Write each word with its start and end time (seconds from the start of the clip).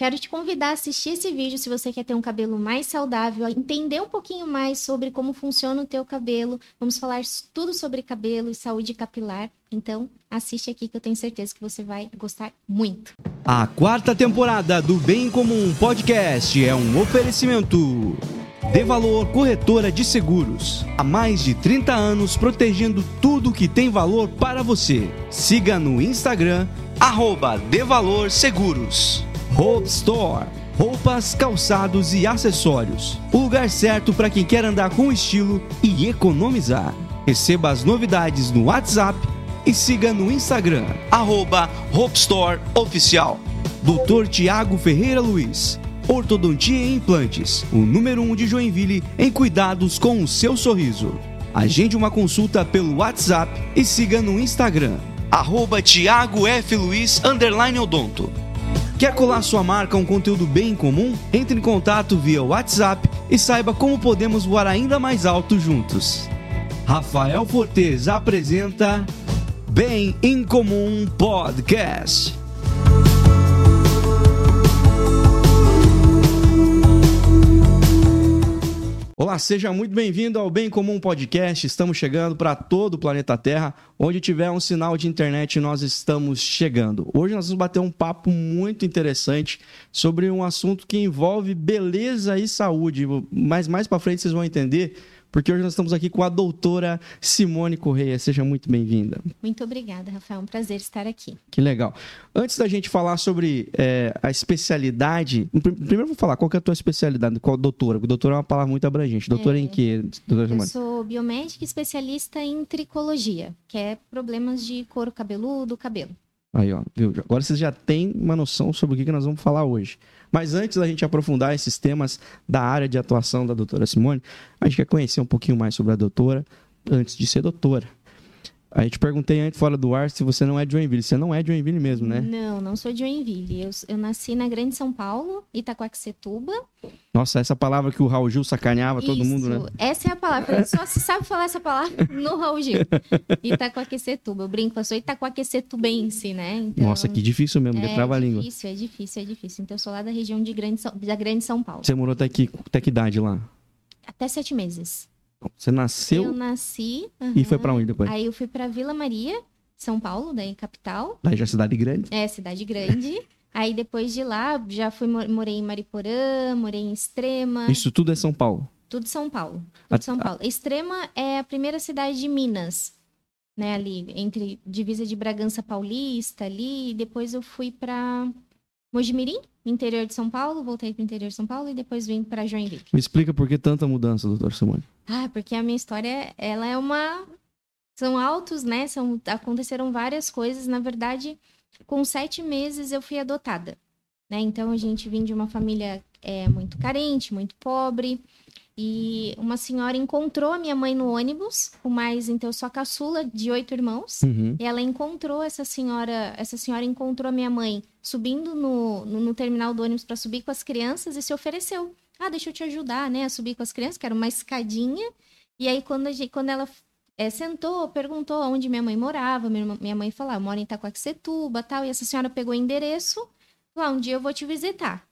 quero 0.00 0.18
te 0.18 0.30
convidar 0.30 0.68
a 0.68 0.72
assistir 0.72 1.10
esse 1.10 1.30
vídeo 1.30 1.58
se 1.58 1.68
você 1.68 1.92
quer 1.92 2.04
ter 2.04 2.14
um 2.14 2.22
cabelo 2.22 2.58
mais 2.58 2.86
saudável, 2.86 3.46
entender 3.46 4.00
um 4.00 4.08
pouquinho 4.08 4.46
mais 4.46 4.78
sobre 4.78 5.10
como 5.10 5.34
funciona 5.34 5.82
o 5.82 5.84
teu 5.84 6.06
cabelo. 6.06 6.58
Vamos 6.80 6.96
falar 6.96 7.20
tudo 7.52 7.74
sobre 7.74 8.02
cabelo 8.02 8.48
e 8.48 8.54
saúde 8.54 8.94
capilar. 8.94 9.50
Então, 9.70 10.08
assiste 10.30 10.70
aqui 10.70 10.88
que 10.88 10.96
eu 10.96 11.02
tenho 11.02 11.14
certeza 11.14 11.54
que 11.54 11.60
você 11.60 11.84
vai 11.84 12.08
gostar 12.16 12.50
muito. 12.66 13.12
A 13.44 13.66
quarta 13.66 14.14
temporada 14.14 14.80
do 14.80 14.94
Bem 14.94 15.30
Comum 15.30 15.74
Podcast 15.74 16.64
é 16.64 16.74
um 16.74 16.98
oferecimento. 16.98 18.16
De 18.72 18.82
Valor 18.84 19.26
Corretora 19.32 19.92
de 19.92 20.02
Seguros. 20.02 20.82
Há 20.96 21.04
mais 21.04 21.44
de 21.44 21.54
30 21.54 21.92
anos 21.92 22.38
protegendo 22.38 23.04
tudo 23.20 23.52
que 23.52 23.68
tem 23.68 23.90
valor 23.90 24.28
para 24.28 24.62
você. 24.62 25.10
Siga 25.28 25.78
no 25.78 26.00
Instagram, 26.00 26.66
arroba 26.98 27.58
De 27.58 27.82
Valor 27.82 28.30
Seguros. 28.30 29.28
Hope 29.56 29.86
Store. 29.88 30.46
Roupas, 30.78 31.34
calçados 31.34 32.14
e 32.14 32.26
acessórios. 32.26 33.18
O 33.32 33.38
lugar 33.38 33.68
certo 33.68 34.12
para 34.14 34.30
quem 34.30 34.44
quer 34.44 34.64
andar 34.64 34.90
com 34.90 35.12
estilo 35.12 35.62
e 35.82 36.08
economizar. 36.08 36.94
Receba 37.26 37.70
as 37.70 37.84
novidades 37.84 38.50
no 38.50 38.64
WhatsApp 38.64 39.18
e 39.66 39.74
siga 39.74 40.12
no 40.12 40.32
Instagram, 40.32 40.86
arroba 41.10 41.68
Hope 41.92 42.16
Store 42.16 42.58
Oficial. 42.74 43.38
Dr. 43.82 44.26
Tiago 44.28 44.78
Ferreira 44.78 45.20
Luiz. 45.20 45.78
Ortodontia 46.08 46.76
e 46.76 46.94
Implantes, 46.94 47.64
o 47.72 47.76
número 47.76 48.22
1 48.22 48.30
um 48.30 48.34
de 48.34 48.46
Joinville 48.46 49.02
em 49.18 49.30
cuidados 49.30 49.98
com 49.98 50.22
o 50.22 50.26
seu 50.26 50.56
sorriso. 50.56 51.14
Agende 51.54 51.96
uma 51.96 52.10
consulta 52.10 52.64
pelo 52.64 52.96
WhatsApp 52.96 53.52
e 53.76 53.84
siga 53.84 54.20
no 54.20 54.40
Instagram, 54.40 54.96
arroba 55.30 55.80
Tiago 55.80 56.46
F. 56.46 56.74
Luiz, 56.74 57.22
Odonto. 57.80 58.49
Quer 59.00 59.14
colar 59.14 59.40
sua 59.40 59.64
marca 59.64 59.96
a 59.96 59.98
um 59.98 60.04
conteúdo 60.04 60.46
bem 60.46 60.74
comum? 60.74 61.16
Entre 61.32 61.56
em 61.56 61.62
contato 61.62 62.18
via 62.18 62.42
WhatsApp 62.42 63.08
e 63.30 63.38
saiba 63.38 63.72
como 63.72 63.98
podemos 63.98 64.44
voar 64.44 64.66
ainda 64.66 64.98
mais 64.98 65.24
alto 65.24 65.58
juntos. 65.58 66.28
Rafael 66.84 67.46
Fortes 67.46 68.08
apresenta 68.08 69.06
Bem 69.70 70.14
em 70.22 70.44
Comum 70.44 71.06
Podcast. 71.16 72.39
Olá, 79.22 79.38
seja 79.38 79.70
muito 79.70 79.94
bem-vindo 79.94 80.38
ao 80.38 80.48
Bem 80.48 80.70
Comum 80.70 80.98
Podcast. 80.98 81.66
Estamos 81.66 81.98
chegando 81.98 82.34
para 82.34 82.56
todo 82.56 82.94
o 82.94 82.98
planeta 82.98 83.36
Terra. 83.36 83.74
Onde 83.98 84.18
tiver 84.18 84.50
um 84.50 84.58
sinal 84.58 84.96
de 84.96 85.06
internet, 85.08 85.60
nós 85.60 85.82
estamos 85.82 86.40
chegando. 86.40 87.06
Hoje 87.12 87.34
nós 87.34 87.48
vamos 87.48 87.58
bater 87.58 87.80
um 87.80 87.90
papo 87.90 88.30
muito 88.30 88.86
interessante 88.86 89.60
sobre 89.92 90.30
um 90.30 90.42
assunto 90.42 90.86
que 90.86 90.96
envolve 90.96 91.54
beleza 91.54 92.38
e 92.38 92.48
saúde. 92.48 93.06
Mas 93.30 93.68
mais 93.68 93.86
para 93.86 93.98
frente 93.98 94.22
vocês 94.22 94.32
vão 94.32 94.42
entender 94.42 94.96
porque 95.30 95.52
hoje 95.52 95.62
nós 95.62 95.72
estamos 95.72 95.92
aqui 95.92 96.10
com 96.10 96.22
a 96.22 96.28
doutora 96.28 97.00
Simone 97.20 97.76
Correia. 97.76 98.18
Seja 98.18 98.44
muito 98.44 98.70
bem-vinda. 98.70 99.20
Muito 99.42 99.62
obrigada, 99.64 100.10
Rafael. 100.10 100.40
É 100.40 100.42
um 100.42 100.46
prazer 100.46 100.76
estar 100.76 101.06
aqui. 101.06 101.36
Que 101.50 101.60
legal. 101.60 101.94
Antes 102.34 102.58
da 102.58 102.66
gente 102.66 102.88
falar 102.88 103.16
sobre 103.16 103.68
é, 103.76 104.12
a 104.22 104.30
especialidade, 104.30 105.48
primeiro 105.62 106.06
vou 106.06 106.16
falar 106.16 106.36
qual 106.36 106.50
é 106.52 106.56
a 106.56 106.60
tua 106.60 106.72
especialidade, 106.72 107.38
qual 107.40 107.56
doutora? 107.56 107.98
Porque 107.98 108.08
doutora 108.08 108.34
é 108.34 108.38
uma 108.38 108.44
palavra 108.44 108.70
muito 108.70 108.86
abrangente. 108.86 109.28
Doutora 109.28 109.58
é, 109.58 109.62
em 109.62 109.68
quê, 109.68 110.02
doutora 110.26 110.48
Simone? 110.48 110.64
Eu 110.64 110.66
sou 110.66 111.04
biomédica 111.04 111.64
especialista 111.64 112.40
em 112.40 112.64
tricologia, 112.64 113.54
que 113.68 113.78
é 113.78 113.98
problemas 114.10 114.64
de 114.64 114.84
couro 114.84 115.12
cabeludo, 115.12 115.76
cabelo. 115.76 116.10
Aí, 116.52 116.72
ó, 116.72 116.82
viu? 116.96 117.12
Agora 117.24 117.42
vocês 117.42 117.58
já 117.58 117.70
têm 117.70 118.12
uma 118.14 118.34
noção 118.34 118.72
sobre 118.72 119.00
o 119.00 119.04
que 119.04 119.12
nós 119.12 119.24
vamos 119.24 119.40
falar 119.40 119.64
hoje. 119.64 119.98
Mas 120.32 120.54
antes 120.54 120.76
da 120.76 120.86
gente 120.86 121.04
aprofundar 121.04 121.54
esses 121.54 121.78
temas 121.78 122.18
da 122.48 122.60
área 122.60 122.88
de 122.88 122.98
atuação 122.98 123.46
da 123.46 123.54
doutora 123.54 123.86
Simone, 123.86 124.22
a 124.60 124.66
gente 124.66 124.76
quer 124.76 124.86
conhecer 124.86 125.20
um 125.20 125.26
pouquinho 125.26 125.56
mais 125.56 125.74
sobre 125.74 125.92
a 125.92 125.96
doutora 125.96 126.44
antes 126.90 127.16
de 127.16 127.26
ser 127.26 127.42
doutora. 127.42 127.86
A 128.72 128.84
gente 128.84 129.00
perguntei 129.00 129.40
antes, 129.40 129.58
fora 129.58 129.76
do 129.76 129.94
ar, 129.94 130.10
se 130.10 130.22
você 130.22 130.46
não 130.46 130.58
é 130.58 130.64
de 130.64 130.72
Joinville. 130.72 131.02
Você 131.02 131.16
não 131.16 131.34
é 131.34 131.42
de 131.42 131.48
Joinville 131.48 131.80
mesmo, 131.80 132.06
né? 132.06 132.20
Não, 132.20 132.60
não 132.60 132.76
sou 132.76 132.92
de 132.92 133.00
Joinville. 133.00 133.62
Eu, 133.62 133.70
eu 133.88 133.98
nasci 133.98 134.36
na 134.36 134.48
Grande 134.48 134.76
São 134.76 134.92
Paulo, 134.92 135.42
Itacoaxetuba. 135.52 136.52
Nossa, 137.12 137.40
essa 137.40 137.56
palavra 137.56 137.90
que 137.90 138.00
o 138.00 138.06
Raul 138.06 138.30
Gil 138.30 138.44
sacaneava 138.44 139.00
Isso, 139.00 139.08
todo 139.08 139.24
mundo, 139.24 139.48
né? 139.48 139.70
Essa 139.76 140.10
é 140.10 140.12
a 140.12 140.16
palavra. 140.16 140.64
Só 140.64 140.86
se 140.86 141.00
sabe 141.00 141.24
falar 141.24 141.46
essa 141.46 141.58
palavra 141.58 142.08
no 142.12 142.36
Raul 142.36 142.62
Gil. 142.62 142.78
Itacoaquecetuba. 143.42 144.44
Eu 144.44 144.48
brinco, 144.48 144.78
eu 144.78 144.84
sou 144.84 144.96
itacoaquecetubense, 144.96 146.32
né? 146.32 146.58
Então, 146.58 146.84
Nossa, 146.84 147.08
que 147.08 147.20
difícil 147.20 147.60
mesmo, 147.60 147.84
é 147.84 147.94
trava 147.94 148.14
a 148.14 148.18
língua. 148.20 148.40
É 148.40 148.44
difícil, 148.44 148.70
é 148.70 148.74
difícil, 148.74 149.22
é 149.22 149.24
difícil. 149.24 149.62
Então, 149.64 149.74
eu 149.74 149.78
sou 149.80 149.92
lá 149.92 150.02
da 150.02 150.12
região 150.12 150.40
de 150.40 150.52
grande, 150.52 150.80
da 150.84 151.16
Grande 151.16 151.42
São 151.42 151.60
Paulo. 151.60 151.84
Você 151.84 151.94
morou 151.94 152.12
até 152.12 152.28
que, 152.28 152.48
até 152.66 152.80
que 152.80 152.90
idade 152.90 153.18
lá? 153.18 153.40
Até 154.06 154.28
sete 154.28 154.54
meses. 154.54 155.08
Você 155.56 155.70
nasceu? 155.70 156.24
Eu 156.24 156.32
nasci. 156.32 157.10
E 157.34 157.44
foi 157.44 157.58
para 157.58 157.72
onde 157.72 157.86
depois? 157.86 158.10
Aí 158.10 158.26
eu 158.26 158.32
fui 158.32 158.46
para 158.46 158.68
Vila 158.68 158.92
Maria, 158.92 159.40
São 159.76 159.98
Paulo, 159.98 160.32
daí 160.32 160.54
capital. 160.54 161.18
Daí 161.22 161.36
já 161.36 161.44
é 161.44 161.46
cidade 161.46 161.76
grande? 161.76 162.12
É, 162.12 162.28
cidade 162.28 162.64
grande. 162.64 163.20
Aí 163.52 163.74
depois 163.74 164.14
de 164.14 164.22
lá, 164.22 164.64
já 164.68 164.92
fui 164.92 165.08
morei 165.08 165.54
em 165.54 165.62
Mariporã, 165.62 166.54
morei 166.56 166.80
em 166.80 166.92
Extrema. 166.92 167.68
Isso 167.68 167.90
tudo 167.90 168.12
é 168.12 168.14
São 168.14 168.32
Paulo? 168.32 168.68
Tudo 168.88 169.08
São 169.08 169.28
Paulo. 169.28 169.64
Tudo 169.88 169.98
a, 169.98 170.00
São 170.00 170.18
Paulo. 170.18 170.38
A... 170.40 170.46
Extrema 170.46 171.08
é 171.16 171.40
a 171.40 171.44
primeira 171.44 171.80
cidade 171.80 172.20
de 172.20 172.28
Minas, 172.28 172.92
né, 173.56 173.74
ali 173.74 174.06
entre 174.14 174.60
divisa 174.64 175.04
de 175.04 175.16
Bragança 175.16 175.62
Paulista 175.62 176.44
ali, 176.44 176.90
e 176.90 176.94
depois 176.94 177.34
eu 177.34 177.42
fui 177.42 177.72
para 177.72 178.30
Mojimirim, 178.92 179.40
interior 179.64 180.06
de 180.06 180.14
São 180.14 180.28
Paulo, 180.28 180.64
voltei 180.64 180.92
para 180.92 181.02
o 181.02 181.04
interior 181.04 181.28
de 181.28 181.34
São 181.34 181.46
Paulo 181.46 181.68
e 181.68 181.74
depois 181.74 182.06
vim 182.06 182.24
para 182.24 182.46
Joinville. 182.46 182.82
Me 182.92 182.98
explica 182.98 183.32
por 183.32 183.48
que 183.48 183.58
tanta 183.58 183.86
mudança, 183.86 184.28
doutor 184.28 184.52
Simone. 184.52 184.82
Ah, 185.10 185.28
porque 185.32 185.56
a 185.56 185.62
minha 185.62 185.76
história, 185.76 186.32
ela 186.38 186.66
é 186.66 186.78
uma... 186.78 187.26
São 187.96 188.16
altos, 188.16 188.62
né? 188.62 188.86
São... 188.86 189.20
Aconteceram 189.26 189.90
várias 189.90 190.30
coisas. 190.30 190.68
Na 190.68 190.78
verdade, 190.78 191.36
com 191.84 192.04
sete 192.04 192.42
meses 192.42 192.92
eu 192.92 193.02
fui 193.02 193.18
adotada, 193.18 193.76
né? 194.28 194.38
Então, 194.38 194.70
a 194.70 194.76
gente 194.76 195.08
vem 195.08 195.24
de 195.24 195.34
uma 195.34 195.48
família 195.48 196.02
é, 196.22 196.48
muito 196.48 196.78
carente, 196.78 197.34
muito 197.34 197.56
pobre. 197.56 198.22
E 198.78 199.34
uma 199.36 199.56
senhora 199.56 199.96
encontrou 199.96 200.52
a 200.52 200.58
minha 200.58 200.74
mãe 200.74 200.94
no 200.94 201.12
ônibus, 201.12 201.70
com 201.82 201.90
mais, 201.90 202.30
então 202.30 202.48
eu 202.48 202.52
sou 202.52 202.66
a 202.66 202.70
caçula 202.70 203.24
de 203.24 203.50
oito 203.50 203.74
irmãos. 203.74 204.22
Uhum. 204.22 204.56
E 204.58 204.64
ela 204.64 204.80
encontrou 204.80 205.42
essa 205.42 205.66
senhora, 205.66 206.32
essa 206.36 206.56
senhora 206.56 206.84
encontrou 206.84 207.28
a 207.28 207.32
minha 207.32 207.50
mãe 207.50 207.82
subindo 208.00 208.54
no, 208.54 209.04
no, 209.04 209.20
no 209.20 209.34
terminal 209.34 209.74
do 209.74 209.82
ônibus 209.82 210.04
para 210.04 210.16
subir 210.16 210.42
com 210.42 210.50
as 210.50 210.62
crianças 210.62 211.16
e 211.16 211.20
se 211.20 211.34
ofereceu. 211.34 211.94
Ah, 212.20 212.28
deixa 212.28 212.50
eu 212.50 212.52
te 212.52 212.62
ajudar, 212.64 213.10
né, 213.10 213.24
a 213.24 213.30
subir 213.30 213.54
com 213.54 213.62
as 213.62 213.72
crianças, 213.72 213.96
que 213.96 214.04
era 214.04 214.14
uma 214.14 214.28
escadinha. 214.28 215.10
E 215.58 215.66
aí, 215.66 215.80
quando, 215.80 216.06
a 216.06 216.12
gente, 216.12 216.30
quando 216.30 216.50
ela 216.50 216.68
é, 217.16 217.30
sentou, 217.30 217.88
perguntou 217.88 218.42
onde 218.42 218.68
minha 218.68 218.82
mãe 218.82 218.96
morava, 218.96 219.48
minha, 219.48 219.94
mãe 219.96 220.10
falou, 220.10 220.32
ah, 220.32 220.36
eu 220.36 220.40
moro 220.40 220.60
em 220.60 220.64
Itacoaxetuba, 220.64 221.62
tal. 221.62 221.82
E 221.84 221.88
essa 221.88 222.04
senhora 222.04 222.28
pegou 222.28 222.52
o 222.52 222.54
endereço, 222.54 223.26
falou, 223.74 223.90
ah, 223.90 223.92
um 223.92 224.00
dia 224.00 224.14
eu 224.14 224.20
vou 224.20 224.34
te 224.34 224.44
visitar. 224.44 225.08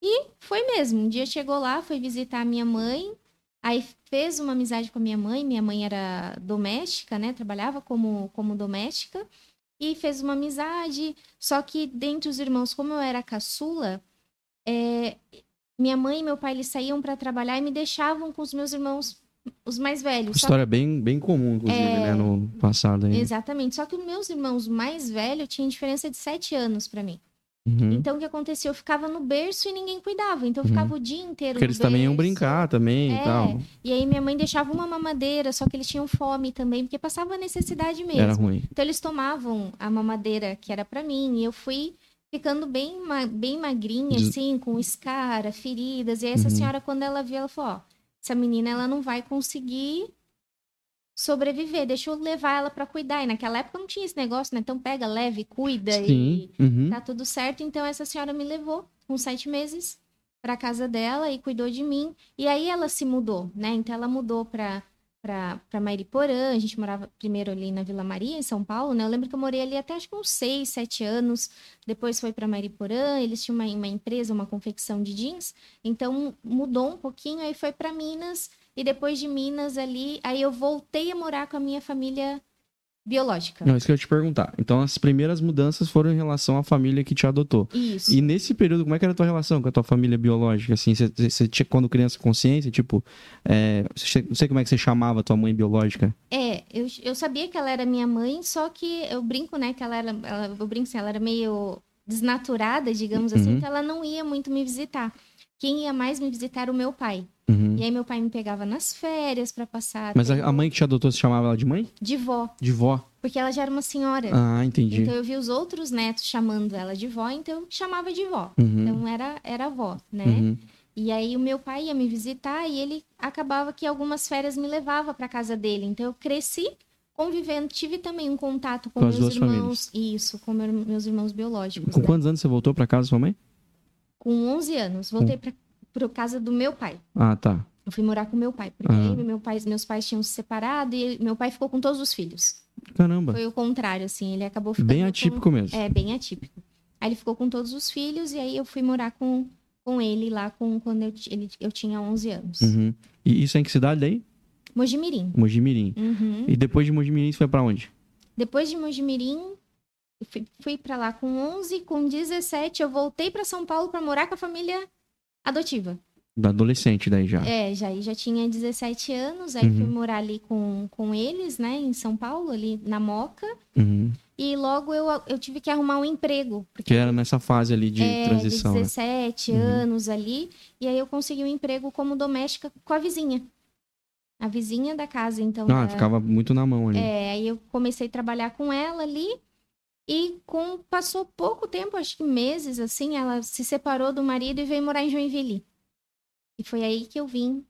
E 0.00 0.26
foi 0.38 0.64
mesmo. 0.66 1.00
Um 1.00 1.08
dia 1.08 1.26
chegou 1.26 1.58
lá, 1.58 1.82
foi 1.82 1.98
visitar 1.98 2.42
a 2.42 2.44
minha 2.44 2.64
mãe. 2.64 3.16
Aí 3.62 3.84
fez 4.04 4.38
uma 4.38 4.52
amizade 4.52 4.92
com 4.92 4.98
a 4.98 5.02
minha 5.02 5.18
mãe. 5.18 5.44
Minha 5.44 5.62
mãe 5.62 5.84
era 5.84 6.36
doméstica, 6.40 7.18
né? 7.18 7.32
Trabalhava 7.32 7.80
como, 7.80 8.30
como 8.34 8.54
doméstica. 8.54 9.26
E 9.80 9.94
fez 9.96 10.22
uma 10.22 10.34
amizade. 10.34 11.16
Só 11.38 11.62
que 11.62 11.86
dentre 11.86 12.28
os 12.28 12.38
irmãos, 12.38 12.74
como 12.74 12.92
eu 12.92 13.00
era 13.00 13.22
caçula, 13.22 14.02
é... 14.66 15.16
minha 15.78 15.96
mãe 15.96 16.20
e 16.20 16.22
meu 16.22 16.36
pai 16.36 16.52
eles 16.52 16.68
saíam 16.68 17.00
para 17.02 17.16
trabalhar 17.16 17.58
e 17.58 17.60
me 17.60 17.70
deixavam 17.70 18.32
com 18.32 18.42
os 18.42 18.54
meus 18.54 18.72
irmãos 18.72 19.22
os 19.64 19.78
mais 19.78 20.02
velhos. 20.02 20.36
História 20.36 20.64
que... 20.64 20.70
bem, 20.70 21.00
bem 21.00 21.18
comum, 21.18 21.56
inclusive, 21.56 21.82
é... 21.82 22.00
né, 22.00 22.14
no 22.14 22.48
passado. 22.58 23.06
Ainda. 23.06 23.18
Exatamente. 23.18 23.74
Só 23.74 23.86
que 23.86 23.96
os 23.96 24.04
meus 24.04 24.30
irmãos 24.30 24.66
mais 24.66 25.10
velhos 25.10 25.48
tinham 25.48 25.68
diferença 25.68 26.10
de 26.10 26.16
sete 26.16 26.54
anos 26.54 26.88
para 26.88 27.02
mim. 27.02 27.20
Uhum. 27.66 27.92
Então, 27.92 28.16
o 28.16 28.18
que 28.18 28.26
aconteceu? 28.26 28.70
Eu 28.70 28.74
ficava 28.74 29.08
no 29.08 29.20
berço 29.20 29.68
e 29.68 29.72
ninguém 29.72 29.98
cuidava. 29.98 30.46
Então, 30.46 30.62
eu 30.62 30.68
ficava 30.68 30.92
uhum. 30.92 31.00
o 31.00 31.02
dia 31.02 31.22
inteiro 31.22 31.54
Porque 31.54 31.64
eles 31.64 31.78
berço. 31.78 31.90
também 31.90 32.04
iam 32.04 32.14
brincar 32.14 32.68
também 32.68 33.16
é. 33.16 33.20
e 33.20 33.24
tal. 33.24 33.60
E 33.82 33.90
aí, 33.90 34.04
minha 34.04 34.20
mãe 34.20 34.36
deixava 34.36 34.70
uma 34.70 34.86
mamadeira, 34.86 35.50
só 35.50 35.66
que 35.66 35.74
eles 35.74 35.86
tinham 35.86 36.06
fome 36.06 36.52
também, 36.52 36.84
porque 36.84 36.98
passava 36.98 37.38
necessidade 37.38 38.04
mesmo. 38.04 38.20
Era 38.20 38.34
ruim. 38.34 38.62
Então, 38.70 38.84
eles 38.84 39.00
tomavam 39.00 39.72
a 39.78 39.88
mamadeira 39.88 40.56
que 40.60 40.72
era 40.72 40.84
para 40.84 41.02
mim. 41.02 41.38
E 41.38 41.44
eu 41.44 41.52
fui 41.52 41.94
ficando 42.34 42.66
bem, 42.66 42.98
bem 43.30 43.60
magrinha, 43.60 44.18
assim, 44.18 44.58
com 44.58 44.76
escara, 44.76 45.52
feridas. 45.52 46.20
E 46.22 46.26
aí, 46.26 46.32
essa 46.32 46.48
uhum. 46.48 46.56
senhora, 46.56 46.80
quando 46.80 47.04
ela 47.04 47.22
viu, 47.22 47.36
ela 47.36 47.48
falou: 47.48 47.76
Ó, 47.76 47.80
essa 48.20 48.34
menina, 48.34 48.70
ela 48.70 48.88
não 48.88 49.00
vai 49.00 49.22
conseguir 49.22 50.12
sobreviver, 51.14 51.86
deixa 51.86 52.10
eu 52.10 52.16
levar 52.16 52.58
ela 52.58 52.70
para 52.70 52.86
cuidar. 52.86 53.22
E 53.22 53.26
naquela 53.26 53.58
época 53.58 53.78
não 53.78 53.86
tinha 53.86 54.04
esse 54.04 54.16
negócio, 54.16 54.52
né? 54.52 54.60
Então 54.60 54.76
pega, 54.80 55.06
leve, 55.06 55.44
cuida 55.44 55.92
Sim. 55.92 56.50
e 56.58 56.62
uhum. 56.62 56.90
tá 56.90 57.00
tudo 57.00 57.24
certo. 57.24 57.62
Então 57.62 57.86
essa 57.86 58.04
senhora 58.04 58.32
me 58.32 58.42
levou 58.42 58.90
com 59.06 59.16
sete 59.16 59.48
meses 59.48 59.96
para 60.42 60.56
casa 60.56 60.88
dela 60.88 61.30
e 61.30 61.38
cuidou 61.38 61.70
de 61.70 61.84
mim. 61.84 62.16
E 62.36 62.48
aí 62.48 62.68
ela 62.68 62.88
se 62.88 63.04
mudou, 63.04 63.48
né? 63.54 63.68
Então 63.68 63.94
ela 63.94 64.08
mudou 64.08 64.44
para 64.44 64.82
para 65.24 65.80
Mairiporã, 65.80 66.50
a 66.50 66.58
gente 66.58 66.78
morava 66.78 67.10
primeiro 67.18 67.50
ali 67.50 67.72
na 67.72 67.82
Vila 67.82 68.04
Maria, 68.04 68.36
em 68.36 68.42
São 68.42 68.62
Paulo, 68.62 68.92
né? 68.92 69.02
Eu 69.02 69.08
lembro 69.08 69.26
que 69.26 69.34
eu 69.34 69.38
morei 69.38 69.62
ali 69.62 69.74
até 69.74 69.94
acho 69.94 70.06
que 70.06 70.14
uns 70.14 70.28
seis, 70.28 70.68
sete 70.68 71.02
anos. 71.02 71.48
Depois 71.86 72.20
foi 72.20 72.30
para 72.30 72.46
Mairiporã, 72.46 73.18
eles 73.18 73.42
tinham 73.42 73.54
uma, 73.54 73.64
uma 73.64 73.86
empresa, 73.86 74.34
uma 74.34 74.44
confecção 74.44 75.02
de 75.02 75.14
jeans, 75.14 75.54
então 75.82 76.34
mudou 76.44 76.90
um 76.90 76.98
pouquinho, 76.98 77.40
aí 77.40 77.54
foi 77.54 77.72
para 77.72 77.90
Minas 77.90 78.50
e 78.76 78.84
depois 78.84 79.18
de 79.18 79.26
Minas 79.26 79.78
ali, 79.78 80.20
aí 80.22 80.42
eu 80.42 80.52
voltei 80.52 81.10
a 81.10 81.14
morar 81.14 81.46
com 81.46 81.56
a 81.56 81.60
minha 81.60 81.80
família 81.80 82.42
biológica. 83.06 83.64
Não, 83.64 83.76
isso 83.76 83.84
que 83.86 83.92
eu 83.92 83.94
ia 83.94 83.98
te 83.98 84.08
perguntar. 84.08 84.54
Então, 84.58 84.80
as 84.80 84.96
primeiras 84.98 85.40
mudanças 85.40 85.88
foram 85.90 86.10
em 86.12 86.16
relação 86.16 86.56
à 86.56 86.62
família 86.62 87.04
que 87.04 87.14
te 87.14 87.26
adotou. 87.26 87.68
Isso. 87.74 88.12
E 88.12 88.20
nesse 88.20 88.54
período, 88.54 88.84
como 88.84 88.94
é 88.94 88.98
que 88.98 89.04
era 89.04 89.12
a 89.12 89.14
tua 89.14 89.26
relação 89.26 89.60
com 89.60 89.68
a 89.68 89.72
tua 89.72 89.82
família 89.82 90.16
biológica? 90.16 90.74
Assim, 90.74 90.94
você, 90.94 91.46
tinha, 91.48 91.66
quando 91.66 91.88
criança, 91.88 92.18
consciência? 92.18 92.70
Tipo, 92.70 93.04
é, 93.44 93.84
você- 93.94 94.22
não 94.22 94.34
sei 94.34 94.48
como 94.48 94.60
é 94.60 94.62
que 94.64 94.70
você 94.70 94.78
chamava 94.78 95.20
a 95.20 95.22
tua 95.22 95.36
mãe 95.36 95.54
biológica. 95.54 96.14
É, 96.30 96.62
eu, 96.72 96.86
eu 97.02 97.14
sabia 97.14 97.48
que 97.48 97.56
ela 97.58 97.70
era 97.70 97.84
minha 97.84 98.06
mãe, 98.06 98.42
só 98.42 98.68
que 98.68 99.02
eu 99.10 99.22
brinco, 99.22 99.56
né, 99.56 99.72
que 99.74 99.82
ela 99.82 99.96
era, 99.96 100.10
ela, 100.22 100.56
eu 100.58 100.66
brinco 100.66 100.84
assim, 100.88 100.98
ela 100.98 101.10
era 101.10 101.20
meio 101.20 101.78
desnaturada, 102.06 102.92
digamos 102.92 103.32
assim, 103.32 103.54
Uhum. 103.54 103.60
que 103.60 103.64
ela 103.66 103.82
não 103.82 104.04
ia 104.04 104.24
muito 104.24 104.50
me 104.50 104.62
visitar. 104.62 105.12
Quem 105.58 105.84
ia 105.84 105.92
mais 105.92 106.18
me 106.20 106.30
visitar 106.30 106.62
era 106.62 106.72
o 106.72 106.74
meu 106.74 106.92
pai. 106.92 107.26
Uhum. 107.48 107.76
E 107.78 107.84
aí 107.84 107.90
meu 107.90 108.04
pai 108.04 108.20
me 108.20 108.30
pegava 108.30 108.64
nas 108.64 108.94
férias 108.94 109.52
pra 109.52 109.66
passar 109.66 110.12
Mas 110.16 110.30
a, 110.30 110.46
a 110.46 110.50
mãe 110.52 110.70
que 110.70 110.76
te 110.76 110.84
adotou, 110.84 111.10
você 111.12 111.18
chamava 111.18 111.48
ela 111.48 111.56
de 111.56 111.66
mãe? 111.66 111.88
de 112.00 112.16
vó, 112.16 112.48
De 112.60 112.72
vó? 112.72 113.06
porque 113.20 113.38
ela 113.38 113.50
já 113.50 113.62
era 113.62 113.70
uma 113.70 113.82
senhora. 113.82 114.30
Ah, 114.32 114.64
entendi. 114.64 115.02
Então 115.02 115.14
eu 115.14 115.22
vi 115.24 115.36
os 115.36 115.48
outros 115.48 115.90
netos 115.90 116.24
chamando 116.24 116.74
ela 116.74 116.94
de 116.94 117.06
vó, 117.08 117.28
então 117.30 117.60
eu 117.60 117.66
chamava 117.70 118.12
de 118.12 118.24
vó. 118.26 118.50
Uhum. 118.58 118.82
Então 118.82 119.08
era 119.08 119.36
era 119.44 119.66
avó, 119.66 119.98
né? 120.12 120.24
Uhum. 120.24 120.56
E 120.96 121.10
aí 121.10 121.36
o 121.36 121.40
meu 121.40 121.58
pai 121.58 121.86
ia 121.86 121.94
me 121.94 122.06
visitar 122.06 122.68
e 122.68 122.78
ele 122.78 123.02
acabava 123.18 123.72
que 123.72 123.84
algumas 123.86 124.28
férias 124.28 124.56
me 124.56 124.68
levava 124.68 125.12
para 125.12 125.28
casa 125.28 125.56
dele. 125.56 125.84
Então 125.86 126.06
eu 126.06 126.14
cresci 126.14 126.70
convivendo, 127.14 127.68
tive 127.68 127.98
também 127.98 128.28
um 128.30 128.36
contato 128.36 128.88
com, 128.90 129.00
Com 129.00 129.06
meus 129.06 129.34
irmãos, 129.36 129.90
isso, 129.94 130.38
com 130.40 130.52
meu- 130.52 130.72
meus 130.72 131.04
irmãos 131.06 131.32
biológicos. 131.32 131.92
Com 131.94 132.00
né? 132.00 132.06
quantos 132.06 132.26
anos 132.26 132.40
você 132.40 132.48
voltou 132.48 132.72
pra 132.74 132.86
casa 132.86 133.08
sua 133.08 133.18
mãe? 133.18 133.34
Com 134.18 134.48
11 134.56 134.76
anos, 134.76 135.10
voltei 135.10 135.36
para 135.36 135.52
para 135.94 136.08
casa 136.08 136.40
do 136.40 136.52
meu 136.52 136.72
pai. 136.72 137.00
Ah, 137.14 137.36
tá. 137.36 137.64
Eu 137.86 137.92
fui 137.92 138.02
morar 138.02 138.26
com 138.26 138.36
meu 138.36 138.52
pai, 138.52 138.72
porque 138.76 138.92
aí 138.92 139.16
meu 139.16 139.38
pai, 139.38 139.58
meus 139.66 139.84
pais 139.84 140.06
tinham 140.06 140.22
se 140.22 140.30
separado 140.30 140.94
e 140.96 141.18
meu 141.22 141.36
pai 141.36 141.50
ficou 141.50 141.68
com 141.68 141.80
todos 141.80 142.00
os 142.00 142.12
filhos. 142.12 142.56
Caramba. 142.94 143.32
Foi 143.32 143.46
o 143.46 143.52
contrário, 143.52 144.04
assim, 144.04 144.34
ele 144.34 144.44
acabou 144.44 144.74
ficando 144.74 144.88
Bem 144.88 145.02
com- 145.02 145.08
atípico 145.08 145.50
mesmo. 145.50 145.78
É, 145.78 145.88
bem 145.88 146.12
atípico. 146.12 146.60
Aí 147.00 147.08
ele 147.08 147.14
ficou 147.14 147.36
com 147.36 147.48
todos 147.48 147.72
os 147.72 147.90
filhos 147.90 148.32
e 148.32 148.38
aí 148.38 148.56
eu 148.56 148.64
fui 148.64 148.82
morar 148.82 149.12
com, 149.12 149.46
com 149.84 150.00
ele 150.00 150.30
lá 150.30 150.50
com, 150.50 150.80
quando 150.80 151.02
eu, 151.02 151.12
ele, 151.30 151.48
eu 151.60 151.70
tinha 151.70 152.00
11 152.00 152.30
anos. 152.30 152.60
Uhum. 152.62 152.92
E 153.24 153.42
isso 153.42 153.56
é 153.56 153.60
em 153.60 153.62
que 153.62 153.70
cidade 153.70 154.00
daí? 154.00 154.22
Mojimirim. 154.74 155.32
Mojimirim. 155.36 155.94
Uhum. 155.96 156.44
E 156.48 156.56
depois 156.56 156.86
de 156.86 156.92
Mojimirim, 156.92 157.30
você 157.30 157.38
foi 157.38 157.48
pra 157.48 157.62
onde? 157.62 157.90
Depois 158.36 158.68
de 158.68 158.76
Mojimirim, 158.76 159.38
eu 160.20 160.26
fui, 160.28 160.46
fui 160.60 160.78
para 160.78 160.96
lá 160.96 161.12
com 161.12 161.26
11, 161.58 161.80
com 161.80 162.08
17 162.08 162.82
eu 162.82 162.88
voltei 162.90 163.30
para 163.30 163.44
São 163.44 163.64
Paulo 163.64 163.88
para 163.90 164.00
morar 164.00 164.26
com 164.26 164.34
a 164.34 164.38
família 164.38 164.88
adotiva. 165.44 165.98
Da 166.36 166.48
adolescente 166.48 167.08
daí 167.08 167.28
já. 167.28 167.46
É, 167.46 167.72
já 167.74 167.94
já 168.00 168.12
tinha 168.14 168.48
17 168.48 169.12
anos, 169.12 169.54
aí 169.54 169.66
Uhum. 169.68 169.76
fui 169.76 169.84
morar 169.86 170.16
ali 170.16 170.40
com, 170.40 170.88
com 170.90 171.14
eles, 171.14 171.58
né, 171.58 171.76
em 171.76 171.92
São 171.92 172.16
Paulo, 172.16 172.50
ali 172.50 172.80
na 172.84 172.98
Moca. 172.98 173.46
Uhum. 173.76 174.10
E 174.36 174.56
logo 174.56 174.92
eu, 174.92 175.06
eu 175.28 175.38
tive 175.38 175.60
que 175.60 175.70
arrumar 175.70 176.00
um 176.00 176.04
emprego. 176.04 176.66
Porque 176.74 176.92
Que 176.92 176.94
era 176.94 177.12
nessa 177.12 177.38
fase 177.38 177.72
ali 177.72 177.88
de 177.88 178.02
é, 178.02 178.24
transição, 178.24 178.72
de 178.72 178.78
né? 178.78 178.82
17 178.84 179.52
Uhum. 179.52 179.58
anos 179.58 180.08
ali. 180.08 180.50
E 180.80 180.88
aí 180.88 180.98
eu 180.98 181.06
consegui 181.06 181.44
um 181.44 181.46
emprego 181.46 181.92
como 181.92 182.16
doméstica 182.16 182.72
com 182.84 182.92
a 182.92 182.98
vizinha. 182.98 183.40
A 184.40 184.48
vizinha 184.48 184.96
da 184.96 185.06
casa, 185.06 185.40
então. 185.40 185.66
Ah, 185.70 185.84
da- 185.84 185.88
ficava 185.88 186.18
muito 186.18 186.52
na 186.52 186.66
mão 186.66 186.88
ali. 186.88 186.98
É, 186.98 187.30
aí 187.30 187.46
eu 187.46 187.58
comecei 187.70 188.08
a 188.08 188.10
trabalhar 188.10 188.50
com 188.50 188.72
ela 188.72 189.04
ali. 189.04 189.36
E 190.06 190.38
com 190.44 190.78
passou 190.90 191.24
pouco 191.24 191.66
tempo, 191.66 191.96
acho 191.96 192.16
que 192.16 192.24
meses, 192.24 192.78
assim, 192.78 193.16
ela 193.16 193.42
se 193.42 193.64
separou 193.64 194.12
do 194.12 194.22
marido 194.22 194.60
e 194.60 194.64
veio 194.64 194.82
morar 194.82 195.02
em 195.02 195.10
Joinville. 195.10 195.64
E 196.58 196.64
foi 196.64 196.84
aí 196.84 197.06
que 197.06 197.18
eu 197.18 197.26
vim 197.26 197.64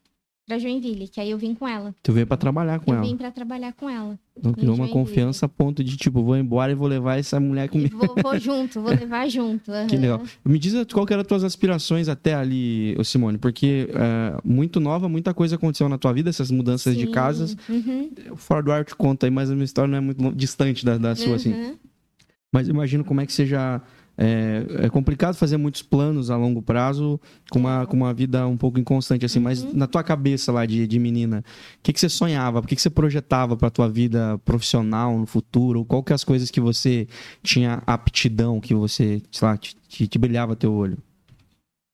pra 0.47 0.59
Joinville, 0.59 1.09
que 1.09 1.21
aí 1.21 1.31
eu 1.31 1.39
vim 1.39 1.55
com 1.55 1.67
ela. 1.67 1.95
Tu 2.03 2.13
veio 2.13 2.27
pra 2.27 2.37
trabalhar 2.37 2.81
com 2.81 2.91
eu 2.91 2.97
ela. 2.97 3.07
vim 3.07 3.17
pra 3.17 3.31
trabalhar 3.31 3.73
com 3.73 3.89
ela. 3.89 4.19
Então 4.37 4.53
criou 4.53 4.75
uma 4.75 4.89
confiança 4.89 5.47
a 5.47 5.49
ponto 5.49 5.83
de, 5.83 5.97
tipo, 5.97 6.23
vou 6.23 6.37
embora 6.37 6.73
e 6.73 6.75
vou 6.75 6.89
levar 6.89 7.19
essa 7.19 7.39
mulher 7.39 7.69
comigo. 7.69 7.97
vou, 7.97 8.17
vou 8.17 8.39
junto, 8.39 8.81
vou 8.81 8.93
levar 8.93 9.29
junto. 9.29 9.71
Que 9.89 9.97
aham. 9.97 10.01
legal. 10.01 10.23
Me 10.45 10.59
diz 10.59 10.75
qual 10.93 11.07
que 11.07 11.13
eram 11.13 11.21
as 11.21 11.27
tuas 11.29 11.45
aspirações 11.45 12.09
até 12.09 12.35
ali, 12.35 12.97
Simone, 13.05 13.39
porque 13.39 13.89
é, 13.91 14.41
muito 14.45 14.81
nova, 14.81 15.09
muita 15.09 15.33
coisa 15.33 15.57
aconteceu 15.57 15.89
na 15.89 15.99
tua 15.99 16.13
vida, 16.13 16.31
essas 16.31 16.51
mudanças 16.51 16.97
de 16.97 17.07
Sim, 17.07 17.13
casas. 17.13 17.57
uhum, 17.69 18.11
Fora 18.37 18.63
do 18.63 18.73
ar 18.73 18.85
te 18.85 18.95
conta 18.95 19.27
aí, 19.27 19.31
mas 19.31 19.51
a 19.51 19.55
minha 19.55 19.65
história 19.65 19.89
não 19.91 19.99
é 19.99 20.01
muito 20.01 20.33
distante 20.35 20.85
da, 20.85 20.99
da 20.99 21.15
sua, 21.15 21.37
assim. 21.37 21.77
Mas 22.55 22.69
imagino 22.69 23.05
como 23.05 23.21
é 23.21 23.27
que 23.27 23.33
seja. 23.33 23.83
É, 24.17 24.85
é 24.85 24.89
complicado 24.89 25.35
fazer 25.35 25.56
muitos 25.56 25.83
planos 25.83 26.31
a 26.31 26.37
longo 26.37 26.62
prazo 26.62 27.21
com 27.51 27.59
uma, 27.59 27.85
com 27.85 27.97
uma 27.97 28.15
vida 28.15 28.47
um 28.47 28.56
pouco 28.56 28.79
inconstante, 28.79 29.27
assim. 29.27 29.41
Mas 29.41 29.65
Uhum. 29.65 29.73
na 29.75 29.89
tua 29.89 30.05
cabeça 30.05 30.53
lá 30.53 30.65
de, 30.65 30.87
de 30.87 30.99
menina, 31.01 31.41
o 31.41 31.83
que, 31.83 31.93
que 31.93 31.99
você 31.99 32.09
sonhava? 32.09 32.61
O 32.61 32.62
que, 32.62 32.77
que 32.77 32.81
você 32.81 32.89
projetava 32.91 33.56
pra 33.56 33.71
tua 33.71 33.89
vida 33.89 34.39
profissional 34.45 35.19
no 35.19 35.27
futuro? 35.27 35.85
Qual 35.85 36.01
que 36.01 36.12
é 36.12 36.15
as 36.15 36.23
coisas 36.23 36.49
que 36.49 36.61
você 36.61 37.09
tinha 37.43 37.83
aptidão, 37.85 38.61
que 38.61 38.73
você, 38.73 39.21
sei 39.33 39.49
lá, 39.49 39.56
te, 39.56 39.75
te, 39.89 40.06
te 40.06 40.17
brilhava 40.17 40.55
teu 40.55 40.73
olho? 40.73 40.97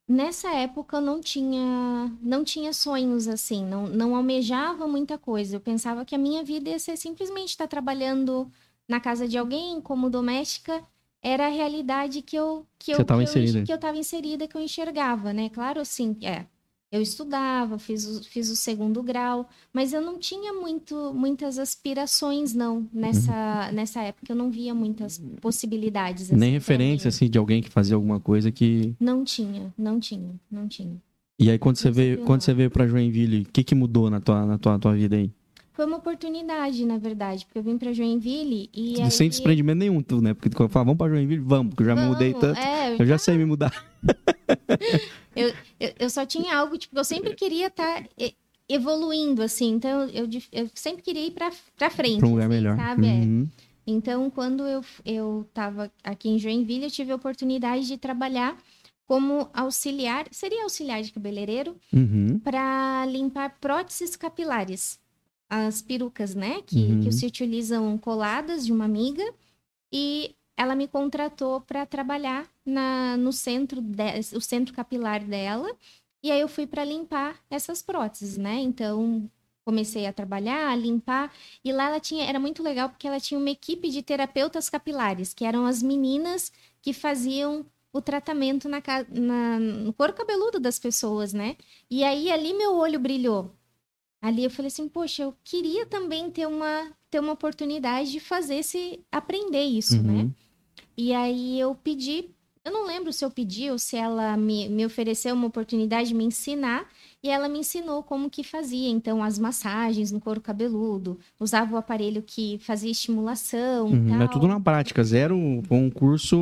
Nessa 0.07 0.51
época 0.51 0.99
eu 0.99 1.01
não 1.01 1.23
tinha, 1.23 2.13
não 2.21 2.45
tinha 2.45 2.75
sonhos 2.75 3.29
assim, 3.29 3.65
não, 3.65 3.87
não 3.87 4.15
almejava 4.15 4.87
muita 4.87 5.17
coisa. 5.17 5.57
Eu 5.57 5.61
pensava 5.61 6.05
que 6.05 6.15
a 6.15 6.19
minha 6.19 6.45
vida 6.45 6.69
ia 6.69 6.79
ser 6.79 6.99
simplesmente 6.99 7.51
estar 7.51 7.67
trabalhando 7.67 8.51
na 8.91 9.01
casa 9.01 9.27
de 9.27 9.39
alguém 9.39 9.81
como 9.81 10.11
doméstica. 10.11 10.83
Era 11.23 11.47
a 11.47 11.51
realidade 11.51 12.23
que 12.23 12.37
eu 12.37 12.67
que 12.79 12.91
eu 12.93 12.97
Você 12.97 13.05
tava 13.05 13.25
que 13.25 13.39
eu, 13.39 13.65
que 13.65 13.73
eu 13.73 13.77
estava 13.77 13.97
inserida, 13.97 14.49
que 14.49 14.57
eu 14.57 14.61
enxergava, 14.61 15.33
né? 15.33 15.49
Claro, 15.51 15.81
assim, 15.81 16.17
é. 16.23 16.47
Eu 16.91 17.01
estudava, 17.01 17.79
fiz 17.79 18.05
o, 18.05 18.25
fiz 18.25 18.51
o 18.51 18.57
segundo 18.57 19.01
grau, 19.01 19.49
mas 19.73 19.93
eu 19.93 20.01
não 20.01 20.19
tinha 20.19 20.53
muito, 20.53 21.15
muitas 21.15 21.57
aspirações, 21.57 22.53
não. 22.53 22.89
Nessa, 22.93 23.71
nessa 23.73 24.03
época 24.03 24.33
eu 24.33 24.37
não 24.37 24.51
via 24.51 24.75
muitas 24.75 25.23
possibilidades. 25.41 26.25
assim, 26.25 26.35
Uhum. 26.35 26.41
Nem 26.41 26.53
referência, 26.53 27.09
assim, 27.09 27.31
de 27.31 27.39
alguém 27.39 27.63
que 27.63 27.71
fazia 27.71 27.95
alguma 27.95 28.19
coisa 28.19 28.51
que. 28.51 28.97
Não 28.99 29.23
tinha, 29.23 29.73
não 29.79 30.01
tinha, 30.01 30.35
não 30.51 30.67
tinha. 30.67 31.01
E 31.39 31.49
aí, 31.49 31.59
quando 31.59 31.77
você 31.77 31.91
veio, 31.93 32.25
quando 32.25 32.41
você 32.41 32.53
veio 32.53 32.71
pra 32.71 32.89
Joinville, 32.89 33.43
o 33.43 33.53
que, 33.53 33.63
que 33.63 33.75
mudou 33.75 34.11
na 34.11 34.21
tua, 34.21 34.45
na 34.45 34.59
tua, 34.59 34.79
tua 34.79 34.95
vida 34.95 35.17
aí? 35.17 35.31
Foi 35.81 35.87
uma 35.87 35.97
oportunidade, 35.97 36.85
na 36.85 36.99
verdade, 36.99 37.47
porque 37.47 37.59
eu 37.59 37.63
vim 37.63 37.79
pra 37.79 37.91
Joinville 37.91 38.69
e 38.75 39.01
aí... 39.01 39.11
Sem 39.11 39.31
desprendimento 39.31 39.79
nenhum, 39.79 40.03
tu, 40.03 40.21
né? 40.21 40.35
Porque 40.35 40.51
quando 40.51 40.69
eu 40.69 40.69
falo, 40.69 40.85
vamos 40.85 40.99
pra 40.99 41.09
Joinville, 41.09 41.41
vamos, 41.43 41.71
porque 41.71 41.85
eu 41.85 41.87
já 41.87 41.97
me 41.97 42.07
mudei 42.07 42.33
Vamos, 42.35 42.41
tanto. 42.49 42.59
É, 42.61 42.97
Eu 43.01 43.07
já 43.07 43.17
sei 43.17 43.39
me 43.39 43.47
mudar. 43.47 43.73
eu, 45.35 45.55
eu 45.99 46.11
só 46.11 46.27
tinha 46.27 46.55
algo, 46.55 46.77
tipo, 46.77 46.99
eu 46.99 47.03
sempre 47.03 47.35
queria 47.35 47.69
estar 47.69 48.05
evoluindo, 48.69 49.43
assim, 49.43 49.71
então 49.71 50.03
eu, 50.11 50.29
eu 50.53 50.69
sempre 50.75 51.01
queria 51.01 51.25
ir 51.25 51.31
pra, 51.31 51.51
pra 51.79 51.89
frente, 51.89 52.19
Pra 52.19 52.29
um 52.29 52.33
lugar 52.33 52.45
assim, 52.45 52.55
melhor. 52.57 52.77
sabe? 52.77 53.07
É. 53.07 53.13
Uhum. 53.13 53.49
Então, 53.87 54.29
quando 54.29 54.67
eu, 54.67 54.85
eu 55.07 55.49
tava 55.55 55.91
aqui 56.05 56.29
em 56.29 56.39
Joinville, 56.39 56.85
eu 56.85 56.91
tive 56.91 57.11
a 57.11 57.17
oportunidade 57.17 57.87
de 57.87 57.97
trabalhar 57.97 58.55
como 59.07 59.49
auxiliar, 59.55 60.27
seria 60.31 60.63
auxiliar 60.63 61.01
de 61.03 61.11
cabeleireiro, 61.11 61.75
Uhum. 61.91 62.39
para 62.45 63.07
limpar 63.07 63.57
próteses 63.59 64.15
capilares. 64.15 65.00
As 65.51 65.83
perucas, 65.83 66.35
né? 66.35 66.63
Que, 66.63 66.79
Uhum. 66.79 67.01
que 67.01 67.11
se 67.13 67.27
utilizam 67.27 67.99
coladas 67.99 68.65
de 68.65 68.73
uma 68.73 68.85
amiga. 68.85 69.25
E 69.93 70.35
ela 70.57 70.75
me 70.77 70.87
contratou 70.87 71.61
para 71.61 71.85
trabalhar 71.87 72.49
na, 72.65 73.17
no 73.17 73.33
centro, 73.33 73.81
de, 73.81 74.37
o 74.37 74.41
centro 74.41 74.73
capilar 74.73 75.25
dela. 75.25 75.69
E 76.23 76.31
aí 76.31 76.41
eu 76.41 76.49
fui 76.49 76.67
para 76.67 76.85
limpar 76.85 77.41
essas 77.51 77.83
próteses, 77.83 78.37
né? 78.37 78.61
Então 78.61 79.29
comecei 79.65 80.07
a 80.07 80.13
trabalhar, 80.13 80.69
a 80.71 80.77
limpar. 80.77 81.33
E 81.65 81.73
lá 81.73 81.89
ela 81.89 82.01
tinha, 82.01 82.25
era 82.25 82.39
muito 82.39 82.63
legal 82.63 82.89
porque 82.89 83.09
ela 83.09 83.19
tinha 83.21 83.39
uma 83.41 83.51
equipe 83.51 83.89
de 83.91 84.03
terapeutas 84.03 84.69
capilares, 84.69 85.35
que 85.35 85.45
eram 85.45 85.67
as 85.67 85.83
meninas 85.83 86.53
que 86.83 86.93
faziam 86.93 87.65
o 87.93 88.01
tratamento 88.01 88.69
na, 88.69 88.81
na- 89.11 89.59
no 89.59 89.93
couro 89.93 90.13
cabeludo 90.13 90.61
das 90.61 90.79
pessoas, 90.79 91.33
né? 91.33 91.57
E 91.91 92.05
aí 92.05 92.31
ali 92.31 92.55
meu 92.55 92.77
olho 92.77 93.01
brilhou. 93.01 93.51
Ali 94.23 94.45
eu 94.45 94.51
falei 94.51 94.69
assim, 94.69 94.89
poxa, 94.89 95.23
eu 95.23 95.35
queria 95.43 95.87
também 95.87 96.31
ter 96.31 96.47
uma 96.47 96.89
ter 97.11 97.19
uma 97.21 97.33
oportunidade 97.33 98.13
de 98.13 98.21
fazer 98.21 98.57
esse 98.57 99.01
aprender 99.11 99.65
isso, 99.65 99.97
Uhum. 99.97 100.03
né? 100.03 100.31
E 100.97 101.13
aí 101.13 101.59
eu 101.59 101.75
pedi, 101.75 102.27
eu 102.65 102.71
não 102.71 102.87
lembro 102.87 103.13
se 103.13 103.25
eu 103.25 103.31
pedi 103.31 103.69
ou 103.71 103.79
se 103.79 103.97
ela 103.97 104.37
me, 104.37 104.69
me 104.69 104.87
ofereceu 104.87 105.35
uma 105.35 105.47
oportunidade 105.49 106.11
de 106.11 106.15
me 106.15 106.23
ensinar, 106.25 106.87
e 107.23 107.29
ela 107.29 107.49
me 107.49 107.59
ensinou 107.59 108.03
como 108.03 108.31
que 108.31 108.45
fazia, 108.45 108.89
então 108.89 109.23
as 109.25 109.39
massagens 109.41 110.13
no 110.13 110.21
couro 110.21 110.41
cabeludo, 110.41 111.19
usava 111.41 111.75
o 111.75 111.79
aparelho 111.79 112.23
que 112.23 112.59
fazia 112.61 112.91
estimulação, 112.93 113.87
Uhum. 113.89 114.23
É 114.23 114.29
tudo 114.29 114.47
na 114.47 114.61
prática, 114.61 115.03
zero 115.03 115.37
um 115.37 115.91
curso. 115.91 116.37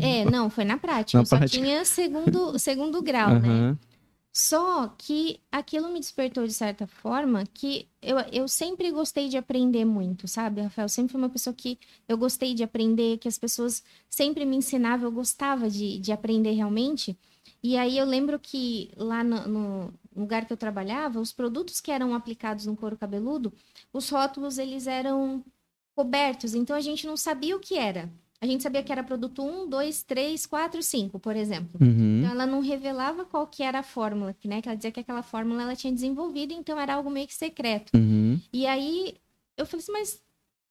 É, 0.00 0.24
não, 0.24 0.48
foi 0.48 0.64
na 0.64 0.78
prática. 0.78 1.18
Na 1.18 1.24
só 1.26 1.36
prática. 1.36 1.62
tinha 1.62 1.84
segundo, 1.84 2.58
segundo 2.58 3.02
grau, 3.02 3.38
né? 3.38 3.76
Só 4.38 4.88
que 4.98 5.40
aquilo 5.50 5.88
me 5.88 5.98
despertou 5.98 6.46
de 6.46 6.52
certa 6.52 6.86
forma 6.86 7.46
que 7.54 7.88
eu, 8.02 8.18
eu 8.30 8.46
sempre 8.46 8.90
gostei 8.90 9.30
de 9.30 9.38
aprender 9.38 9.86
muito, 9.86 10.28
sabe, 10.28 10.60
Rafael? 10.60 10.90
Sempre 10.90 11.12
fui 11.12 11.20
uma 11.22 11.30
pessoa 11.30 11.54
que 11.54 11.78
eu 12.06 12.18
gostei 12.18 12.52
de 12.52 12.62
aprender, 12.62 13.16
que 13.16 13.28
as 13.28 13.38
pessoas 13.38 13.82
sempre 14.10 14.44
me 14.44 14.56
ensinavam, 14.56 15.06
eu 15.06 15.12
gostava 15.12 15.70
de, 15.70 15.98
de 15.98 16.12
aprender 16.12 16.50
realmente. 16.52 17.18
E 17.62 17.78
aí 17.78 17.96
eu 17.96 18.04
lembro 18.04 18.38
que 18.38 18.90
lá 18.98 19.24
no, 19.24 19.48
no 19.48 19.94
lugar 20.14 20.44
que 20.44 20.52
eu 20.52 20.56
trabalhava, 20.58 21.18
os 21.18 21.32
produtos 21.32 21.80
que 21.80 21.90
eram 21.90 22.14
aplicados 22.14 22.66
no 22.66 22.76
couro 22.76 22.98
cabeludo, 22.98 23.54
os 23.90 24.10
rótulos 24.10 24.58
eles 24.58 24.86
eram 24.86 25.42
cobertos, 25.94 26.54
então 26.54 26.76
a 26.76 26.80
gente 26.82 27.06
não 27.06 27.16
sabia 27.16 27.56
o 27.56 27.60
que 27.60 27.78
era. 27.78 28.12
A 28.46 28.50
gente 28.50 28.62
sabia 28.62 28.82
que 28.82 28.92
era 28.92 29.02
produto 29.02 29.42
1, 29.42 29.68
2, 29.68 30.02
3, 30.04 30.46
4, 30.46 30.82
5, 30.82 31.18
por 31.18 31.34
exemplo. 31.34 31.78
Uhum. 31.80 32.20
Então 32.20 32.30
ela 32.30 32.46
não 32.46 32.60
revelava 32.60 33.24
qual 33.24 33.46
que 33.46 33.62
era 33.62 33.80
a 33.80 33.82
fórmula, 33.82 34.34
né? 34.44 34.62
Que 34.62 34.68
ela 34.68 34.76
dizia 34.76 34.92
que 34.92 35.00
aquela 35.00 35.22
fórmula 35.22 35.62
ela 35.62 35.74
tinha 35.74 35.92
desenvolvido, 35.92 36.52
então 36.54 36.78
era 36.78 36.94
algo 36.94 37.10
meio 37.10 37.26
que 37.26 37.34
secreto. 37.34 37.96
Uhum. 37.96 38.40
E 38.52 38.66
aí 38.66 39.14
eu 39.56 39.66
falei 39.66 39.82
assim, 39.82 39.92
mas, 39.92 40.22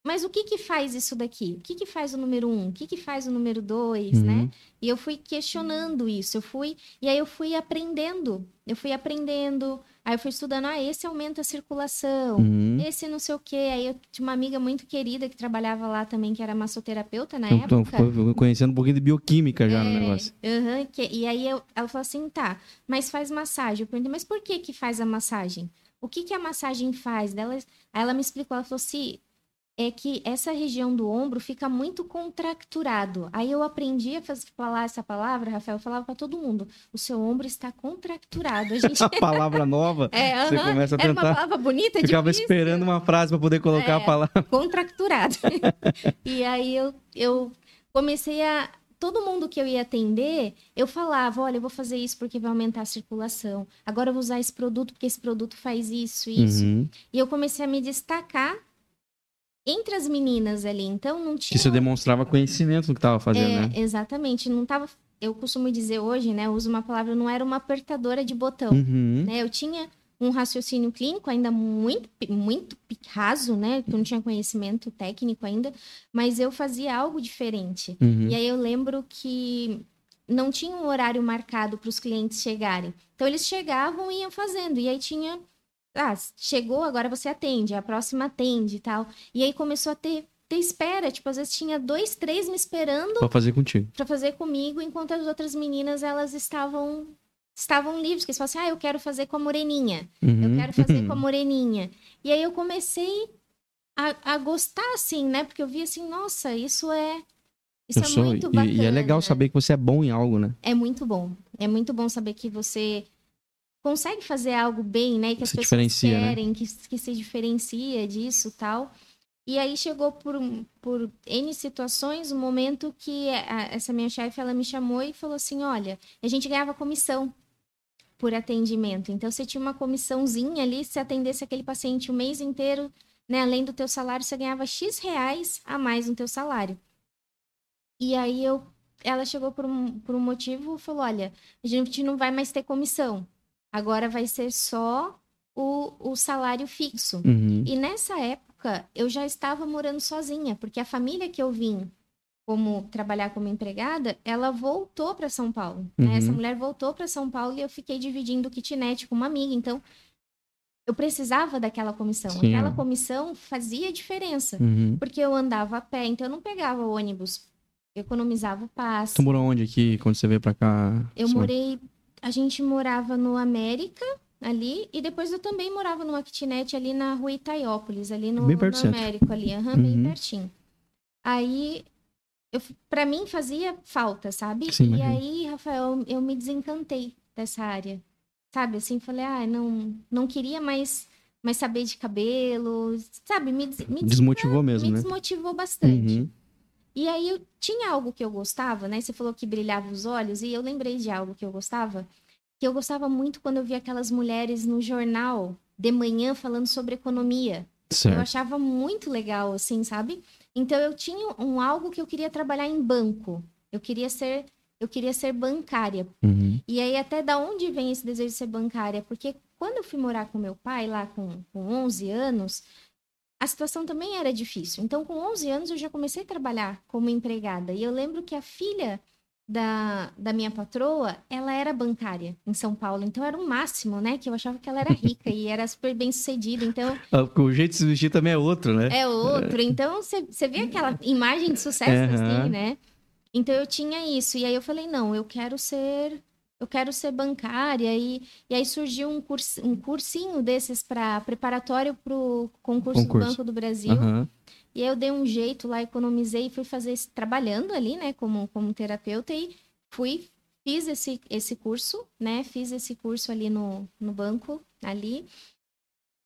mas 0.04 0.24
o 0.24 0.30
que 0.30 0.44
que 0.44 0.56
faz 0.58 0.94
isso 0.94 1.14
daqui? 1.14 1.56
O 1.58 1.60
que 1.60 1.74
que 1.74 1.84
faz 1.86 2.14
o 2.14 2.16
número 2.16 2.48
1? 2.48 2.68
O 2.68 2.72
que 2.72 2.86
que 2.86 2.96
faz 2.96 3.26
o 3.26 3.30
número 3.30 3.60
2, 3.60 4.18
Uhum. 4.18 4.24
né? 4.24 4.50
E 4.80 4.88
eu 4.88 4.96
fui 4.96 5.16
questionando 5.16 6.08
isso, 6.08 6.36
eu 6.36 6.42
fui, 6.42 6.76
e 7.02 7.08
aí 7.08 7.18
eu 7.18 7.26
fui 7.26 7.54
aprendendo. 7.54 8.48
Eu 8.66 8.74
fui 8.76 8.92
aprendendo, 8.92 9.80
aí 10.06 10.14
eu 10.14 10.18
fui 10.20 10.28
estudando, 10.30 10.66
ah, 10.66 10.80
esse 10.80 11.04
aumenta 11.06 11.40
a 11.40 11.44
circulação. 11.44 12.38
Uhum. 12.38 12.78
Esse 12.86 13.08
não 13.08 13.18
sei 13.18 13.34
o 13.34 13.38
quê. 13.38 13.56
Aí 13.56 13.86
eu 13.88 13.96
tinha 14.12 14.24
uma 14.24 14.32
amiga 14.32 14.58
muito 14.60 14.86
querida 14.86 15.28
que 15.28 15.36
trabalhava 15.36 15.86
lá 15.88 16.04
também, 16.06 16.32
que 16.32 16.42
era 16.42 16.54
massoterapeuta 16.54 17.38
na 17.38 17.50
Então, 17.50 17.80
época. 17.80 17.96
foi 17.98 18.34
conhecendo 18.34 18.70
um 18.70 18.74
pouquinho 18.74 18.94
de 18.94 19.00
bioquímica 19.00 19.68
já 19.68 19.82
no 19.82 19.90
É, 19.90 20.00
negócio. 20.00 20.32
aham, 20.44 20.86
que- 20.86 21.08
e 21.10 21.26
aí 21.26 21.48
eu- 21.48 21.60
ela 21.74 21.88
falou 21.88 22.02
assim, 22.02 22.28
tá, 22.30 22.60
mas 22.86 23.10
faz 23.10 23.30
massagem. 23.30 23.82
Eu 23.82 23.86
perguntei, 23.88 24.10
mas 24.12 24.22
por 24.24 24.40
que 24.40 24.60
que 24.60 24.72
faz 24.72 25.00
a 25.00 25.04
massagem? 25.06 25.68
O 26.00 26.08
que 26.08 26.22
que 26.22 26.32
a 26.34 26.38
massagem 26.38 26.92
faz? 26.92 27.34
Dela, 27.34 27.54
aí 27.54 28.02
ela 28.02 28.14
me 28.14 28.20
explicou, 28.20 28.54
ela 28.54 28.64
falou 28.64 28.76
assim, 28.76 29.18
é 29.78 29.90
que 29.90 30.22
essa 30.24 30.52
região 30.52 30.94
do 30.96 31.08
ombro 31.08 31.38
fica 31.38 31.68
muito 31.68 32.02
contracturado. 32.04 33.28
Aí 33.32 33.50
eu 33.52 33.62
aprendi 33.62 34.16
a 34.16 34.22
falar 34.56 34.84
essa 34.84 35.02
palavra, 35.02 35.50
Rafael, 35.50 35.76
eu 35.76 35.80
falava 35.82 36.04
pra 36.06 36.14
todo 36.14 36.38
mundo, 36.38 36.66
o 36.92 36.98
seu 36.98 37.20
ombro 37.20 37.46
está 37.46 37.70
contracturado. 37.70 38.72
A 38.72 38.78
gente... 38.78 39.02
A 39.04 39.08
palavra 39.10 39.66
nova, 39.66 40.08
É, 40.16 40.46
você 40.48 40.56
aham, 40.56 40.70
começa 40.72 40.96
a 40.96 40.98
era 41.02 41.12
uma 41.12 41.20
tentar. 41.20 41.34
palavra 41.34 41.56
bonita, 41.58 42.00
Ficava 42.00 42.30
difícil 42.30 42.44
esperando 42.44 42.82
uma 42.82 43.00
frase 43.00 43.30
para 43.30 43.38
poder 43.38 43.60
colocar 43.60 43.96
a 43.98 44.00
É. 44.00 44.04
palavra. 44.04 44.42
contracturado. 44.48 45.36
e 46.24 46.42
aí 46.44 46.74
eu, 46.76 46.94
eu 47.14 47.52
comecei 47.92 48.42
a. 48.42 48.70
Todo 48.98 49.20
mundo 49.26 49.46
que 49.46 49.60
eu 49.60 49.66
ia 49.66 49.82
atender, 49.82 50.54
eu 50.74 50.86
falava: 50.86 51.42
olha, 51.42 51.58
eu 51.58 51.60
vou 51.60 51.68
fazer 51.68 51.98
isso 51.98 52.16
porque 52.18 52.38
vai 52.38 52.50
aumentar 52.50 52.80
a 52.80 52.84
circulação. 52.86 53.66
Agora 53.84 54.08
eu 54.08 54.14
vou 54.14 54.20
usar 54.20 54.40
esse 54.40 54.52
produto 54.52 54.94
porque 54.94 55.04
esse 55.04 55.20
produto 55.20 55.54
faz 55.54 55.90
isso, 55.90 56.30
isso. 56.30 56.64
Uhum. 56.64 56.88
E 57.12 57.18
eu 57.18 57.26
comecei 57.26 57.62
a 57.62 57.68
me 57.68 57.82
destacar 57.82 58.56
entre 59.66 59.94
as 59.94 60.08
meninas 60.08 60.64
ali. 60.64 60.84
Então 60.84 61.18
não 61.24 61.36
tinha. 61.36 61.56
Que 61.56 61.58
você 61.58 61.70
demonstrava 61.70 62.24
conhecimento 62.24 62.88
no 62.88 62.94
que 62.94 63.00
tava 63.00 63.18
fazendo, 63.18 63.50
É, 63.50 63.60
né? 63.66 63.72
Exatamente. 63.74 64.48
Não 64.48 64.64
tava. 64.64 64.88
Eu 65.20 65.34
costumo 65.34 65.70
dizer 65.72 65.98
hoje, 65.98 66.32
né? 66.32 66.46
Eu 66.46 66.52
uso 66.52 66.68
uma 66.68 66.82
palavra, 66.82 67.14
não 67.14 67.28
era 67.28 67.42
uma 67.44 67.56
apertadora 67.56 68.24
de 68.24 68.34
botão 68.34 68.70
Uhum. 68.72 69.24
né? 69.26 69.42
Eu 69.42 69.48
tinha 69.50 69.88
um 70.20 70.30
raciocínio 70.30 70.90
clínico 70.92 71.28
ainda 71.28 71.50
muito, 71.50 72.08
muito 72.28 72.76
raso, 73.08 73.56
né? 73.56 73.82
Que 73.82 73.92
eu 73.92 73.96
não 73.98 74.04
tinha 74.04 74.20
conhecimento 74.22 74.90
técnico 74.90 75.44
ainda, 75.44 75.72
mas 76.12 76.38
eu 76.38 76.50
fazia 76.50 76.96
algo 76.96 77.20
diferente. 77.20 77.96
Uhum. 78.00 78.28
E 78.30 78.34
aí 78.34 78.46
eu 78.46 78.56
lembro 78.56 79.04
que 79.08 79.80
não 80.28 80.50
tinha 80.50 80.74
um 80.74 80.86
horário 80.86 81.22
marcado 81.22 81.76
para 81.78 81.88
os 81.88 81.98
clientes 81.98 82.40
chegarem. 82.42 82.92
Então 83.14 83.26
eles 83.26 83.46
chegavam 83.46 84.10
e 84.10 84.20
iam 84.20 84.30
fazendo. 84.30 84.78
E 84.78 84.88
aí 84.88 84.98
tinha. 84.98 85.38
Ah, 85.96 86.14
chegou, 86.36 86.82
agora 86.84 87.08
você 87.08 87.28
atende, 87.28 87.74
a 87.74 87.82
próxima 87.82 88.26
atende 88.26 88.76
e 88.76 88.80
tal. 88.80 89.06
E 89.34 89.42
aí 89.42 89.52
começou 89.52 89.92
a 89.92 89.94
ter, 89.96 90.26
ter 90.48 90.56
espera. 90.56 91.10
Tipo, 91.10 91.28
às 91.28 91.36
vezes 91.36 91.52
tinha 91.56 91.78
dois, 91.78 92.14
três 92.14 92.48
me 92.48 92.54
esperando 92.56 93.18
Pra 93.18 93.28
fazer 93.28 93.52
contigo. 93.52 93.88
para 93.96 94.06
fazer 94.06 94.32
comigo, 94.32 94.80
enquanto 94.80 95.12
as 95.12 95.26
outras 95.26 95.54
meninas 95.54 96.02
elas 96.02 96.34
estavam 96.34 97.06
estavam 97.54 98.00
livres, 98.00 98.24
que 98.24 98.30
eles 98.30 98.38
falavam 98.38 98.60
assim: 98.60 98.68
"Ah, 98.68 98.70
eu 98.70 98.76
quero 98.76 99.00
fazer 99.00 99.26
com 99.26 99.36
a 99.36 99.38
moreninha. 99.38 100.08
Uhum. 100.22 100.42
Eu 100.52 100.56
quero 100.60 100.72
fazer 100.74 101.06
com 101.06 101.12
a 101.12 101.16
moreninha". 101.16 101.90
E 102.22 102.30
aí 102.30 102.42
eu 102.42 102.52
comecei 102.52 103.30
a, 103.96 104.34
a 104.34 104.38
gostar 104.38 104.84
assim, 104.94 105.24
né? 105.26 105.44
Porque 105.44 105.62
eu 105.62 105.66
vi 105.68 105.82
assim, 105.82 106.06
nossa, 106.08 106.54
isso 106.54 106.92
é 106.92 107.22
isso 107.88 108.00
Eu 108.00 108.02
é 108.02 108.06
sou- 108.08 108.24
muito 108.24 108.46
e- 108.48 108.50
bacana. 108.50 108.72
E, 108.82 108.84
é 108.84 108.90
legal 108.90 109.22
saber 109.22 109.48
que 109.48 109.54
você 109.54 109.72
é 109.72 109.76
bom 109.76 110.02
em 110.04 110.10
algo, 110.10 110.38
né? 110.38 110.54
É 110.62 110.74
muito 110.74 111.06
bom. 111.06 111.30
É 111.58 111.66
muito 111.68 111.92
bom 111.94 112.08
saber 112.08 112.34
que 112.34 112.50
você 112.50 113.04
consegue 113.86 114.20
fazer 114.20 114.52
algo 114.52 114.82
bem, 114.82 115.16
né? 115.16 115.36
Que 115.36 115.44
as 115.44 115.50
Se 115.50 115.56
pessoas 115.58 115.68
né? 116.02 116.10
querem, 116.10 116.52
que, 116.52 116.66
que 116.88 116.98
se 116.98 117.14
diferencia 117.14 118.08
disso 118.08 118.50
tal. 118.50 118.92
E 119.46 119.60
aí 119.60 119.76
chegou 119.76 120.10
por, 120.10 120.34
por 120.80 121.08
N 121.24 121.54
situações 121.54 122.32
um 122.32 122.38
momento 122.38 122.92
que 122.98 123.28
a- 123.30 123.68
essa 123.70 123.92
minha 123.92 124.08
chefe 124.08 124.40
ela 124.40 124.52
me 124.52 124.64
chamou 124.64 125.00
e 125.02 125.12
falou 125.12 125.36
assim: 125.36 125.62
olha, 125.62 126.00
a 126.20 126.26
gente 126.26 126.48
ganhava 126.48 126.74
comissão 126.74 127.32
por 128.18 128.34
atendimento. 128.34 129.12
Então 129.12 129.30
você 129.30 129.46
tinha 129.46 129.60
uma 129.60 129.72
comissãozinha 129.72 130.64
ali, 130.64 130.84
se 130.84 130.98
atendesse 130.98 131.44
aquele 131.44 131.62
paciente 131.62 132.10
o 132.10 132.14
mês 132.14 132.40
inteiro, 132.40 132.92
né? 133.28 133.42
Além 133.42 133.64
do 133.64 133.72
teu 133.72 133.86
salário, 133.86 134.24
você 134.24 134.36
ganhava 134.36 134.66
X 134.66 134.98
reais 134.98 135.60
a 135.64 135.78
mais 135.78 136.08
no 136.08 136.16
teu 136.16 136.26
salário. 136.26 136.76
E 138.00 138.16
aí 138.16 138.44
eu, 138.44 138.66
ela 139.04 139.24
chegou 139.24 139.52
por 139.52 139.64
um, 139.64 140.00
por 140.00 140.16
um 140.16 140.20
motivo 140.20 140.74
e 140.74 140.78
falou: 140.80 141.02
olha, 141.02 141.32
a 141.62 141.68
gente 141.68 142.02
não 142.02 142.16
vai 142.16 142.32
mais 142.32 142.50
ter 142.50 142.64
comissão. 142.64 143.24
Agora 143.76 144.08
vai 144.08 144.26
ser 144.26 144.50
só 144.52 145.18
o, 145.54 145.92
o 146.10 146.16
salário 146.16 146.66
fixo. 146.66 147.18
Uhum. 147.24 147.62
E 147.66 147.76
nessa 147.76 148.18
época, 148.18 148.88
eu 148.94 149.08
já 149.08 149.24
estava 149.26 149.66
morando 149.66 150.00
sozinha, 150.00 150.54
porque 150.54 150.80
a 150.80 150.84
família 150.84 151.28
que 151.28 151.42
eu 151.42 151.50
vim 151.52 151.90
como 152.48 152.88
trabalhar 152.92 153.30
como 153.30 153.48
empregada, 153.48 154.16
ela 154.24 154.50
voltou 154.52 155.14
para 155.14 155.28
São 155.28 155.50
Paulo. 155.50 155.90
né? 155.98 156.06
Uhum. 156.06 156.12
Essa 156.16 156.32
mulher 156.32 156.54
voltou 156.56 156.94
para 156.94 157.08
São 157.08 157.28
Paulo 157.28 157.58
e 157.58 157.60
eu 157.60 157.68
fiquei 157.68 157.98
dividindo 157.98 158.48
o 158.48 158.50
kitnet 158.50 159.06
com 159.08 159.14
uma 159.16 159.26
amiga. 159.26 159.52
Então, 159.52 159.82
eu 160.86 160.94
precisava 160.94 161.58
daquela 161.58 161.92
comissão. 161.92 162.30
Sim, 162.30 162.54
Aquela 162.54 162.68
é. 162.68 162.72
comissão 162.72 163.34
fazia 163.34 163.92
diferença, 163.92 164.56
Uhum. 164.62 164.96
porque 164.98 165.20
eu 165.20 165.34
andava 165.34 165.76
a 165.78 165.80
pé, 165.80 166.06
então 166.06 166.26
eu 166.28 166.30
não 166.30 166.40
pegava 166.40 166.86
ônibus, 166.86 167.44
economizava 167.96 168.64
o 168.64 168.68
passe. 168.68 169.14
Tu 169.16 169.22
morou 169.22 169.42
onde 169.42 169.64
aqui 169.64 169.98
quando 169.98 170.14
você 170.14 170.28
veio 170.28 170.40
pra 170.40 170.54
cá? 170.54 171.04
Eu 171.16 171.26
Só- 171.28 171.34
morei. 171.38 171.80
A 172.26 172.30
gente 172.32 172.60
morava 172.60 173.16
no 173.16 173.36
América, 173.36 174.04
ali, 174.40 174.88
e 174.92 175.00
depois 175.00 175.30
eu 175.32 175.38
também 175.38 175.72
morava 175.72 176.04
numa 176.04 176.24
kitnet 176.24 176.74
ali 176.74 176.92
na 176.92 177.14
rua 177.14 177.30
Itaiópolis, 177.30 178.10
ali 178.10 178.32
no, 178.32 178.44
Bem 178.48 178.58
perto 178.58 178.82
no. 178.82 178.88
Américo, 178.88 179.32
ali, 179.32 179.46
bem 179.76 179.96
Uhum. 179.98 180.02
pertinho. 180.02 180.50
Aí, 181.22 181.84
eu, 182.52 182.60
pra 182.90 183.06
mim 183.06 183.28
fazia 183.28 183.76
falta, 183.84 184.32
sabe? 184.32 184.72
Sim, 184.72 184.96
e 184.96 185.02
aí, 185.02 185.46
Rafael, 185.46 186.02
eu 186.08 186.20
me 186.20 186.34
desencantei 186.34 187.14
dessa 187.36 187.62
área. 187.62 188.02
Sabe, 188.52 188.78
assim, 188.78 188.98
falei, 188.98 189.24
ah, 189.24 189.46
não, 189.46 189.94
não 190.10 190.26
queria 190.26 190.60
mais, 190.60 191.08
mais 191.40 191.56
saber 191.58 191.84
de 191.84 191.96
cabelo, 191.96 192.96
sabe? 193.24 193.52
Me, 193.52 193.66
me, 193.66 193.66
des- 193.66 193.86
Desmotivou 194.02 194.64
mesmo, 194.64 194.88
me 194.88 194.94
né? 194.94 195.00
desmotivou 195.00 195.54
bastante. 195.54 196.18
Uhum. 196.22 196.28
E 196.96 197.06
aí 197.06 197.28
eu 197.28 197.40
tinha 197.60 197.90
algo 197.90 198.10
que 198.10 198.24
eu 198.24 198.30
gostava, 198.30 198.88
né? 198.88 198.98
Você 199.02 199.12
falou 199.12 199.34
que 199.34 199.44
brilhava 199.44 199.90
os 199.92 200.06
olhos, 200.06 200.40
e 200.40 200.50
eu 200.50 200.62
lembrei 200.62 200.96
de 200.96 201.10
algo 201.10 201.34
que 201.34 201.44
eu 201.44 201.52
gostava. 201.52 202.08
Que 202.58 202.66
eu 202.66 202.72
gostava 202.72 203.06
muito 203.06 203.38
quando 203.42 203.58
eu 203.58 203.64
via 203.64 203.76
aquelas 203.76 204.10
mulheres 204.10 204.64
no 204.64 204.80
jornal 204.80 205.54
de 205.78 205.92
manhã 205.92 206.34
falando 206.34 206.66
sobre 206.66 206.94
economia. 206.94 207.66
Eu 207.90 207.96
Certo. 207.96 208.18
achava 208.18 208.58
muito 208.58 209.10
legal, 209.10 209.52
assim, 209.52 209.84
sabe? 209.84 210.22
Então 210.54 210.78
eu 210.78 210.94
tinha 210.94 211.34
um 211.38 211.60
algo 211.60 211.90
que 211.90 212.00
eu 212.00 212.06
queria 212.06 212.30
trabalhar 212.30 212.66
em 212.66 212.80
banco. 212.80 213.44
Eu 213.70 213.78
queria 213.78 214.08
ser, 214.08 214.46
eu 214.80 214.88
queria 214.88 215.12
ser 215.12 215.34
bancária. 215.34 216.06
Uhum. 216.22 216.58
E 216.66 216.80
aí 216.80 216.96
até 216.96 217.22
da 217.22 217.36
onde 217.38 217.70
vem 217.70 217.92
esse 217.92 218.04
desejo 218.04 218.30
de 218.30 218.34
ser 218.36 218.46
bancária? 218.46 219.02
Porque 219.06 219.36
quando 219.58 219.76
eu 219.76 219.84
fui 219.84 219.98
morar 219.98 220.26
com 220.26 220.38
meu 220.38 220.56
pai 220.56 220.86
lá 220.86 221.06
com, 221.06 221.42
com 221.52 221.60
11 221.60 222.10
anos, 222.10 222.62
a 223.38 223.46
situação 223.46 223.84
também 223.86 224.16
era 224.16 224.32
difícil. 224.32 224.82
Então 224.84 225.04
com 225.04 225.14
11 225.14 225.50
anos 225.50 225.70
eu 225.70 225.76
já 225.76 225.88
comecei 225.90 226.22
a 226.22 226.26
trabalhar 226.26 226.82
como 226.86 227.08
empregada. 227.10 227.72
E 227.72 227.82
eu 227.82 227.90
lembro 227.90 228.22
que 228.22 228.34
a 228.34 228.42
filha 228.42 229.00
da, 229.48 230.10
da 230.18 230.32
minha 230.32 230.50
patroa, 230.50 231.16
ela 231.30 231.52
era 231.52 231.72
bancária 231.72 232.36
em 232.46 232.52
São 232.52 232.74
Paulo. 232.74 233.04
Então 233.04 233.24
era 233.24 233.36
o 233.38 233.46
máximo, 233.46 234.00
né? 234.00 234.18
Que 234.18 234.28
eu 234.28 234.34
achava 234.34 234.58
que 234.58 234.68
ela 234.68 234.80
era 234.80 234.90
rica 234.90 235.30
e 235.30 235.46
era 235.46 235.66
super 235.68 235.94
bem 235.94 236.10
sucedida. 236.10 236.64
Então 236.64 236.96
Ah, 237.12 237.22
O 237.40 237.52
jeito 237.52 237.72
de 237.72 237.76
se 237.76 237.86
vestir 237.86 238.10
também 238.10 238.32
é 238.32 238.36
outro, 238.38 238.74
né? 238.74 238.88
é 238.90 239.06
outro. 239.06 239.60
Então, 239.60 240.02
você 240.02 240.48
vê 240.48 240.60
aquela 240.62 240.98
imagem 241.02 241.52
de 241.52 241.60
sucesso, 241.60 241.92
Aham. 241.92 242.14
assim, 242.14 242.50
né? 242.50 242.78
Então, 243.32 243.54
eu 243.54 243.66
tinha 243.66 244.04
isso. 244.18 244.36
E 244.38 244.44
aí, 244.44 244.54
eu 244.54 244.62
falei, 244.62 244.86
não, 244.86 245.14
eu 245.14 245.24
quero 245.24 245.58
ser... 245.58 246.22
Eu 246.58 246.66
quero 246.66 246.92
ser 246.92 247.10
bancária. 247.12 247.94
E, 247.96 248.22
e 248.48 248.54
aí, 248.54 248.64
surgiu 248.64 249.08
um, 249.10 249.20
curso, 249.20 249.60
um 249.66 249.76
cursinho 249.76 250.42
desses 250.42 250.82
para 250.82 251.20
preparatório 251.20 251.94
para 251.94 252.14
o 252.14 252.50
concurso, 252.62 253.02
Concurso. 253.02 253.26
do 253.26 253.30
Banco 253.30 253.44
do 253.44 253.52
Brasil. 253.52 253.92
Aham. 253.92 254.28
E 254.74 254.82
aí, 254.82 254.88
eu 254.88 254.96
dei 254.96 255.10
um 255.10 255.26
jeito 255.26 255.68
lá, 255.68 255.82
economizei 255.82 256.46
e 256.46 256.50
fui 256.50 256.64
fazer... 256.64 256.92
esse- 256.92 257.10
Trabalhando 257.10 257.72
ali, 257.72 257.96
né? 257.96 258.12
Como, 258.12 258.48
como 258.48 258.72
terapeuta. 258.74 259.34
E 259.34 259.54
fui 259.90 260.28
fiz 260.64 260.88
esse, 260.88 261.20
esse 261.30 261.54
curso, 261.54 262.06
né? 262.18 262.42
Fiz 262.42 262.72
esse 262.72 262.96
curso 262.96 263.30
ali 263.30 263.48
no, 263.48 263.88
no 264.00 264.12
banco, 264.12 264.60
ali, 264.82 265.24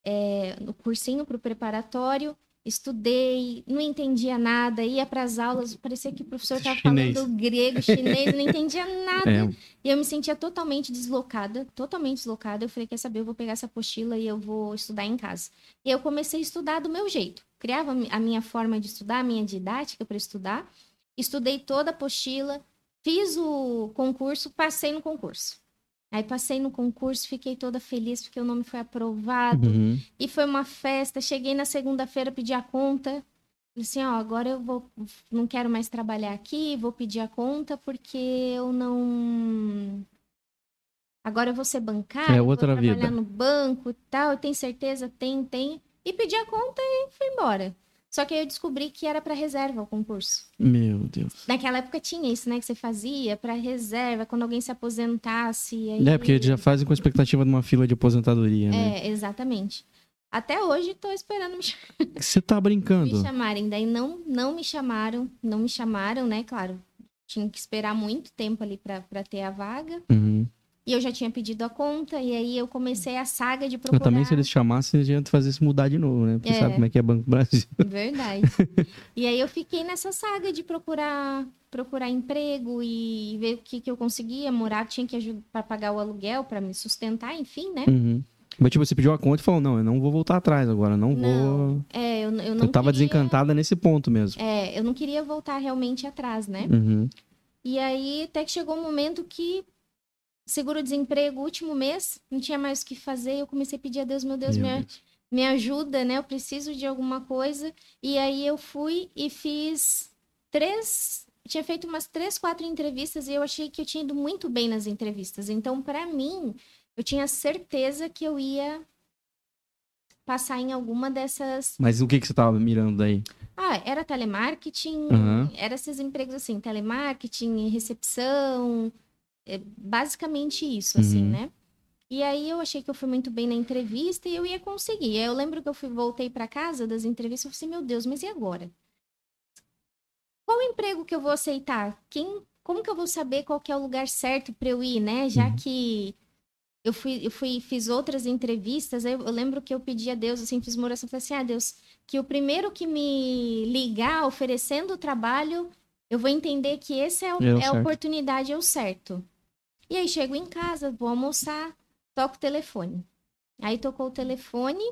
é, 0.05 0.57
no 0.61 0.73
cursinho 0.73 1.27
para 1.27 1.37
o 1.37 1.41
preparatório. 1.41 2.37
Estudei, 2.65 3.65
não 3.67 3.81
entendia 3.81 4.39
nada, 4.39 4.85
ia 4.85 5.07
para 5.07 5.23
as 5.23 5.39
aulas, 5.39 5.75
parecia 5.75 6.13
que 6.13 6.21
o 6.21 6.27
professor 6.27 6.59
estava 6.59 6.79
falando 6.79 7.27
grego, 7.29 7.81
chinês, 7.81 8.35
não 8.35 8.41
entendia 8.41 8.85
nada. 9.05 9.31
É. 9.31 9.55
E 9.83 9.89
eu 9.89 9.97
me 9.97 10.05
sentia 10.05 10.37
totalmente 10.37 10.93
deslocada, 10.93 11.67
totalmente 11.75 12.19
deslocada. 12.19 12.65
Eu 12.65 12.69
falei, 12.69 12.87
quer 12.87 12.99
saber, 12.99 13.21
eu 13.21 13.25
vou 13.25 13.35
pegar 13.35 13.53
essa 13.53 13.65
apostila 13.65 14.19
e 14.19 14.27
eu 14.27 14.39
vou 14.39 14.75
estudar 14.75 15.07
em 15.07 15.17
casa. 15.17 15.51
E 15.83 15.91
eu 15.91 16.01
comecei 16.01 16.41
a 16.41 16.43
estudar 16.43 16.81
do 16.81 16.91
meu 16.91 17.09
jeito. 17.09 17.43
Criava 17.59 17.93
a 17.93 18.21
minha 18.21 18.43
forma 18.43 18.79
de 18.79 18.89
estudar, 18.89 19.21
a 19.21 19.25
minha 19.25 19.45
didática 19.45 20.05
para 20.05 20.17
estudar. 20.17 20.71
Estudei 21.17 21.59
toda 21.59 21.91
a 21.91 21.95
apostila, 21.95 22.65
fiz 23.03 23.39
o 23.39 23.91
concurso, 23.95 24.51
passei 24.51 24.93
no 24.93 25.01
concurso. 25.01 25.60
Aí 26.13 26.25
passei 26.25 26.59
no 26.59 26.73
concurso, 26.73 27.29
fiquei 27.29 27.55
toda 27.55 27.79
feliz 27.79 28.21
porque 28.23 28.41
o 28.41 28.45
nome 28.45 28.65
foi 28.65 28.81
aprovado. 28.81 29.69
Uhum. 29.69 30.01
E 30.19 30.27
foi 30.27 30.45
uma 30.45 30.65
festa. 30.65 31.21
Cheguei 31.21 31.55
na 31.55 31.65
segunda-feira, 31.65 32.33
pedi 32.33 32.53
a 32.53 32.61
conta. 32.61 33.25
Falei 33.73 33.83
assim, 33.83 34.05
ó, 34.05 34.17
agora 34.17 34.49
eu 34.49 34.61
vou, 34.61 34.91
não 35.31 35.47
quero 35.47 35.71
mais 35.71 35.89
trabalhar 35.89 36.33
aqui, 36.33 36.77
vou 36.77 36.91
pedir 36.91 37.21
a 37.21 37.29
conta 37.29 37.77
porque 37.77 38.19
eu 38.19 38.73
não. 38.73 40.05
Agora 41.23 41.51
eu 41.51 41.55
vou 41.55 41.65
ser 41.65 41.79
bancário, 41.79 42.35
é 42.35 42.43
outra 42.43 42.75
vou 42.75 42.83
trabalhar 42.83 42.95
vida. 42.95 43.11
no 43.11 43.23
banco 43.23 43.91
e 43.91 43.95
tal. 44.11 44.33
Eu 44.33 44.37
tenho 44.39 44.55
certeza, 44.55 45.09
tem, 45.17 45.45
tem. 45.45 45.81
E 46.05 46.13
pedi 46.13 46.35
a 46.35 46.47
conta 46.47 46.83
e 46.83 47.09
fui 47.13 47.27
embora. 47.29 47.77
Só 48.11 48.25
que 48.25 48.35
aí 48.35 48.41
eu 48.41 48.47
descobri 48.47 48.91
que 48.91 49.07
era 49.07 49.21
para 49.21 49.35
reserva 49.35 49.83
o 49.83 49.87
concurso. 49.87 50.45
Meu 50.59 50.99
Deus. 50.99 51.33
Naquela 51.47 51.79
época 51.79 52.01
tinha 52.01 52.33
isso, 52.33 52.49
né? 52.49 52.59
Que 52.59 52.67
você 52.67 52.75
fazia 52.75 53.37
para 53.37 53.53
reserva, 53.53 54.27
quando 54.27 54.43
alguém 54.43 54.61
se 54.61 54.73
aposentasse. 54.73 55.77
Aí... 55.91 56.09
É, 56.09 56.19
porque 56.19 56.33
eles 56.33 56.45
já 56.45 56.59
fazem 56.59 56.85
com 56.85 56.93
a 56.93 56.95
expectativa 56.95 57.45
de 57.45 57.51
uma 57.51 57.63
fila 57.63 57.87
de 57.87 57.95
aposentadoria, 57.95 58.69
né? 58.69 58.99
É, 58.99 59.09
exatamente. 59.09 59.87
Até 60.33 60.61
hoje 60.63 60.95
tô 60.95 61.11
esperando 61.13 61.57
me 61.57 61.63
chamarem. 61.63 62.15
Você 62.19 62.41
tá 62.41 62.61
brincando? 62.61 63.17
Me 63.17 63.23
chamarem. 63.23 63.69
Daí 63.69 63.87
não, 63.87 64.21
não 64.27 64.55
me 64.55 64.65
chamaram, 64.65 65.31
não 65.41 65.61
me 65.61 65.69
chamaram, 65.69 66.27
né? 66.27 66.43
Claro, 66.43 66.81
tinha 67.29 67.49
que 67.49 67.59
esperar 67.59 67.95
muito 67.95 68.33
tempo 68.33 68.63
ali 68.65 68.77
para 68.77 69.23
ter 69.23 69.43
a 69.43 69.51
vaga. 69.51 70.03
Uhum. 70.11 70.47
E 70.91 70.93
eu 70.93 71.01
já 71.01 71.13
tinha 71.13 71.31
pedido 71.31 71.63
a 71.63 71.69
conta, 71.69 72.21
e 72.21 72.35
aí 72.35 72.59
eu 72.59 72.67
comecei 72.67 73.17
a 73.17 73.25
saga 73.25 73.69
de 73.69 73.79
procurar... 73.79 74.01
Eu 74.01 74.03
também, 74.03 74.25
se 74.25 74.35
eles 74.35 74.49
chamassem, 74.49 75.01
a 75.01 75.05
gente 75.05 75.31
fazer 75.31 75.51
isso 75.51 75.63
mudar 75.63 75.89
de 75.89 75.97
novo, 75.97 76.27
né? 76.27 76.37
Porque 76.39 76.51
é. 76.51 76.59
sabe 76.59 76.73
como 76.73 76.85
é 76.85 76.91
que 76.91 76.99
é 76.99 77.03
Banco 77.03 77.31
Brasil. 77.31 77.63
Verdade. 77.79 78.43
e 79.15 79.25
aí 79.25 79.39
eu 79.39 79.47
fiquei 79.47 79.85
nessa 79.85 80.11
saga 80.11 80.53
de 80.53 80.65
procurar 80.65 81.47
procurar 81.71 82.09
emprego 82.09 82.83
e 82.83 83.39
ver 83.39 83.55
o 83.55 83.59
que, 83.59 83.81
que 83.81 83.89
eu 83.89 83.97
conseguia 83.97 84.51
morar, 84.51 84.85
tinha 84.85 85.07
que 85.07 85.15
ajudar 85.15 85.41
para 85.53 85.63
pagar 85.63 85.93
o 85.93 86.01
aluguel, 86.01 86.43
para 86.43 86.61
me 86.61 86.75
sustentar, 86.75 87.37
enfim, 87.37 87.73
né? 87.73 87.85
Uhum. 87.87 88.21
Mas, 88.59 88.73
tipo, 88.73 88.85
você 88.85 88.93
pediu 88.97 89.13
a 89.13 89.19
conta 89.19 89.41
e 89.41 89.45
falou, 89.45 89.61
não, 89.61 89.79
eu 89.79 89.85
não 89.85 90.01
vou 90.01 90.11
voltar 90.11 90.39
atrás 90.39 90.69
agora, 90.69 90.97
não, 90.97 91.13
não 91.13 91.69
vou... 91.69 91.85
É, 91.93 92.23
eu, 92.23 92.33
eu 92.33 92.55
não 92.57 92.65
Eu 92.65 92.69
tava 92.69 92.91
queria... 92.91 93.07
desencantada 93.07 93.55
nesse 93.55 93.77
ponto 93.77 94.11
mesmo. 94.11 94.43
É, 94.43 94.77
eu 94.77 94.83
não 94.83 94.93
queria 94.93 95.23
voltar 95.23 95.59
realmente 95.59 96.05
atrás, 96.05 96.49
né? 96.49 96.67
Uhum. 96.69 97.09
E 97.65 97.79
aí, 97.79 98.25
até 98.25 98.45
que 98.45 98.51
chegou 98.51 98.77
um 98.77 98.83
momento 98.83 99.23
que 99.23 99.63
seguro-desemprego, 100.51 101.41
último 101.41 101.75
mês, 101.75 102.21
não 102.31 102.41
tinha 102.41 102.59
mais 102.59 102.83
o 102.83 102.87
que 102.87 102.97
fazer. 102.97 103.35
Eu 103.35 103.47
comecei 103.47 103.79
a 103.79 103.81
pedir 103.81 104.01
a 104.01 104.05
Deus, 104.05 104.25
meu 104.25 104.37
Deus, 104.37 104.57
meu 104.57 104.67
me, 104.67 104.81
Deus. 104.81 105.03
me 105.31 105.47
ajuda, 105.47 106.05
né? 106.05 106.19
Eu 106.19 106.25
preciso 106.25 106.75
de 106.75 106.85
alguma 106.87 107.21
coisa. 107.21 107.73
E 108.03 108.19
aí 108.19 108.47
eu 108.47 108.59
fui 108.59 109.11
e 109.15 109.31
fiz 109.31 110.11
três. 110.51 111.27
Tinha 111.49 111.65
feito 111.65 111.87
umas 111.87 112.07
três, 112.07 112.37
quatro 112.39 112.67
entrevistas 112.67 113.29
e 113.29 113.33
eu 113.33 113.43
achei 113.43 113.71
que 113.71 113.81
eu 113.81 113.87
tinha 113.87 114.05
ido 114.05 114.15
muito 114.15 114.49
bem 114.49 114.69
nas 114.69 114.87
entrevistas. 114.87 115.49
Então, 115.49 115.81
para 115.81 116.07
mim, 116.07 116.55
eu 116.97 117.03
tinha 117.03 117.27
certeza 117.27 118.09
que 118.09 118.25
eu 118.25 118.39
ia 118.39 118.83
passar 120.25 120.61
em 120.61 120.73
alguma 120.73 121.11
dessas. 121.11 121.75
Mas 121.79 122.01
o 122.01 122.07
que, 122.07 122.21
que 122.21 122.27
você 122.27 122.33
estava 122.33 122.59
mirando 122.59 122.99
daí? 122.99 123.23
Ah, 123.57 123.83
era 123.85 124.05
telemarketing, 124.05 125.09
uhum. 125.11 125.51
era 125.55 125.75
esses 125.75 125.99
empregos 125.99 126.35
assim, 126.35 126.61
telemarketing, 126.61 127.69
recepção, 127.69 128.93
é 129.51 129.61
basicamente 129.77 130.65
isso, 130.65 131.01
assim, 131.01 131.23
uhum. 131.23 131.31
né? 131.31 131.53
E 132.11 132.23
aí 132.23 132.51
eu 132.51 132.61
achei 132.61 132.83
que 132.83 132.91
eu 132.91 132.95
fui 132.95 133.09
muito 133.09 133.31
bem 133.31 133.47
na 133.47 133.55
entrevista 133.55 134.29
e 134.29 134.35
eu 134.35 134.45
ia 134.45 134.59
conseguir. 134.59 135.19
Aí 135.19 135.25
eu 135.25 135.33
lembro 135.33 135.63
que 135.63 135.69
eu 135.69 135.75
fui, 135.75 135.89
voltei 135.89 136.29
para 136.29 136.49
casa 136.49 136.87
das 136.87 137.05
entrevistas 137.05 137.53
e 137.53 137.55
falei 137.55 137.57
assim, 137.57 137.79
meu 137.79 137.87
Deus, 137.87 138.05
mas 138.05 138.23
e 138.23 138.27
agora? 138.27 138.71
Qual 140.45 140.61
emprego 140.63 141.05
que 141.05 141.15
eu 141.15 141.21
vou 141.21 141.31
aceitar? 141.31 141.97
Quem, 142.11 142.43
como 142.65 142.83
que 142.83 142.91
eu 142.91 142.97
vou 142.97 143.07
saber 143.07 143.45
qual 143.45 143.61
que 143.61 143.71
é 143.71 143.77
o 143.77 143.83
lugar 143.83 144.09
certo 144.09 144.53
para 144.53 144.69
eu 144.69 144.83
ir, 144.83 144.99
né? 144.99 145.29
Já 145.29 145.47
uhum. 145.47 145.57
que 145.57 146.15
eu 146.83 146.93
fui, 146.93 147.25
eu 147.25 147.31
fui, 147.31 147.61
fiz 147.61 147.89
outras 147.89 148.27
entrevistas, 148.27 149.05
eu, 149.05 149.21
eu, 149.21 149.31
lembro 149.31 149.61
que 149.63 149.73
eu 149.73 149.79
pedi 149.79 150.11
a 150.11 150.15
Deus, 150.15 150.41
assim, 150.41 150.61
fiz 150.61 150.75
uma 150.75 150.87
oração, 150.87 151.09
falei 151.09 151.23
assim, 151.23 151.35
ah, 151.35 151.43
Deus, 151.43 151.75
que 152.07 152.19
o 152.19 152.25
primeiro 152.25 152.71
que 152.71 152.87
me 152.87 153.67
ligar 153.67 154.27
oferecendo 154.27 154.95
o 154.95 154.99
trabalho, 154.99 155.71
eu 156.09 156.19
vou 156.19 156.31
entender 156.31 156.79
que 156.79 156.95
esse 156.95 157.25
é, 157.25 157.35
o, 157.35 157.43
é, 157.43 157.65
é 157.65 157.67
a 157.67 157.73
oportunidade, 157.73 158.51
é 158.51 158.57
o 158.57 158.63
certo. 158.63 159.25
E 159.91 159.97
aí 159.97 160.09
chego 160.09 160.37
em 160.37 160.47
casa, 160.47 160.93
vou 160.93 161.09
almoçar, 161.09 161.77
toco 162.15 162.37
o 162.37 162.39
telefone. 162.39 163.05
Aí 163.61 163.77
tocou 163.77 164.07
o 164.07 164.11
telefone, 164.13 164.85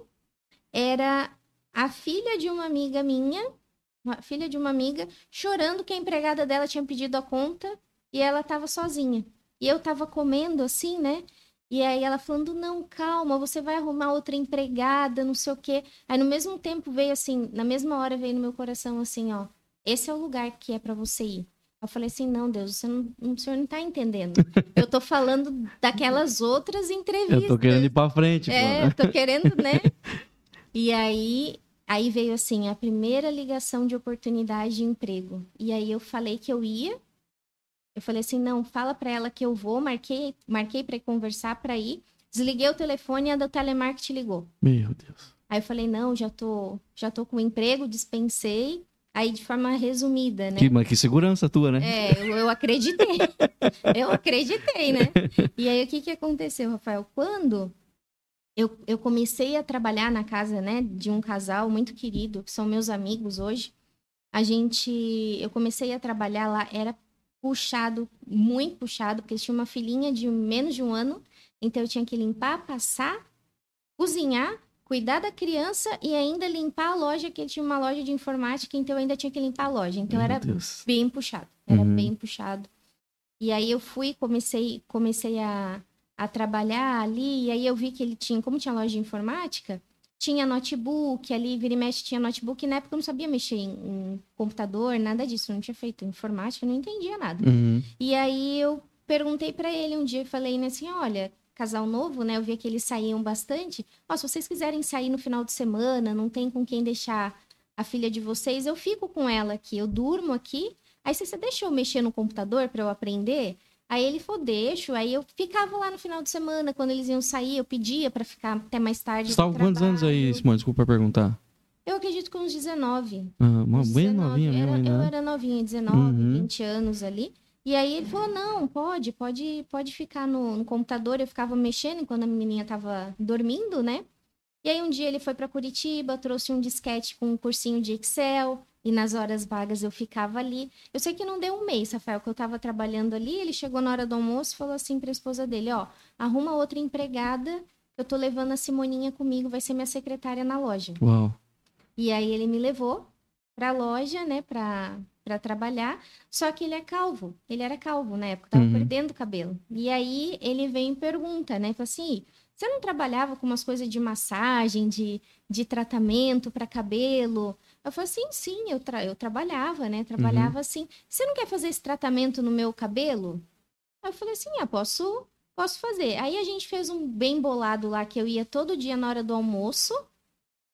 era 0.72 1.32
a 1.72 1.88
filha 1.88 2.36
de 2.36 2.50
uma 2.50 2.64
amiga 2.64 3.02
minha, 3.02 3.52
uma 4.04 4.20
filha 4.20 4.48
de 4.48 4.58
uma 4.58 4.70
amiga, 4.70 5.08
chorando 5.30 5.84
que 5.84 5.92
a 5.92 5.96
empregada 5.96 6.44
dela 6.44 6.66
tinha 6.66 6.84
pedido 6.84 7.16
a 7.16 7.22
conta 7.22 7.78
e 8.12 8.20
ela 8.20 8.40
estava 8.40 8.66
sozinha. 8.66 9.24
E 9.60 9.68
eu 9.68 9.76
estava 9.76 10.04
comendo 10.04 10.64
assim, 10.64 10.98
né? 10.98 11.24
E 11.70 11.82
aí 11.82 12.02
ela 12.02 12.18
falando, 12.18 12.52
não, 12.52 12.82
calma, 12.82 13.38
você 13.38 13.60
vai 13.60 13.76
arrumar 13.76 14.12
outra 14.12 14.34
empregada, 14.34 15.24
não 15.24 15.34
sei 15.34 15.52
o 15.52 15.56
quê. 15.56 15.84
Aí 16.08 16.18
no 16.18 16.24
mesmo 16.24 16.58
tempo 16.58 16.90
veio 16.90 17.12
assim, 17.12 17.48
na 17.52 17.62
mesma 17.62 17.98
hora 17.98 18.16
veio 18.16 18.34
no 18.34 18.40
meu 18.40 18.52
coração 18.52 18.98
assim, 19.00 19.32
ó, 19.32 19.46
esse 19.84 20.10
é 20.10 20.14
o 20.14 20.18
lugar 20.18 20.58
que 20.58 20.72
é 20.72 20.78
para 20.78 20.94
você 20.94 21.24
ir. 21.24 21.48
Eu 21.80 21.86
falei 21.86 22.08
assim, 22.08 22.26
não, 22.26 22.50
Deus, 22.50 22.76
você 22.76 22.88
não, 22.88 23.08
o 23.20 23.38
senhor 23.38 23.56
não 23.56 23.66
tá 23.66 23.80
entendendo. 23.80 24.44
Eu 24.74 24.86
tô 24.86 25.00
falando 25.00 25.68
daquelas 25.80 26.40
outras 26.40 26.90
entrevistas. 26.90 27.42
Eu 27.42 27.48
tô 27.48 27.58
querendo 27.58 27.84
ir 27.84 27.90
pra 27.90 28.10
frente, 28.10 28.50
É, 28.50 28.84
eu 28.84 28.94
tô 28.94 29.08
querendo, 29.08 29.54
né? 29.56 29.80
E 30.74 30.92
aí, 30.92 31.56
aí 31.86 32.10
veio 32.10 32.34
assim, 32.34 32.68
a 32.68 32.74
primeira 32.74 33.30
ligação 33.30 33.86
de 33.86 33.96
oportunidade 33.96 34.76
de 34.76 34.84
emprego. 34.84 35.44
E 35.58 35.72
aí 35.72 35.90
eu 35.90 35.98
falei 35.98 36.38
que 36.38 36.52
eu 36.52 36.62
ia. 36.62 36.98
Eu 37.96 38.02
falei 38.02 38.20
assim, 38.20 38.38
não, 38.38 38.62
fala 38.62 38.94
para 38.94 39.10
ela 39.10 39.30
que 39.30 39.44
eu 39.44 39.54
vou, 39.54 39.80
marquei, 39.80 40.34
marquei 40.46 40.84
para 40.84 41.00
conversar 41.00 41.56
para 41.60 41.76
ir. 41.76 42.02
Desliguei 42.30 42.68
o 42.68 42.74
telefone 42.74 43.30
e 43.30 43.32
a 43.32 43.36
do 43.36 43.48
telemarketing 43.48 44.12
ligou. 44.12 44.46
Meu 44.60 44.94
Deus. 44.94 45.34
Aí 45.48 45.58
eu 45.58 45.62
falei, 45.62 45.88
não, 45.88 46.14
já 46.14 46.28
tô, 46.28 46.78
já 46.94 47.10
tô 47.10 47.24
com 47.24 47.40
emprego, 47.40 47.88
dispensei. 47.88 48.84
Aí, 49.18 49.32
de 49.32 49.44
forma 49.44 49.70
resumida, 49.72 50.48
né? 50.48 50.58
Que, 50.58 50.70
mas 50.70 50.86
que 50.86 50.94
segurança 50.94 51.48
tua, 51.48 51.72
né? 51.72 51.80
É, 51.82 52.22
eu, 52.22 52.36
eu 52.36 52.48
acreditei. 52.48 53.18
eu 53.96 54.12
acreditei, 54.12 54.92
né? 54.92 55.08
E 55.56 55.68
aí, 55.68 55.82
o 55.82 55.88
que, 55.88 56.00
que 56.00 56.12
aconteceu, 56.12 56.70
Rafael? 56.70 57.04
Quando 57.16 57.72
eu, 58.56 58.78
eu 58.86 58.96
comecei 58.96 59.56
a 59.56 59.62
trabalhar 59.64 60.08
na 60.08 60.22
casa, 60.22 60.60
né, 60.60 60.82
de 60.82 61.10
um 61.10 61.20
casal 61.20 61.68
muito 61.68 61.94
querido, 61.94 62.44
que 62.44 62.52
são 62.52 62.64
meus 62.64 62.88
amigos 62.88 63.40
hoje, 63.40 63.72
a 64.32 64.44
gente... 64.44 65.36
Eu 65.40 65.50
comecei 65.50 65.92
a 65.92 65.98
trabalhar 65.98 66.46
lá, 66.46 66.68
era 66.72 66.96
puxado, 67.42 68.08
muito 68.24 68.76
puxado, 68.76 69.20
porque 69.20 69.34
eles 69.34 69.42
tinham 69.42 69.58
uma 69.58 69.66
filhinha 69.66 70.12
de 70.12 70.28
menos 70.28 70.76
de 70.76 70.82
um 70.82 70.94
ano, 70.94 71.20
então 71.60 71.82
eu 71.82 71.88
tinha 71.88 72.06
que 72.06 72.14
limpar, 72.14 72.64
passar, 72.66 73.26
cozinhar 73.96 74.56
cuidar 74.88 75.20
da 75.20 75.30
criança 75.30 75.90
e 76.02 76.14
ainda 76.14 76.48
limpar 76.48 76.92
a 76.92 76.94
loja, 76.94 77.30
que 77.30 77.42
ele 77.42 77.50
tinha 77.50 77.62
uma 77.64 77.78
loja 77.78 78.02
de 78.02 78.10
informática, 78.10 78.76
então 78.76 78.96
eu 78.96 79.00
ainda 79.00 79.14
tinha 79.16 79.30
que 79.30 79.38
limpar 79.38 79.66
a 79.66 79.68
loja. 79.68 80.00
Então 80.00 80.18
Meu 80.18 80.24
era 80.24 80.40
Deus. 80.40 80.82
bem 80.86 81.08
puxado. 81.08 81.46
Era 81.66 81.82
Uhum. 81.82 81.94
bem 81.94 82.14
puxado. 82.14 82.68
E 83.40 83.52
aí 83.52 83.70
eu 83.70 83.78
fui, 83.78 84.14
comecei, 84.14 84.82
comecei 84.88 85.38
a, 85.38 85.80
a 86.16 86.26
trabalhar 86.26 87.02
ali, 87.02 87.44
e 87.44 87.50
aí 87.50 87.66
eu 87.66 87.76
vi 87.76 87.92
que 87.92 88.02
ele 88.02 88.16
tinha, 88.16 88.40
como 88.42 88.58
tinha 88.58 88.72
loja 88.74 88.88
de 88.88 88.98
informática, 88.98 89.80
tinha 90.18 90.44
notebook, 90.46 91.32
ali 91.32 91.56
vira 91.58 91.74
e 91.74 91.76
mexe 91.76 92.02
tinha 92.02 92.18
notebook, 92.18 92.64
e 92.64 92.66
na 92.68 92.76
época 92.76 92.94
eu 92.94 92.96
não 92.96 93.04
sabia 93.04 93.28
mexer 93.28 93.54
em, 93.56 93.70
em 93.70 94.22
computador, 94.34 94.98
nada 94.98 95.24
disso, 95.26 95.52
não 95.52 95.60
tinha 95.60 95.74
feito 95.74 96.04
informática, 96.04 96.66
não 96.66 96.74
entendia 96.74 97.16
nada. 97.18 97.48
Uhum. 97.48 97.80
E 98.00 98.14
aí 98.14 98.58
eu 98.60 98.82
perguntei 99.06 99.52
pra 99.52 99.72
ele 99.72 99.96
um 99.96 100.04
dia, 100.04 100.22
eu 100.22 100.26
falei 100.26 100.58
né, 100.58 100.66
assim, 100.66 100.88
olha, 100.90 101.30
casal 101.58 101.84
novo, 101.86 102.22
né? 102.22 102.36
Eu 102.36 102.42
via 102.42 102.56
que 102.56 102.68
eles 102.68 102.84
saíam 102.84 103.20
bastante. 103.20 103.84
Ó, 104.08 104.16
se 104.16 104.26
vocês 104.28 104.46
quiserem 104.46 104.80
sair 104.82 105.10
no 105.10 105.18
final 105.18 105.42
de 105.44 105.50
semana, 105.52 106.14
não 106.14 106.28
tem 106.28 106.48
com 106.48 106.64
quem 106.64 106.84
deixar 106.84 107.36
a 107.76 107.82
filha 107.82 108.08
de 108.10 108.20
vocês, 108.20 108.64
eu 108.64 108.76
fico 108.76 109.08
com 109.08 109.28
ela 109.28 109.54
aqui, 109.54 109.76
eu 109.76 109.86
durmo 109.86 110.32
aqui. 110.32 110.76
Aí 111.04 111.12
você 111.14 111.36
deixa 111.36 111.64
eu 111.64 111.70
mexer 111.70 112.00
no 112.00 112.12
computador 112.12 112.68
para 112.68 112.82
eu 112.82 112.88
aprender? 112.88 113.56
Aí 113.88 114.04
ele 114.04 114.20
falou, 114.20 114.44
deixo. 114.44 114.92
Aí 114.94 115.12
eu 115.14 115.24
ficava 115.36 115.76
lá 115.76 115.90
no 115.90 115.98
final 115.98 116.22
de 116.22 116.30
semana, 116.30 116.72
quando 116.72 116.90
eles 116.90 117.08
iam 117.08 117.20
sair, 117.20 117.56
eu 117.56 117.64
pedia 117.64 118.10
para 118.10 118.24
ficar 118.24 118.56
até 118.56 118.78
mais 118.78 119.00
tarde. 119.00 119.28
Você 119.28 119.32
estava 119.32 119.52
com 119.52 119.58
quantos 119.58 119.82
anos 119.82 120.02
aí, 120.02 120.32
Simone? 120.34 120.56
Desculpa 120.58 120.86
perguntar. 120.86 121.38
Eu 121.86 121.96
acredito 121.96 122.30
com 122.30 122.38
uns 122.40 122.52
19. 122.52 123.32
Ah, 123.40 123.46
uma 123.64 123.82
bem 123.84 124.10
novinha 124.12 124.50
era, 124.52 124.72
mesmo, 124.72 124.88
Eu 124.88 124.98
né? 124.98 125.06
era 125.06 125.22
novinha, 125.22 125.64
19, 125.64 125.96
Uhum. 125.98 126.32
20 126.42 126.62
anos 126.62 127.02
ali. 127.02 127.32
E 127.68 127.76
aí 127.76 127.96
ele 127.96 128.06
falou: 128.06 128.28
não, 128.28 128.66
pode, 128.66 129.12
pode, 129.12 129.66
pode 129.68 129.92
ficar 129.92 130.26
no, 130.26 130.56
no 130.56 130.64
computador. 130.64 131.20
Eu 131.20 131.26
ficava 131.26 131.54
mexendo 131.54 132.00
enquanto 132.00 132.22
a 132.22 132.26
menininha 132.26 132.64
tava 132.64 133.14
dormindo, 133.18 133.82
né? 133.82 134.06
E 134.64 134.70
aí 134.70 134.80
um 134.80 134.88
dia 134.88 135.06
ele 135.06 135.18
foi 135.18 135.34
para 135.34 135.46
Curitiba, 135.46 136.16
trouxe 136.16 136.50
um 136.50 136.62
disquete 136.62 137.14
com 137.16 137.30
um 137.32 137.36
cursinho 137.36 137.82
de 137.82 137.92
Excel, 137.92 138.66
e 138.82 138.90
nas 138.90 139.12
horas 139.12 139.44
vagas 139.44 139.82
eu 139.82 139.90
ficava 139.90 140.38
ali. 140.38 140.72
Eu 140.94 140.98
sei 140.98 141.12
que 141.12 141.26
não 141.26 141.38
deu 141.38 141.56
um 141.56 141.66
mês, 141.66 141.92
Rafael, 141.92 142.22
que 142.22 142.28
eu 142.30 142.32
tava 142.32 142.58
trabalhando 142.58 143.12
ali, 143.12 143.34
ele 143.34 143.52
chegou 143.52 143.82
na 143.82 143.92
hora 143.92 144.06
do 144.06 144.14
almoço 144.14 144.54
e 144.54 144.56
falou 144.56 144.72
assim 144.72 144.98
para 144.98 145.10
a 145.10 145.12
esposa 145.12 145.46
dele, 145.46 145.70
ó, 145.70 145.86
arruma 146.18 146.54
outra 146.54 146.78
empregada, 146.78 147.62
eu 147.98 148.04
tô 148.04 148.16
levando 148.16 148.52
a 148.52 148.56
Simoninha 148.56 149.12
comigo, 149.12 149.50
vai 149.50 149.60
ser 149.60 149.74
minha 149.74 149.84
secretária 149.84 150.42
na 150.42 150.58
loja. 150.58 150.94
Uau. 151.02 151.34
E 151.98 152.10
aí 152.12 152.30
ele 152.30 152.46
me 152.46 152.58
levou 152.58 153.06
pra 153.54 153.72
loja, 153.72 154.24
né, 154.24 154.40
pra, 154.40 154.98
pra 155.28 155.38
trabalhar, 155.38 156.02
só 156.30 156.50
que 156.50 156.64
ele 156.64 156.74
é 156.74 156.80
calvo, 156.80 157.34
ele 157.48 157.62
era 157.62 157.76
calvo 157.76 158.16
na 158.16 158.26
época, 158.28 158.48
tava 158.50 158.64
Uhum. 158.64 158.72
perdendo 158.72 159.12
cabelo. 159.12 159.58
E 159.70 159.90
aí 159.90 160.38
ele 160.40 160.68
vem 160.68 160.92
e 160.92 160.96
pergunta, 160.96 161.58
né, 161.58 161.74
fala 161.74 161.84
assim, 161.84 162.24
você 162.54 162.66
não 162.66 162.80
trabalhava 162.80 163.36
com 163.36 163.46
umas 163.46 163.62
coisas 163.62 163.86
de 163.88 164.00
massagem, 164.00 164.88
de, 164.88 165.20
de 165.48 165.64
tratamento 165.66 166.50
para 166.50 166.66
cabelo? 166.66 167.56
Eu 167.84 167.92
falei 167.92 168.08
assim, 168.10 168.26
sim, 168.32 168.70
eu, 168.70 168.80
tra 168.80 169.04
eu 169.04 169.14
trabalhava, 169.14 169.88
né? 169.88 170.02
Trabalhava 170.02 170.58
assim. 170.58 170.88
Você 171.08 171.24
não 171.24 171.34
quer 171.34 171.46
fazer 171.46 171.68
esse 171.68 171.80
tratamento 171.80 172.42
no 172.42 172.50
meu 172.50 172.72
cabelo? 172.72 173.40
Eu 174.04 174.12
falei 174.12 174.34
assim, 174.34 174.50
ah, 174.58 174.66
posso, 174.66 175.26
posso 175.54 175.78
fazer. 175.78 176.16
Aí 176.16 176.36
a 176.36 176.42
gente 176.44 176.66
fez 176.66 176.88
um 176.90 177.06
bem 177.06 177.40
bolado 177.40 177.88
lá 177.88 178.04
que 178.04 178.20
eu 178.20 178.26
ia 178.26 178.44
todo 178.44 178.76
dia 178.76 178.96
na 178.96 179.08
hora 179.08 179.22
do 179.22 179.34
almoço 179.34 179.94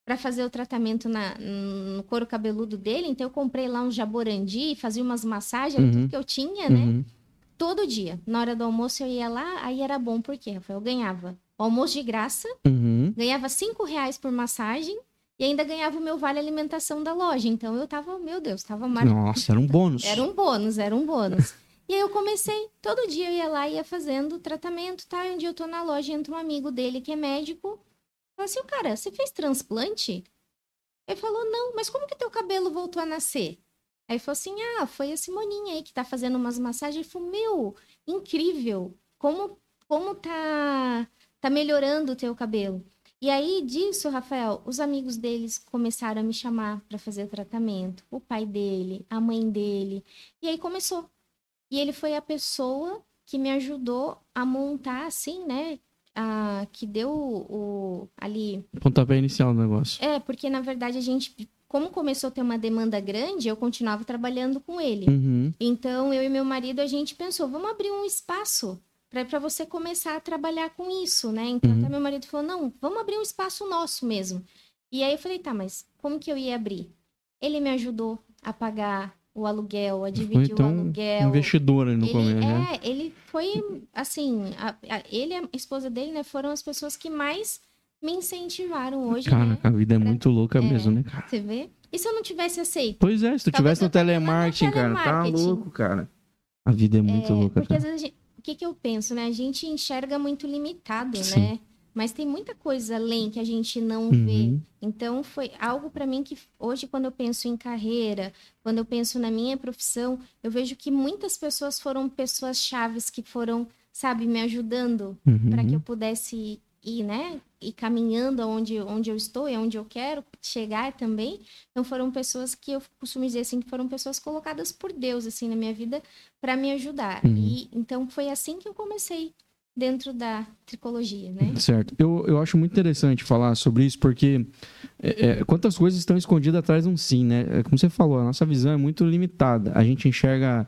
para 0.05 0.17
fazer 0.17 0.45
o 0.45 0.51
tratamento 0.51 1.09
na, 1.09 1.35
no 1.39 2.03
couro 2.03 2.27
cabeludo 2.27 2.77
dele. 2.77 3.09
Então 3.09 3.27
eu 3.27 3.31
comprei 3.31 3.67
lá 3.69 3.83
um 3.83 3.91
jaborandi, 3.91 4.75
fazia 4.77 5.03
umas 5.03 5.25
massagens, 5.25 5.83
Uhum. 5.83 5.91
tudo 5.93 6.09
que 6.09 6.17
eu 6.17 6.25
tinha, 6.25 6.69
né? 6.69 6.81
Uhum. 6.81 7.05
Todo 7.57 7.87
dia. 7.87 8.21
Na 8.27 8.41
hora 8.41 8.55
do 8.57 8.65
almoço 8.65 9.03
eu 9.03 9.07
ia 9.09 9.29
lá, 9.29 9.65
aí 9.65 9.81
era 9.81 9.99
bom, 9.99 10.21
porque 10.21 10.51
Rafael, 10.51 10.79
eu 10.79 10.83
ganhava 10.85 11.37
almoço 11.57 11.95
de 11.95 12.03
graça, 12.03 12.49
Uhum. 12.67 13.15
ganhava 13.17 13.49
cinco 13.49 13.85
reais 13.85 14.19
por 14.19 14.31
massagem 14.31 14.99
e 15.39 15.45
ainda 15.45 15.65
ganhava 15.65 15.97
o 15.99 16.03
meu 16.03 16.19
vale 16.19 16.39
alimentação 16.39 17.03
da 17.03 17.15
loja. 17.15 17.49
Então 17.49 17.75
eu 17.77 17.87
tava, 17.87 18.19
meu 18.19 18.41
Deus, 18.41 18.63
tava 18.63 18.87
maravilhoso. 18.87 19.27
Nossa, 19.27 19.53
era 19.53 19.61
um 19.61 19.67
bônus. 19.67 20.05
Era 20.05 20.23
um 20.23 20.33
bônus, 20.35 20.79
era 20.79 20.95
um 20.95 21.07
bônus. 21.07 21.55
E 21.89 21.95
aí 21.95 22.01
eu 22.01 22.09
comecei, 22.09 22.69
todo 22.83 23.07
dia 23.09 23.31
eu 23.31 23.37
ia 23.37 23.49
lá 23.49 23.69
e 23.69 23.75
ia 23.75 23.85
fazendo 23.85 24.39
tratamento, 24.39 25.07
tá? 25.07 25.27
E 25.27 25.35
um 25.35 25.39
dia 25.39 25.49
eu 25.51 25.55
tô 25.55 25.67
na 25.67 25.83
loja, 25.83 26.13
entra 26.13 26.35
um 26.35 26.37
amigo 26.39 26.71
dele 26.71 27.01
que 27.01 27.13
é 27.13 27.17
médico, 27.17 27.79
fala 28.37 28.47
assim, 28.47 28.63
cara, 28.65 28.97
você 28.97 29.11
fez 29.11 29.31
transplante? 29.31 30.25
Ele 31.07 31.21
falou, 31.21 31.45
não, 31.51 31.75
mas 31.75 31.91
como 31.91 32.07
que 32.07 32.17
teu 32.17 32.31
cabelo 32.31 32.71
voltou 32.71 33.03
a 33.03 33.07
nascer? 33.07 33.59
Aí 34.09 34.19
falou 34.19 34.33
assim, 34.33 34.55
ah, 34.79 34.87
foi 34.87 35.13
a 35.13 35.17
Simoninha 35.17 35.75
aí 35.75 35.83
que 35.83 35.93
tá 35.93 36.05
fazendo 36.05 36.37
umas 36.37 36.59
massagens. 36.59 36.97
Ele 36.97 37.11
falou, 37.11 37.31
meu, 37.31 37.77
incrível, 38.07 38.97
como, 39.19 39.59
como 39.89 40.15
tá, 40.15 41.09
tá 41.41 41.51
melhorando 41.51 42.13
o 42.13 42.17
teu 42.17 42.35
cabelo. 42.35 42.85
E 43.21 43.31
aí 43.31 43.63
disso, 43.63 44.11
Rafael, 44.11 44.63
os 44.67 44.81
amigos 44.81 45.17
deles 45.17 45.57
começaram 45.59 46.21
a 46.21 46.25
me 46.25 46.35
chamar 46.35 46.83
para 46.83 46.99
fazer 46.99 47.27
tratamento. 47.29 48.05
O 48.11 48.21
pai 48.21 48.45
dele, 48.45 49.07
a 49.09 49.21
mãe 49.21 49.51
dele. 49.51 50.05
E 50.43 50.49
aí 50.49 50.59
começou. 50.59 51.09
E 51.71 51.81
ele 51.81 51.93
foi 51.93 52.15
a 52.15 52.23
pessoa 52.23 53.03
que 53.25 53.39
me 53.39 53.51
ajudou 53.53 54.21
a 54.35 54.45
montar, 54.45 55.07
assim, 55.07 55.47
né? 55.47 55.81
Que 56.73 56.87
deu 56.87 57.11
o, 57.11 57.37
o- 58.03 58.09
ali. 58.17 58.65
Pontapé 58.81 59.17
inicial 59.19 59.53
do 59.55 59.61
negócio. 59.61 60.03
É, 60.05 60.19
porque 60.21 60.49
na 60.51 60.61
verdade 60.61 60.97
a 60.99 61.01
gente, 61.01 61.35
como 61.69 61.91
começou 61.91 62.29
a 62.29 62.31
ter 62.31 62.43
uma 62.43 62.59
demanda 62.59 62.99
grande, 63.01 63.49
eu 63.49 63.57
continuava 63.57 64.05
trabalhando 64.05 64.61
com 64.61 64.81
ele. 64.81 65.07
Uhum. 65.09 65.53
Então, 65.61 66.13
eu 66.15 66.23
e 66.23 66.29
meu 66.29 66.45
marido, 66.45 66.81
a 66.81 66.87
gente 66.87 67.15
pensou, 67.15 67.49
vamos 67.49 67.71
abrir 67.71 67.91
um 67.91 68.05
espaço 68.05 68.81
para 69.11 69.39
você 69.39 69.65
começar 69.65 70.17
a 70.17 70.21
trabalhar 70.21 70.71
com 70.71 70.91
isso, 71.05 71.31
né? 71.31 71.45
Então, 71.47 71.71
Uhum. 71.71 71.79
até 71.81 71.89
meu 71.89 72.01
marido 72.01 72.27
falou, 72.27 72.45
não, 72.47 72.73
vamos 72.81 72.99
abrir 72.99 73.17
um 73.17 73.23
espaço 73.23 73.69
nosso 73.69 74.05
mesmo. 74.07 74.45
E 74.91 75.03
aí 75.05 75.13
eu 75.13 75.19
falei, 75.19 75.39
tá, 75.39 75.55
mas 75.55 75.87
como 75.99 76.19
que 76.19 76.31
eu 76.33 76.37
ia 76.37 76.57
abrir? 76.57 76.91
Ele 77.41 77.61
me 77.61 77.71
ajudou 77.71 78.19
a 78.43 78.53
pagar 78.53 79.15
o 79.35 79.47
aluguel, 79.47 80.05
a 80.05 80.11
dividir 80.11 80.53
então 80.53 80.77
o 80.77 80.81
aluguel. 80.81 81.29
investidor 81.29 81.87
no 81.87 82.05
Ele, 82.05 82.13
começo, 82.13 82.37
né? 82.39 82.79
é, 82.83 82.89
ele 82.89 83.13
foi, 83.27 83.83
assim, 83.93 84.53
a- 84.59 84.77
a- 84.89 85.03
ele 85.11 85.35
e 85.35 85.37
a 85.37 85.49
esposa 85.53 85.91
dele, 85.91 86.13
né, 86.13 86.23
foram 86.23 86.51
as 86.51 86.63
pessoas 86.63 86.97
que 86.97 87.11
mais 87.11 87.61
me 88.03 88.13
incentivaram 88.13 89.09
hoje, 89.09 89.29
Cara, 89.29 89.45
né? 89.47 89.59
a 89.63 89.71
vida 89.71 89.95
é 89.95 89.99
pra- 89.99 90.07
muito 90.09 90.29
louca 90.31 90.59
é. 90.59 90.63
mesmo, 90.63 90.93
né, 90.93 91.03
cara? 91.03 91.27
Você 91.27 91.41
vê? 91.41 91.69
E 91.93 91.99
se 91.99 92.07
eu 92.09 92.13
não 92.13 92.23
tivesse 92.23 92.61
aceito? 92.61 92.99
Pois 92.99 93.23
é, 93.23 93.37
se 93.39 93.45
tu 93.45 93.51
Talvez 93.53 93.79
tivesse 93.79 93.81
no 93.83 93.85
lá 93.87 93.89
no 93.89 93.93
telemarketing, 93.93 94.71
cara, 94.71 94.95
tá 94.95 95.03
telemarketing. 95.03 95.45
louco, 95.47 95.71
cara. 95.71 96.11
A 96.65 96.71
vida 96.73 96.99
é 96.99 97.03
muito 97.03 97.33
É, 97.33 97.35
louca, 97.35 97.55
porque 97.61 97.69
cara. 97.69 97.79
às 97.79 97.85
vezes, 97.85 98.01
gente- 98.03 98.15
o 98.39 98.43
que, 98.43 98.55
que 98.55 98.65
eu 98.67 98.75
penso, 98.75 99.15
né? 99.15 99.27
A 99.27 99.33
gente 99.33 99.67
enxerga 99.67 100.19
muito 100.19 100.47
limitado, 100.47 101.17
Sim. 101.17 101.41
né? 101.41 101.59
Mas 101.95 102.13
tem 102.13 102.27
muita 102.27 102.55
coisa 102.55 102.97
além 102.97 103.31
que 103.31 103.39
a 103.39 103.45
gente 103.45 103.81
não 103.81 104.09
Uhum. 104.11 104.27
vê. 104.27 104.59
Então, 104.83 105.23
foi 105.23 105.53
algo 105.61 105.89
para 105.91 106.05
mim 106.07 106.23
que 106.25 106.37
hoje, 106.59 106.87
quando 106.89 107.05
eu 107.05 107.13
penso 107.13 107.47
em 107.47 107.57
carreira, 107.57 108.33
quando 108.63 108.79
eu 108.79 108.85
penso 108.85 109.19
na 109.19 109.31
minha 109.31 109.57
profissão, 109.57 110.19
eu 110.43 110.51
vejo 110.51 110.75
que 110.77 110.91
muitas 110.91 111.37
pessoas 111.39 111.79
foram 111.81 112.09
pessoas 112.09 112.59
chaves 112.59 113.09
que 113.11 113.23
foram, 113.23 113.67
sabe, 113.93 114.27
me 114.27 114.41
ajudando 114.43 115.17
Uhum. 115.25 115.51
para 115.51 115.65
que 115.65 115.75
eu 115.75 115.81
pudesse 115.81 116.61
ir, 116.85 117.03
né? 117.03 117.41
Ir 117.63 117.73
caminhando 117.73 118.43
aonde, 118.43 118.79
onde 118.83 119.09
eu 119.09 119.17
estou 119.17 119.49
e 119.49 119.55
aonde 119.55 119.79
eu 119.79 119.87
quero 119.87 120.23
chegar 120.43 120.93
também. 120.93 121.41
Então 121.71 121.83
foram 121.83 122.11
pessoas 122.11 122.55
que 122.55 122.73
eu 122.73 122.83
costumo 123.01 123.25
dizer 123.25 123.41
assim 123.41 123.61
que 123.61 123.71
foram 123.71 123.89
pessoas 123.89 124.19
colocadas 124.19 124.71
por 124.71 124.93
Deus 124.93 125.25
assim 125.27 125.49
na 125.49 125.57
minha 125.57 125.73
vida 125.73 126.03
para 126.43 126.57
me 126.59 126.73
ajudar. 126.73 127.25
Uhum. 127.25 127.35
E 127.39 127.69
então 127.73 128.07
foi 128.07 128.29
assim 128.29 128.59
que 128.59 128.69
eu 128.69 128.75
comecei 128.75 129.33
dentro 129.77 130.13
da 130.13 130.47
tricologia, 130.65 131.33
né? 131.33 131.53
Certo. 131.57 131.95
Eu, 131.99 132.25
eu 132.29 132.41
acho 132.41 132.57
muito 132.57 132.73
interessante 132.73 133.25
falar 133.25 133.55
sobre 133.55 133.85
isso, 133.85 133.99
porque 133.99 134.47
é, 135.03 135.27
é, 135.41 135.45
quantas 135.45 135.77
coisas 135.77 135.99
estão 135.99 136.17
escondidas 136.17 136.59
atrás 136.61 136.85
de 136.85 136.91
um 136.91 136.97
sim, 136.97 137.25
né? 137.25 137.47
É, 137.51 137.63
Como 137.63 137.77
você 137.79 137.89
falou, 137.91 138.19
a 138.21 138.25
nossa 138.25 138.47
visão 138.47 138.73
é 138.73 138.77
muito 138.77 139.05
limitada. 139.05 139.73
A 139.75 139.83
gente 139.83 140.09
enxerga 140.09 140.67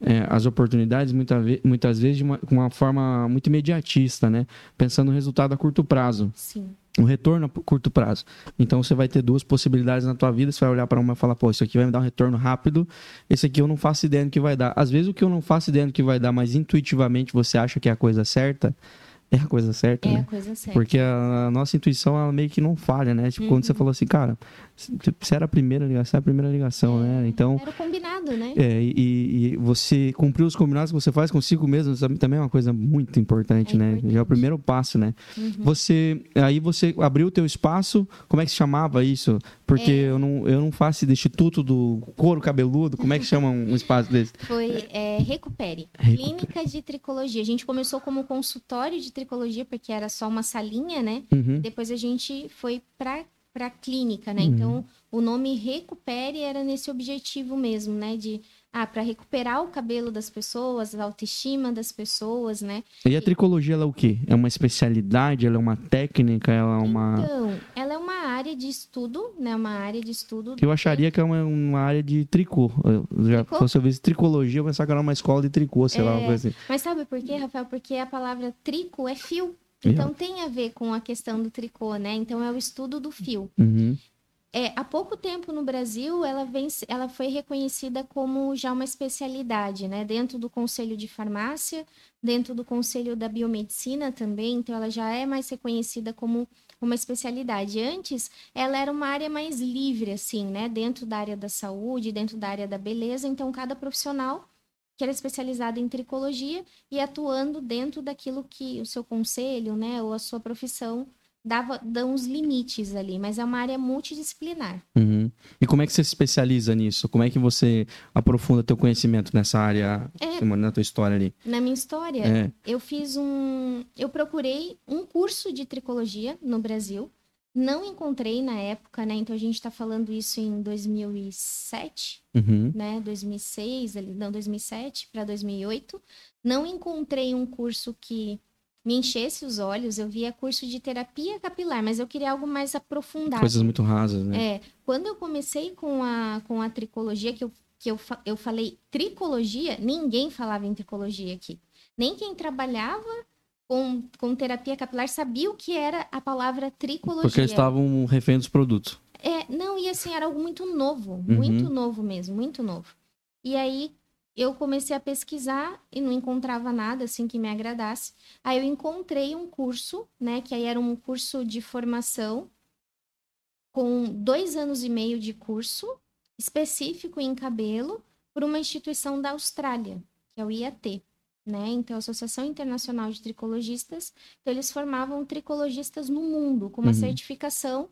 é, 0.00 0.26
as 0.28 0.46
oportunidades 0.46 1.12
muita 1.12 1.40
ve- 1.40 1.60
muitas 1.64 1.98
vezes 1.98 2.18
de 2.18 2.24
uma, 2.24 2.38
com 2.38 2.56
uma 2.56 2.70
forma 2.70 3.28
muito 3.28 3.46
imediatista, 3.46 4.28
né? 4.28 4.46
Pensando 4.76 5.08
no 5.08 5.14
resultado 5.14 5.52
a 5.52 5.56
curto 5.56 5.82
prazo. 5.82 6.30
Sim. 6.34 6.70
Um 6.98 7.04
retorno 7.04 7.46
a 7.46 7.48
curto 7.48 7.90
prazo. 7.90 8.24
Então 8.58 8.82
você 8.82 8.94
vai 8.94 9.08
ter 9.08 9.22
duas 9.22 9.42
possibilidades 9.42 10.06
na 10.06 10.14
tua 10.14 10.30
vida, 10.30 10.52
você 10.52 10.60
vai 10.60 10.70
olhar 10.70 10.86
para 10.86 11.00
uma 11.00 11.14
e 11.14 11.16
falar, 11.16 11.34
pô, 11.34 11.50
isso 11.50 11.64
aqui 11.64 11.76
vai 11.78 11.86
me 11.86 11.92
dar 11.92 12.00
um 12.00 12.02
retorno 12.02 12.36
rápido, 12.36 12.86
esse 13.30 13.46
aqui 13.46 13.60
eu 13.62 13.66
não 13.66 13.76
faço 13.76 14.04
ideia 14.06 14.24
do 14.24 14.30
que 14.30 14.40
vai 14.40 14.56
dar. 14.56 14.72
Às 14.76 14.90
vezes 14.90 15.08
o 15.08 15.14
que 15.14 15.24
eu 15.24 15.28
não 15.30 15.40
faço 15.40 15.70
ideia 15.70 15.86
do 15.86 15.92
que 15.92 16.02
vai 16.02 16.18
dar, 16.20 16.32
mas 16.32 16.54
intuitivamente 16.54 17.32
você 17.32 17.56
acha 17.56 17.80
que 17.80 17.88
é 17.88 17.92
a 17.92 17.96
coisa 17.96 18.24
certa, 18.24 18.74
é 19.30 19.36
a 19.36 19.46
coisa 19.46 19.72
certa, 19.72 20.06
É 20.06 20.12
né? 20.12 20.20
a 20.20 20.24
coisa 20.30 20.54
certa. 20.54 20.78
Porque 20.78 20.98
a, 20.98 21.50
nossa 21.50 21.74
intuição, 21.74 22.14
ela 22.18 22.30
meio 22.30 22.50
que 22.50 22.60
não 22.60 22.76
falha, 22.76 23.14
né? 23.14 23.30
Tipo, 23.30 23.48
quando 23.48 23.64
você 23.64 23.72
Uhum. 23.72 23.78
falou 23.78 23.90
assim, 23.90 24.06
cara, 24.06 24.36
você 25.20 25.34
era 25.34 25.44
a 25.44 25.48
primeira 25.48 25.86
ligação, 25.86 26.16
é 26.16 26.20
a 26.20 26.22
primeira 26.22 26.50
ligação, 26.50 27.00
né? 27.00 27.26
Então, 27.28 27.58
Era 27.60 27.70
o 27.70 27.72
combinado, 27.74 28.32
né? 28.36 28.54
é, 28.56 28.82
e, 28.82 29.52
e 29.52 29.56
você 29.56 30.12
cumprir 30.14 30.44
os 30.44 30.56
combinados 30.56 30.90
que 30.90 30.94
você 30.94 31.10
faz 31.12 31.30
consigo 31.30 31.66
mesmo 31.68 31.94
também 32.18 32.38
é 32.38 32.42
uma 32.42 32.48
coisa 32.48 32.72
muito 32.72 33.18
importante, 33.20 33.74
É 33.74 33.78
né? 33.78 33.90
Já 33.90 33.92
é 33.92 33.96
o 33.96 33.98
importante. 34.08 34.26
primeiro 34.26 34.58
passo, 34.58 34.98
né? 34.98 35.14
Uhum. 35.36 35.52
Você 35.60 36.22
aí 36.34 36.60
você 36.60 36.94
abriu 36.98 37.26
o 37.26 37.30
teu 37.30 37.44
espaço, 37.46 38.06
como 38.28 38.40
é 38.40 38.44
que 38.44 38.50
se 38.50 38.56
chamava 38.56 39.04
isso? 39.04 39.38
Porque 39.66 39.90
É. 39.90 40.10
eu 40.10 40.18
não 40.18 40.46
eu 40.48 40.60
não 40.60 40.70
faço 40.72 41.06
do 41.06 41.12
Instituto 41.12 41.62
do 41.62 42.00
Couro 42.16 42.40
Cabeludo, 42.40 42.96
como 42.96 43.12
é 43.12 43.18
que 43.18 43.24
chama 43.24 43.48
um 43.50 43.74
espaço 43.74 44.10
desse? 44.12 44.32
Foi 44.46 44.86
é, 44.90 45.18
Recupere, 45.18 45.88
Recupere. 45.98 46.16
Clínica 46.16 46.66
de 46.66 46.82
Tricologia. 46.82 47.40
A 47.42 47.44
gente 47.44 47.64
começou 47.66 48.00
como 48.00 48.24
consultório 48.24 49.00
de 49.00 49.12
tricologia, 49.12 49.64
porque 49.64 49.92
era 49.92 50.08
só 50.08 50.28
uma 50.28 50.42
salinha, 50.42 51.02
né? 51.02 51.22
Uhum. 51.32 51.60
Depois 51.60 51.90
a 51.90 51.96
gente 51.96 52.48
foi 52.50 52.82
para 52.98 53.24
para 53.52 53.68
clínica, 53.70 54.32
né? 54.32 54.42
Uhum. 54.42 54.48
Então, 54.48 54.84
o 55.10 55.20
nome 55.20 55.54
Recupere 55.56 56.40
era 56.40 56.64
nesse 56.64 56.90
objetivo 56.90 57.56
mesmo, 57.56 57.94
né? 57.94 58.16
De 58.16 58.40
ah, 58.72 58.86
para 58.86 59.02
recuperar 59.02 59.62
o 59.62 59.68
cabelo 59.68 60.10
das 60.10 60.30
pessoas, 60.30 60.94
a 60.94 61.04
autoestima 61.04 61.70
das 61.70 61.92
pessoas, 61.92 62.62
né? 62.62 62.82
E 63.04 63.14
a 63.14 63.20
tricologia 63.20 63.74
ela 63.74 63.82
é 63.84 63.86
o 63.86 63.92
quê? 63.92 64.18
É 64.26 64.34
uma 64.34 64.48
especialidade, 64.48 65.46
ela 65.46 65.56
é 65.56 65.58
uma 65.58 65.76
técnica, 65.76 66.50
ela 66.50 66.78
é 66.78 66.82
uma 66.82 67.16
Então, 67.22 67.60
ela 67.76 67.92
é 67.92 67.98
uma 67.98 68.14
área 68.28 68.56
de 68.56 68.66
estudo, 68.68 69.34
né? 69.38 69.54
Uma 69.54 69.72
área 69.72 70.00
de 70.00 70.10
estudo. 70.10 70.56
que 70.56 70.64
eu 70.64 70.72
acharia 70.72 71.10
que 71.10 71.20
é 71.20 71.22
uma, 71.22 71.44
uma 71.44 71.80
área 71.80 72.02
de 72.02 72.24
tricô. 72.24 72.70
Eu 72.82 73.06
já 73.30 73.44
Tricô? 73.44 73.68
se 73.68 73.76
eu 73.76 73.82
visse 73.82 74.00
tricologia, 74.00 74.60
eu 74.60 74.64
pensava 74.64 74.86
que 74.86 74.92
era 74.92 75.00
uma 75.00 75.12
escola 75.12 75.42
de 75.42 75.50
tricô, 75.50 75.86
sei 75.88 76.02
lá, 76.02 76.12
uma 76.12 76.22
É. 76.22 76.26
coisa 76.26 76.48
assim. 76.48 76.56
Mas 76.66 76.80
sabe 76.80 77.04
por 77.04 77.20
quê, 77.20 77.36
Rafael? 77.36 77.66
Porque 77.66 77.96
a 77.96 78.06
palavra 78.06 78.54
trico 78.64 79.06
é 79.06 79.14
fio. 79.14 79.54
Então 79.84 80.14
tem 80.14 80.42
a 80.42 80.48
ver 80.48 80.72
com 80.72 80.94
a 80.94 81.00
questão 81.00 81.42
do 81.42 81.50
tricô, 81.50 81.96
né? 81.96 82.12
Então 82.14 82.42
é 82.42 82.50
o 82.50 82.56
estudo 82.56 83.00
do 83.00 83.10
fio. 83.10 83.50
Uhum. 83.58 83.96
É, 84.54 84.70
há 84.76 84.84
pouco 84.84 85.16
tempo 85.16 85.50
no 85.50 85.64
Brasil, 85.64 86.22
ela, 86.26 86.44
vem, 86.44 86.68
ela 86.86 87.08
foi 87.08 87.28
reconhecida 87.28 88.04
como 88.04 88.54
já 88.54 88.70
uma 88.70 88.84
especialidade, 88.84 89.88
né? 89.88 90.04
Dentro 90.04 90.38
do 90.38 90.50
Conselho 90.50 90.94
de 90.94 91.08
Farmácia, 91.08 91.86
dentro 92.22 92.54
do 92.54 92.62
Conselho 92.62 93.16
da 93.16 93.30
Biomedicina 93.30 94.12
também, 94.12 94.56
então 94.56 94.74
ela 94.74 94.90
já 94.90 95.10
é 95.10 95.24
mais 95.24 95.48
reconhecida 95.48 96.12
como 96.12 96.46
uma 96.78 96.94
especialidade. 96.94 97.80
Antes, 97.80 98.30
ela 98.54 98.76
era 98.76 98.92
uma 98.92 99.06
área 99.06 99.30
mais 99.30 99.58
livre, 99.58 100.10
assim, 100.12 100.44
né? 100.44 100.68
Dentro 100.68 101.06
da 101.06 101.16
área 101.16 101.36
da 101.36 101.48
saúde, 101.48 102.12
dentro 102.12 102.36
da 102.36 102.48
área 102.48 102.68
da 102.68 102.76
beleza, 102.76 103.26
então 103.26 103.50
cada 103.52 103.74
profissional 103.74 104.51
que 105.02 105.04
era 105.04 105.10
especializada 105.10 105.80
em 105.80 105.88
tricologia 105.88 106.64
e 106.88 107.00
atuando 107.00 107.60
dentro 107.60 108.00
daquilo 108.00 108.46
que 108.48 108.80
o 108.80 108.86
seu 108.86 109.02
conselho, 109.02 109.74
né, 109.74 110.00
ou 110.00 110.12
a 110.12 110.18
sua 110.20 110.38
profissão 110.38 111.08
dava 111.44 111.76
dão 111.82 112.14
os 112.14 112.24
limites 112.24 112.94
ali, 112.94 113.18
mas 113.18 113.36
é 113.36 113.44
uma 113.44 113.58
área 113.58 113.76
multidisciplinar. 113.76 114.80
Uhum. 114.96 115.28
E 115.60 115.66
como 115.66 115.82
é 115.82 115.86
que 115.86 115.92
você 115.92 116.04
se 116.04 116.10
especializa 116.10 116.72
nisso? 116.72 117.08
Como 117.08 117.24
é 117.24 117.28
que 117.28 117.36
você 117.36 117.84
aprofunda 118.14 118.62
teu 118.62 118.76
conhecimento 118.76 119.32
nessa 119.34 119.58
área, 119.58 120.08
É. 120.20 120.40
Na 120.44 120.70
tua 120.70 120.82
história 120.82 121.16
ali? 121.16 121.34
Na 121.44 121.60
minha 121.60 121.74
história, 121.74 122.22
É. 122.24 122.52
eu 122.64 122.78
fiz 122.78 123.16
um. 123.16 123.84
Eu 123.98 124.08
procurei 124.08 124.78
um 124.86 125.04
curso 125.04 125.52
de 125.52 125.64
tricologia 125.64 126.38
no 126.40 126.60
Brasil. 126.60 127.10
Não 127.54 127.84
encontrei 127.84 128.42
na 128.42 128.58
época, 128.58 129.04
né? 129.04 129.14
Então 129.14 129.34
a 129.36 129.38
gente 129.38 129.56
está 129.56 129.70
falando 129.70 130.10
isso 130.12 130.40
em 130.40 130.62
2007, 130.62 132.22
Uhum. 132.34 132.72
né? 132.74 133.00
2006, 133.00 133.96
ali- 133.96 134.14
não, 134.14 134.30
2007 134.32 135.08
para 135.12 135.24
2008. 135.24 136.00
Não 136.42 136.66
encontrei 136.66 137.34
um 137.34 137.44
curso 137.46 137.94
que 138.00 138.40
me 138.84 138.94
enchesse 138.94 139.44
os 139.44 139.58
olhos. 139.58 139.98
Eu 139.98 140.08
via 140.08 140.32
curso 140.32 140.66
de 140.66 140.80
terapia 140.80 141.38
capilar, 141.38 141.82
mas 141.82 141.98
eu 141.98 142.06
queria 142.06 142.32
algo 142.32 142.46
mais 142.46 142.74
aprofundado. 142.74 143.40
Coisas 143.40 143.62
muito 143.62 143.82
rasas, 143.82 144.24
né? 144.24 144.54
É, 144.56 144.60
quando 144.84 145.06
eu 145.06 145.14
comecei 145.16 145.70
com 145.72 146.02
a, 146.02 146.40
com 146.48 146.60
a 146.60 146.68
tricologia, 146.70 147.32
que, 147.32 147.44
eu, 147.44 147.52
que 147.78 147.90
eu, 147.90 148.00
eu 148.24 148.36
falei 148.36 148.78
tricologia, 148.90 149.76
ninguém 149.78 150.30
falava 150.30 150.66
em 150.66 150.74
tricologia 150.74 151.34
aqui. 151.34 151.60
Nem 151.96 152.16
quem 152.16 152.34
trabalhava 152.34 153.06
com, 153.72 154.02
com 154.18 154.34
terapia 154.36 154.76
capilar 154.76 155.08
sabia 155.08 155.50
o 155.50 155.54
que 155.54 155.74
era 155.74 156.06
a 156.12 156.20
palavra 156.20 156.70
tricologia. 156.70 157.22
Porque 157.22 157.40
eles 157.40 157.52
estavam 157.52 158.04
refém 158.04 158.36
dos 158.36 158.46
produtos. 158.46 159.00
É, 159.18 159.50
não, 159.50 159.78
e 159.78 159.88
assim, 159.88 160.12
era 160.12 160.26
algo 160.26 160.38
muito 160.38 160.66
novo, 160.66 161.14
Uhum. 161.14 161.36
muito 161.36 161.70
novo 161.70 162.02
mesmo, 162.02 162.34
muito 162.36 162.62
novo. 162.62 162.94
E 163.42 163.56
aí 163.56 163.90
eu 164.36 164.54
comecei 164.54 164.94
a 164.94 165.00
pesquisar 165.00 165.82
e 165.90 166.02
não 166.02 166.12
encontrava 166.12 166.70
nada 166.70 167.04
assim 167.04 167.26
que 167.26 167.38
me 167.38 167.48
agradasse. 167.48 168.12
Aí 168.44 168.58
eu 168.58 168.62
encontrei 168.62 169.34
um 169.34 169.46
curso, 169.46 170.06
né, 170.20 170.42
que 170.42 170.54
aí 170.54 170.64
era 170.64 170.78
um 170.78 170.94
curso 170.94 171.42
de 171.42 171.62
formação 171.62 172.50
com 173.72 174.04
dois 174.04 174.54
anos 174.54 174.84
e 174.84 174.90
meio 174.90 175.18
de 175.18 175.32
curso 175.32 175.96
específico 176.38 177.18
em 177.18 177.34
cabelo 177.34 178.04
por 178.34 178.44
uma 178.44 178.58
instituição 178.58 179.22
da 179.22 179.30
Austrália, 179.30 179.96
que 180.34 180.42
é 180.42 180.44
o 180.44 180.50
IAT. 180.50 181.02
Né? 181.44 181.68
Então, 181.70 181.96
a 181.96 181.98
Associação 181.98 182.44
Internacional 182.44 183.10
de 183.10 183.20
Tricologistas, 183.20 184.12
então 184.40 184.52
eles 184.54 184.70
formavam 184.70 185.24
tricologistas 185.24 186.08
no 186.08 186.20
mundo, 186.22 186.70
com 186.70 186.80
uma 186.80 186.92
Uhum. 186.92 186.94
certificação 186.94 187.88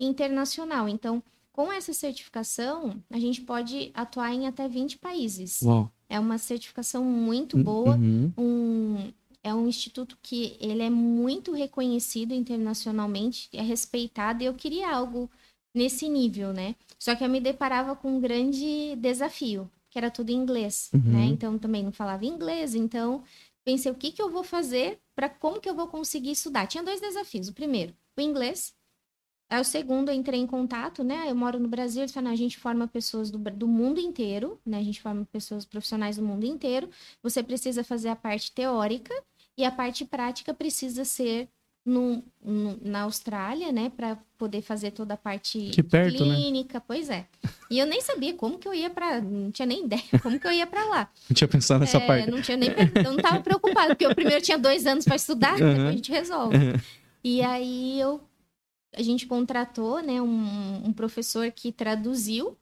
internacional. 0.00 0.88
Então, 0.88 1.22
com 1.52 1.70
essa 1.72 1.92
certificação, 1.92 3.02
a 3.10 3.18
gente 3.18 3.42
pode 3.42 3.90
atuar 3.94 4.32
em 4.32 4.46
até 4.46 4.66
20 4.68 4.98
países. 4.98 5.60
Uau. 5.62 5.90
É 6.08 6.18
uma 6.18 6.38
certificação 6.38 7.04
muito 7.04 7.56
boa, 7.58 7.96
Uhum. 7.96 8.32
um, 8.38 9.12
é 9.42 9.54
um 9.54 9.68
instituto 9.68 10.16
que 10.22 10.56
ele 10.58 10.82
é 10.82 10.90
muito 10.90 11.52
reconhecido 11.52 12.32
internacionalmente, 12.32 13.48
é 13.52 13.62
respeitado, 13.62 14.42
e 14.42 14.46
eu 14.46 14.54
queria 14.54 14.90
algo 14.94 15.30
nesse 15.74 16.08
nível, 16.08 16.52
né? 16.52 16.74
Só 16.98 17.14
que 17.14 17.24
eu 17.24 17.28
me 17.28 17.40
deparava 17.40 17.94
com 17.96 18.16
um 18.16 18.20
grande 18.20 18.96
desafio, 18.96 19.68
que 19.94 19.98
era 19.98 20.10
tudo 20.10 20.30
em 20.30 20.34
inglês, 20.34 20.90
Uhum. 20.92 21.00
né? 21.04 21.24
Então 21.26 21.56
também 21.56 21.84
não 21.84 21.92
falava 21.92 22.26
inglês, 22.26 22.74
então 22.74 23.22
pensei 23.64 23.92
o 23.92 23.94
que 23.94 24.10
que 24.10 24.20
eu 24.20 24.28
vou 24.28 24.42
fazer 24.42 24.98
para 25.14 25.28
como 25.28 25.60
que 25.60 25.70
eu 25.70 25.74
vou 25.74 25.86
conseguir 25.86 26.32
estudar. 26.32 26.66
Tinha 26.66 26.82
dois 26.82 27.00
desafios. 27.00 27.46
O 27.48 27.52
primeiro, 27.54 27.94
o 28.16 28.20
inglês. 28.20 28.74
Aí 29.48 29.60
o 29.60 29.64
segundo, 29.64 30.08
eu 30.08 30.14
entrei 30.16 30.40
em 30.40 30.48
contato, 30.48 31.04
né? 31.04 31.26
Eu 31.30 31.36
moro 31.36 31.60
no 31.60 31.68
Brasil, 31.68 32.02
eles 32.02 32.12
falaram, 32.12 32.30
"Não, 32.30 32.34
a 32.34 32.36
gente 32.36 32.58
forma 32.58 32.88
pessoas 32.88 33.30
do, 33.30 33.38
do 33.38 33.68
mundo 33.68 34.00
inteiro, 34.00 34.58
né? 34.66 34.78
A 34.78 34.82
gente 34.82 35.00
forma 35.00 35.24
pessoas 35.30 35.64
profissionais 35.64 36.16
do 36.16 36.24
mundo 36.24 36.44
inteiro. 36.44 36.90
Você 37.22 37.40
precisa 37.40 37.84
fazer 37.84 38.08
a 38.08 38.16
parte 38.16 38.50
teórica 38.50 39.14
e 39.56 39.64
a 39.64 39.70
parte 39.70 40.04
prática 40.04 40.52
precisa 40.52 41.04
ser 41.04 41.48
no, 41.86 42.20
no- 42.42 42.78
na 42.82 43.02
Austrália, 43.02 43.70
né? 43.70 43.90
Para 43.90 44.16
poder 44.36 44.60
fazer 44.60 44.90
toda 44.90 45.14
a 45.14 45.16
parte 45.16 45.70
perto, 45.88 46.24
né? 46.26 46.34
clínica. 46.34 46.80
Pois 46.80 47.08
é. 47.08 47.28
E 47.74 47.78
eu 47.80 47.86
nem 47.86 48.00
sabia 48.00 48.32
como 48.34 48.56
que 48.58 48.68
eu 48.68 48.72
ia 48.74 48.88
para, 48.88 49.20
não 49.20 49.50
tinha 49.50 49.66
nem 49.66 49.84
ideia 49.84 50.02
como 50.22 50.38
que 50.38 50.46
eu 50.46 50.52
ia 50.52 50.66
para 50.66 50.84
lá. 50.84 51.10
Não 51.28 51.34
tinha 51.34 51.48
pensado 51.48 51.80
nessa 51.80 51.98
É, 51.98 52.06
parte. 52.06 52.30
Não 52.30 52.40
tinha 52.40 52.56
nem, 52.56 52.68
eu 52.70 53.12
não 53.12 53.16
tava 53.16 53.40
preocupada, 53.42 53.88
porque 53.88 54.06
eu 54.06 54.14
primeiro 54.14 54.42
tinha 54.42 54.56
dois 54.58 54.86
anos 54.86 55.04
para 55.04 55.16
estudar, 55.16 55.54
Uhum. 55.60 55.68
depois 55.74 55.88
a 55.88 55.92
gente 55.92 56.12
resolve. 56.12 56.56
E 57.24 57.42
aí 57.42 57.98
eu 58.00 58.20
a 58.96 59.02
gente 59.02 59.26
contratou, 59.26 60.00
né, 60.00 60.22
um, 60.22 60.86
um 60.86 60.92
professor 60.92 61.50
que 61.50 61.72
traduziu 61.72 62.56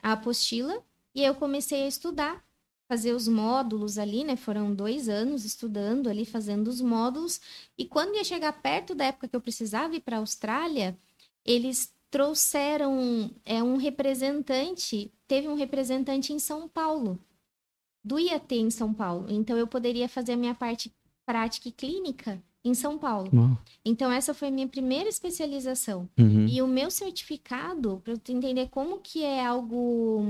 a 0.00 0.12
apostila 0.12 0.80
e 1.14 1.20
aí 1.22 1.26
eu 1.26 1.34
comecei 1.34 1.82
a 1.84 1.88
estudar, 1.88 2.44
fazer 2.88 3.12
os 3.12 3.26
módulos 3.26 3.98
ali, 3.98 4.24
né? 4.24 4.36
Foram 4.36 4.74
dois 4.74 5.08
anos 5.08 5.44
estudando 5.44 6.08
ali, 6.08 6.24
fazendo 6.24 6.68
os 6.68 6.80
módulos. 6.80 7.40
E 7.78 7.84
quando 7.86 8.14
ia 8.14 8.22
chegar 8.24 8.52
perto 8.52 8.94
da 8.94 9.06
época 9.06 9.26
que 9.26 9.34
eu 9.34 9.40
precisava 9.40 9.96
ir 9.96 10.00
para 10.00 10.16
a 10.16 10.20
Austrália, 10.20 10.96
eles 11.44 11.93
trouxeram 12.14 13.28
é, 13.44 13.60
um 13.60 13.76
representante, 13.76 15.12
teve 15.26 15.48
um 15.48 15.56
representante 15.56 16.32
em 16.32 16.38
São 16.38 16.68
Paulo, 16.68 17.18
do 18.04 18.20
IAT 18.20 18.54
em 18.54 18.70
São 18.70 18.94
Paulo. 18.94 19.26
Então 19.28 19.58
eu 19.58 19.66
poderia 19.66 20.08
fazer 20.08 20.34
a 20.34 20.36
minha 20.36 20.54
parte 20.54 20.94
prática 21.26 21.68
e 21.68 21.72
clínica 21.72 22.40
em 22.64 22.72
São 22.72 22.96
Paulo. 22.96 23.32
Então, 23.84 24.12
essa 24.12 24.32
foi 24.32 24.46
a 24.46 24.50
minha 24.52 24.68
primeira 24.68 25.08
especialização. 25.08 26.08
Uhum. 26.16 26.46
E 26.46 26.62
o 26.62 26.68
meu 26.68 26.88
certificado, 26.88 28.00
para 28.04 28.16
tu 28.16 28.30
entender 28.30 28.68
como 28.68 29.00
que 29.00 29.24
é 29.24 29.44
algo 29.44 30.22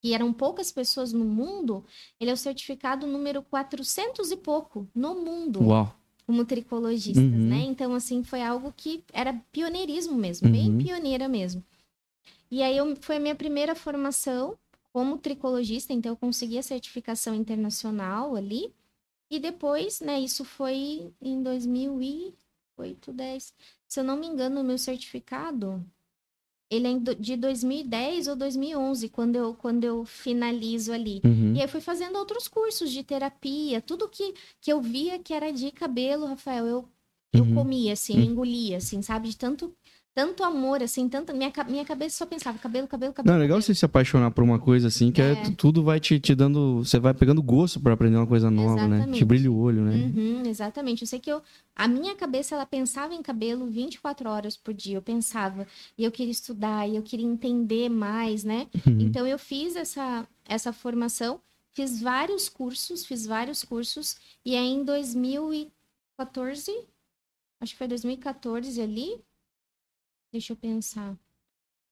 que 0.00 0.14
eram 0.14 0.32
poucas 0.32 0.72
pessoas 0.72 1.12
no 1.12 1.26
mundo, 1.26 1.84
ele 2.18 2.30
é 2.30 2.32
o 2.32 2.38
certificado 2.38 3.06
número 3.06 3.42
400 3.42 4.30
e 4.30 4.36
pouco 4.38 4.88
no 4.94 5.14
mundo, 5.14 5.62
Uau. 5.62 5.94
Como 6.26 6.44
tricologistas, 6.44 7.22
Uhum. 7.22 7.48
né? 7.48 7.60
Então, 7.62 7.94
assim, 7.94 8.22
foi 8.24 8.42
algo 8.42 8.72
que 8.76 9.04
era 9.12 9.32
pioneirismo 9.52 10.14
mesmo, 10.16 10.48
bem 10.48 10.70
Uhum. 10.70 10.78
pioneira 10.78 11.28
mesmo. 11.28 11.62
E 12.50 12.62
aí, 12.62 12.76
eu, 12.76 12.96
foi 12.96 13.16
a 13.16 13.20
minha 13.20 13.34
primeira 13.34 13.74
formação 13.74 14.56
como 14.92 15.18
tricologista, 15.18 15.92
então 15.92 16.12
eu 16.12 16.16
consegui 16.16 16.58
a 16.58 16.62
certificação 16.62 17.34
internacional 17.34 18.36
ali. 18.36 18.72
E 19.30 19.38
depois, 19.40 20.00
né, 20.00 20.20
isso 20.20 20.44
foi 20.44 21.12
em 21.20 21.42
2008, 21.42 23.12
10. 23.12 23.52
Se 23.88 24.00
eu 24.00 24.04
não 24.04 24.16
me 24.16 24.26
engano, 24.26 24.60
o 24.60 24.64
meu 24.64 24.78
certificado, 24.78 25.84
ele 26.74 26.88
é 26.88 27.14
de 27.14 27.36
2010 27.36 28.28
ou 28.28 28.36
2011, 28.36 29.08
quando 29.08 29.36
eu, 29.36 29.54
quando 29.54 29.84
eu 29.84 30.04
finalizo 30.04 30.92
ali. 30.92 31.20
Uhum. 31.24 31.54
E 31.54 31.60
aí 31.60 31.68
fui 31.68 31.80
fazendo 31.80 32.16
outros 32.18 32.48
cursos 32.48 32.90
de 32.90 33.02
terapia, 33.02 33.80
tudo 33.80 34.08
que, 34.08 34.34
que 34.60 34.72
eu 34.72 34.80
via 34.80 35.18
que 35.18 35.32
era 35.34 35.52
de 35.52 35.70
cabelo, 35.70 36.26
Rafael, 36.26 36.66
eu, 36.66 36.88
eu 37.32 37.44
Uhum. 37.44 37.54
comia, 37.54 37.92
assim, 37.92 38.14
Uhum. 38.14 38.24
engolia, 38.24 38.76
assim, 38.78 39.02
sabe? 39.02 39.28
De 39.28 39.36
tanto, 39.36 39.74
tanto 40.14 40.44
amor, 40.44 40.80
assim, 40.80 41.08
tanto... 41.08 41.34
Minha, 41.34 41.52
minha 41.68 41.84
cabeça 41.84 42.18
só 42.18 42.26
pensava 42.26 42.56
cabelo, 42.56 42.86
cabelo, 42.86 43.12
cabelo. 43.12 43.32
Não, 43.32 43.40
é 43.40 43.42
legal 43.42 43.56
cabelo. 43.56 43.62
você 43.62 43.74
se 43.74 43.84
apaixonar 43.84 44.30
por 44.30 44.44
uma 44.44 44.60
coisa 44.60 44.86
assim, 44.86 45.10
que 45.10 45.20
é. 45.20 45.32
É. 45.32 45.50
tudo 45.50 45.82
vai 45.82 45.98
te, 45.98 46.20
te 46.20 46.34
dando. 46.36 46.84
Você 46.84 47.00
vai 47.00 47.12
pegando 47.12 47.42
gosto 47.42 47.80
pra 47.80 47.94
aprender 47.94 48.16
uma 48.16 48.26
coisa 48.26 48.48
nova, 48.48 48.86
né? 48.86 48.98
Te 48.98 49.02
Exatamente. 49.02 49.24
brilha 49.24 49.50
o 49.50 49.58
olho, 49.58 49.82
né? 49.82 49.92
Uhum, 49.92 50.42
exatamente. 50.46 51.02
Eu 51.02 51.08
sei 51.08 51.18
que 51.18 51.32
eu, 51.32 51.42
a 51.74 51.88
minha 51.88 52.14
cabeça, 52.14 52.54
ela 52.54 52.64
pensava 52.64 53.12
em 53.12 53.22
cabelo 53.22 53.66
24 53.66 54.30
horas 54.30 54.56
por 54.56 54.72
dia. 54.72 54.96
Eu 54.96 55.02
pensava, 55.02 55.66
e 55.98 56.04
eu 56.04 56.12
queria 56.12 56.30
estudar, 56.30 56.88
e 56.88 56.94
eu 56.94 57.02
queria 57.02 57.26
entender 57.26 57.88
mais, 57.88 58.44
né? 58.44 58.68
Uhum. 58.86 59.00
Então, 59.00 59.26
eu 59.26 59.38
fiz 59.38 59.74
essa, 59.74 60.28
essa 60.46 60.72
formação, 60.72 61.40
fiz 61.72 62.00
vários 62.00 62.48
cursos, 62.48 63.04
fiz 63.04 63.26
vários 63.26 63.64
cursos, 63.64 64.16
e 64.44 64.54
aí 64.54 64.68
em 64.68 64.84
2014, 64.84 66.70
acho 67.60 67.72
que 67.72 67.78
foi 67.78 67.88
2014 67.88 68.80
ali, 68.80 69.20
deixa 70.34 70.52
eu 70.52 70.56
pensar. 70.56 71.16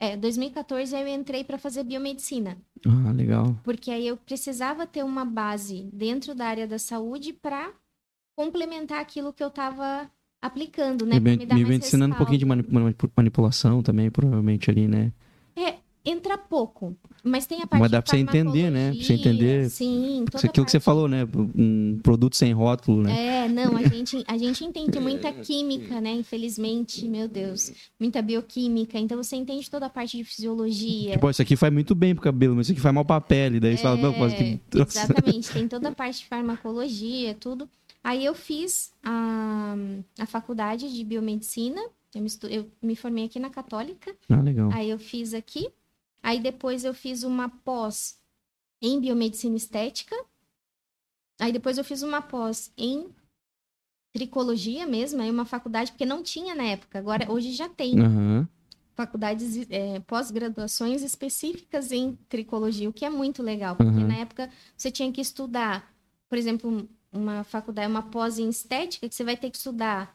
É, 0.01 0.17
2014 0.17 0.97
aí 0.97 1.03
eu 1.03 1.09
entrei 1.15 1.45
para 1.45 1.57
fazer 1.59 1.85
biomedicina 1.85 2.59
Ah, 2.85 3.13
legal. 3.13 3.57
porque 3.63 3.89
aí 3.89 4.05
eu 4.09 4.17
precisava 4.17 4.85
ter 4.85 5.05
uma 5.05 5.25
base 5.25 5.89
dentro 5.93 6.35
da 6.35 6.47
área 6.47 6.67
da 6.67 6.77
saúde 6.79 7.33
para 7.33 7.73
complementar 8.37 9.01
aquilo 9.01 9.33
que 9.33 9.45
eu 9.45 9.47
estava 9.49 10.11
aplicando, 10.43 11.07
né? 11.07 11.21
me 11.21 11.37
me 11.37 11.65
bem 11.65 11.77
ensinando 11.79 12.15
um 12.15 12.19
pouquinho 12.19 12.41
de 12.41 12.47
manipulação 13.17 13.81
também, 13.81 14.11
provavelmente 14.11 14.69
ali, 14.69 14.89
né? 14.89 15.13
Entra 16.05 16.37
pouco, 16.37 16.97
mas 17.23 17.47
tem 17.47 17.63
a 17.63 17.67
parte 17.67 17.81
Mas 17.81 17.91
dá 17.93 18.03
pra 18.03 18.11
você 18.11 18.17
entender, 18.19 18.71
né? 18.71 18.93
Pra 18.93 19.05
você 19.05 19.13
entender- 19.13 19.71
Sim, 19.71 20.25
toda 20.31 20.47
aquilo 20.49 20.67
que 20.67 20.73
você 20.73 20.81
falou, 20.81 21.07
né? 21.07 21.27
Um 21.57 22.01
produto 22.03 22.35
sem 22.37 22.53
rótulo, 22.53 23.03
né? 23.05 23.45
É, 23.45 23.49
não, 23.49 23.77
a 23.77 23.83
gente, 23.85 24.25
a 24.27 24.37
gente 24.37 24.65
entende 24.65 24.99
muita 24.99 25.33
química, 25.33 26.01
né? 26.01 26.13
Infelizmente, 26.15 27.07
meu 27.09 27.29
Deus. 27.29 27.73
Muita 28.01 28.21
bioquímica. 28.21 28.99
Então 28.99 29.17
você 29.23 29.37
entende 29.37 29.71
toda 29.71 29.87
a 29.87 29.91
parte 29.91 30.17
de 30.17 30.25
fisiologia. 30.25 31.13
Tipo, 31.13 31.31
isso 31.31 31.41
aqui 31.43 31.55
faz 31.55 31.73
muito 31.73 31.95
bem 31.95 32.15
pro 32.15 32.25
cabelo, 32.25 32.57
mas 32.57 32.67
isso 32.67 32.73
aqui 32.73 32.81
faz 32.81 32.95
mal 32.95 33.05
pra 33.05 33.21
pele. 33.21 33.61
Daí 33.61 33.77
você 33.77 33.83
fala, 33.85 33.97
não, 33.97 34.19
mas 34.19 34.35
que. 34.35 34.43
É, 34.43 34.59
Exatamente, 34.83 35.51
tem 35.55 35.69
toda 35.69 35.89
a 35.91 35.93
parte 35.93 36.19
de 36.19 36.27
farmacologia, 36.27 37.35
tudo. 37.35 37.69
Aí 38.03 38.25
eu 38.25 38.35
fiz 38.35 38.91
a, 39.05 39.77
a 40.19 40.27
faculdade 40.27 40.93
de 40.93 41.05
biomedicina, 41.05 41.81
eu 42.13 42.27
estu- 42.27 42.49
eu 42.49 42.67
me 42.83 42.97
formei 42.97 43.27
aqui 43.27 43.39
na 43.39 43.49
Católica, 43.49 44.13
Ah, 44.29 44.41
legal. 44.43 44.71
aí 44.73 44.91
eu 44.91 44.99
fiz 44.99 45.33
aqui, 45.35 45.69
aí 46.23 46.41
depois 46.41 46.85
eu 46.85 46.95
fiz 46.95 47.23
uma 47.23 47.49
pós 47.49 48.19
em 48.81 49.01
biomedicina 49.01 49.57
estética. 49.57 50.17
Aí 51.41 51.53
depois 51.53 51.79
eu 51.79 51.85
fiz 51.85 52.03
uma 52.03 52.23
pós 52.23 52.73
em 52.77 53.13
tricologia 54.13 54.87
mesmo, 54.87 55.23
aí 55.23 55.31
uma 55.31 55.45
faculdade, 55.45 55.91
porque 55.93 56.05
não 56.05 56.23
tinha 56.23 56.55
na 56.55 56.65
época, 56.65 56.99
agora 56.99 57.31
hoje 57.33 57.53
já 57.53 57.69
tem. 57.69 57.99
Aham. 57.99 58.49
Faculdades, 58.95 59.67
é, 59.71 60.01
pós-graduações 60.01 61.03
específicas 61.03 61.91
em 61.91 62.15
tricologia, 62.29 62.89
o 62.89 62.93
que 62.93 63.07
é 63.07 63.11
muito 63.11 63.43
legal, 63.43 63.75
porque 63.75 63.91
Uhum. 63.91 64.07
na 64.07 64.17
época 64.19 64.51
você 64.77 64.91
tinha 64.91 65.11
que 65.11 65.21
estudar, 65.21 65.91
por 66.29 66.37
exemplo, 66.37 66.87
uma 67.11 67.43
faculdade, 67.43 67.91
uma 67.91 68.03
pós 68.03 68.39
em 68.39 68.51
estética, 68.51 69.09
que 69.09 69.15
você 69.15 69.25
vai 69.25 69.37
ter 69.37 69.51
que 69.51 69.57
estudar 69.57 70.15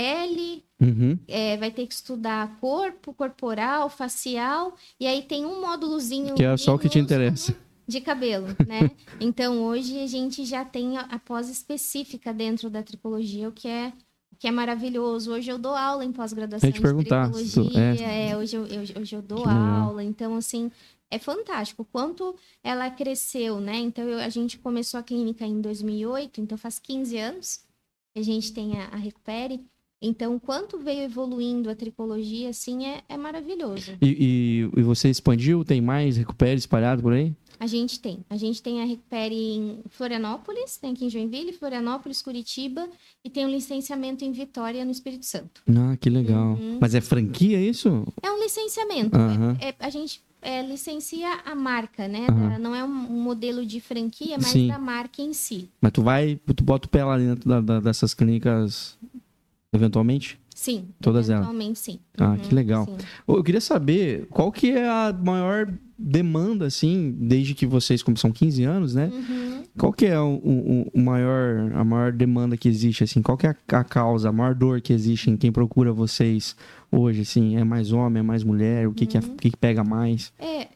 pele, 0.00 0.62
Uhum. 0.78 1.18
é, 1.26 1.56
vai 1.56 1.70
ter 1.70 1.86
que 1.86 1.94
estudar 1.94 2.58
corpo, 2.60 3.14
corporal, 3.14 3.88
facial, 3.88 4.74
e 5.00 5.06
aí 5.06 5.22
tem 5.22 5.46
um 5.46 5.58
módulozinho 5.62 6.34
Que 6.34 6.44
é 6.44 6.54
só 6.58 6.74
o 6.74 6.78
que 6.78 6.86
te 6.88 6.98
interessa. 6.98 7.56
de 7.88 8.00
cabelo, 8.02 8.46
né? 8.68 8.90
então 9.18 9.64
hoje 9.64 9.98
a 10.02 10.06
gente 10.06 10.44
já 10.44 10.66
tem 10.66 10.98
a, 10.98 11.18
pós 11.18 11.48
específica 11.48 12.34
dentro 12.34 12.68
da 12.68 12.82
tricologia, 12.82 13.48
o 13.48 13.52
que 13.52 13.68
é 13.68 13.90
que 14.38 14.46
é 14.46 14.50
maravilhoso. 14.50 15.32
Hoje 15.32 15.50
eu 15.50 15.56
dou 15.56 15.74
aula 15.74 16.04
em 16.04 16.12
pós-graduação 16.12 16.68
de 16.68 16.78
tricologia, 16.78 17.80
é. 18.04 18.28
é, 18.32 18.36
hoje, 18.36 18.54
eu, 18.54 18.66
eu- 18.66 19.00
hoje 19.00 19.16
eu 19.16 19.22
dou 19.22 19.38
Que 19.44 19.48
legal. 19.48 19.82
aula, 19.84 20.04
então 20.04 20.36
assim, 20.36 20.70
é 21.10 21.18
fantástico. 21.18 21.80
o 21.80 21.84
Quanto 21.86 22.36
ela 22.62 22.90
cresceu, 22.90 23.60
né? 23.62 23.76
Então 23.78 24.04
eu- 24.04 24.18
a 24.18 24.28
gente 24.28 24.58
começou 24.58 25.00
a 25.00 25.02
clínica 25.02 25.46
em 25.46 25.58
2008, 25.62 26.38
então 26.42 26.58
faz 26.58 26.78
15 26.78 27.16
anos 27.16 27.60
que 28.12 28.20
a 28.20 28.22
gente 28.22 28.52
tem 28.52 28.78
a, 28.78 28.88
a 28.88 28.96
Recupere. 28.96 29.64
Então, 30.00 30.36
o 30.36 30.40
quanto 30.40 30.78
veio 30.78 31.02
evoluindo 31.04 31.70
a 31.70 31.74
tricologia, 31.74 32.50
assim, 32.50 32.84
é, 32.86 33.02
é 33.08 33.16
maravilhoso. 33.16 33.92
E, 34.00 34.68
e, 34.76 34.80
e 34.80 34.82
você 34.82 35.08
expandiu? 35.08 35.64
Tem 35.64 35.80
mais? 35.80 36.16
Recupere 36.16 36.58
espalhado 36.58 37.02
por 37.02 37.12
aí? 37.14 37.34
A 37.58 37.66
gente 37.66 37.98
tem. 37.98 38.18
A 38.28 38.36
gente 38.36 38.62
tem 38.62 38.82
a 38.82 38.84
Recupere 38.84 39.34
em 39.34 39.78
Florianópolis, 39.88 40.76
tem 40.76 40.92
aqui 40.92 41.06
em 41.06 41.10
Joinville, 41.10 41.54
Florianópolis, 41.54 42.20
Curitiba, 42.20 42.86
e 43.24 43.30
tem 43.30 43.46
um 43.46 43.50
licenciamento 43.50 44.22
em 44.24 44.32
Vitória, 44.32 44.84
no 44.84 44.90
Espírito 44.90 45.24
Santo. 45.24 45.62
Ah, 45.66 45.96
que 45.96 46.10
legal. 46.10 46.48
Uhum. 46.54 46.76
Mas 46.78 46.94
é 46.94 47.00
franquia 47.00 47.58
isso? 47.58 48.06
É 48.22 48.30
um 48.30 48.38
licenciamento. 48.42 49.16
Aham. 49.16 49.56
É- 49.58 49.68
é- 49.70 49.74
a 49.80 49.88
gente 49.88 50.20
é, 50.42 50.62
licencia 50.62 51.26
a 51.44 51.54
marca, 51.54 52.06
né? 52.06 52.26
Aham. 52.30 52.48
Da- 52.50 52.58
Não 52.58 52.74
é 52.74 52.84
um, 52.84 52.88
um 52.88 53.22
modelo 53.22 53.64
de 53.64 53.80
franquia, 53.80 54.36
mas 54.36 54.48
Sim. 54.48 54.68
da 54.68 54.78
marca 54.78 55.22
em 55.22 55.32
si. 55.32 55.70
Mas 55.80 55.92
tu 55.92 56.02
vai, 56.02 56.38
tu 56.54 56.62
bota 56.62 56.86
o 56.86 56.90
pé 56.90 57.02
lá 57.04 57.16
dentro 57.16 57.48
da- 57.48 57.60
da- 57.62 57.80
dessas 57.80 58.12
clínicas 58.12 58.96
eventualmente? 59.76 60.38
Sim. 60.54 60.88
Todas 61.00 61.28
elas. 61.28 61.44
eventualmente, 61.44 61.78
sim. 61.78 61.98
Ah, 62.18 62.30
Uhum, 62.30 62.36
que 62.38 62.54
legal. 62.54 62.86
sim. 62.86 62.96
Eu 63.28 63.44
queria 63.44 63.60
saber 63.60 64.26
qual 64.30 64.50
que 64.50 64.70
é 64.70 64.88
a 64.88 65.12
maior 65.12 65.70
demanda, 65.98 66.66
assim, 66.66 67.14
desde 67.18 67.54
que 67.54 67.66
vocês, 67.66 68.02
como 68.02 68.16
são 68.16 68.32
15 68.32 68.64
anos, 68.64 68.94
né? 68.94 69.10
Uhum. 69.12 69.62
Qual 69.78 69.92
que 69.92 70.06
é 70.06 70.18
o, 70.18 70.34
o- 70.42 70.90
o 70.94 70.98
maior, 71.00 71.70
a 71.74 71.84
maior 71.84 72.10
demanda 72.12 72.56
que 72.56 72.68
existe, 72.68 73.04
assim? 73.04 73.20
Qual 73.20 73.36
que 73.36 73.46
é 73.46 73.50
a, 73.50 73.78
a 73.80 73.84
causa, 73.84 74.30
a 74.30 74.32
maior 74.32 74.54
dor 74.54 74.80
que 74.80 74.92
existe 74.94 75.28
em 75.30 75.36
quem 75.36 75.52
procura 75.52 75.92
vocês 75.92 76.56
hoje, 76.90 77.20
assim? 77.22 77.56
É 77.56 77.64
mais 77.64 77.92
homem, 77.92 78.20
é 78.20 78.22
mais 78.22 78.42
mulher? 78.42 78.88
O 78.88 78.92
que, 78.94 79.04
que, 79.06 79.16
é- 79.18 79.20
o 79.20 79.34
que, 79.36 79.50
que 79.50 79.56
pega 79.56 79.84
mais? 79.84 80.32
É, 80.38 80.68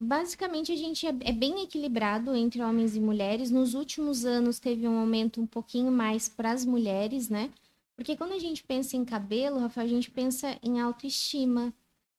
basicamente 0.00 0.70
a 0.72 0.76
gente 0.76 1.06
é, 1.06 1.14
é 1.22 1.32
bem 1.32 1.62
equilibrado 1.64 2.34
entre 2.34 2.62
homens 2.62 2.94
e 2.94 3.00
mulheres. 3.00 3.50
Nos 3.50 3.74
últimos 3.74 4.24
anos 4.24 4.58
teve 4.60 4.86
um 4.86 4.98
aumento 4.98 5.40
um 5.40 5.46
pouquinho 5.46 5.90
mais 5.90 6.28
para 6.28 6.52
as 6.52 6.64
mulheres, 6.64 7.28
né? 7.28 7.50
Porque 7.98 8.16
quando 8.16 8.32
a 8.32 8.38
gente 8.38 8.62
pensa 8.62 8.96
em 8.96 9.04
cabelo, 9.04 9.58
Rafael, 9.58 9.84
a 9.84 9.90
gente 9.90 10.08
pensa 10.08 10.56
em 10.62 10.80
autoestima, 10.80 11.74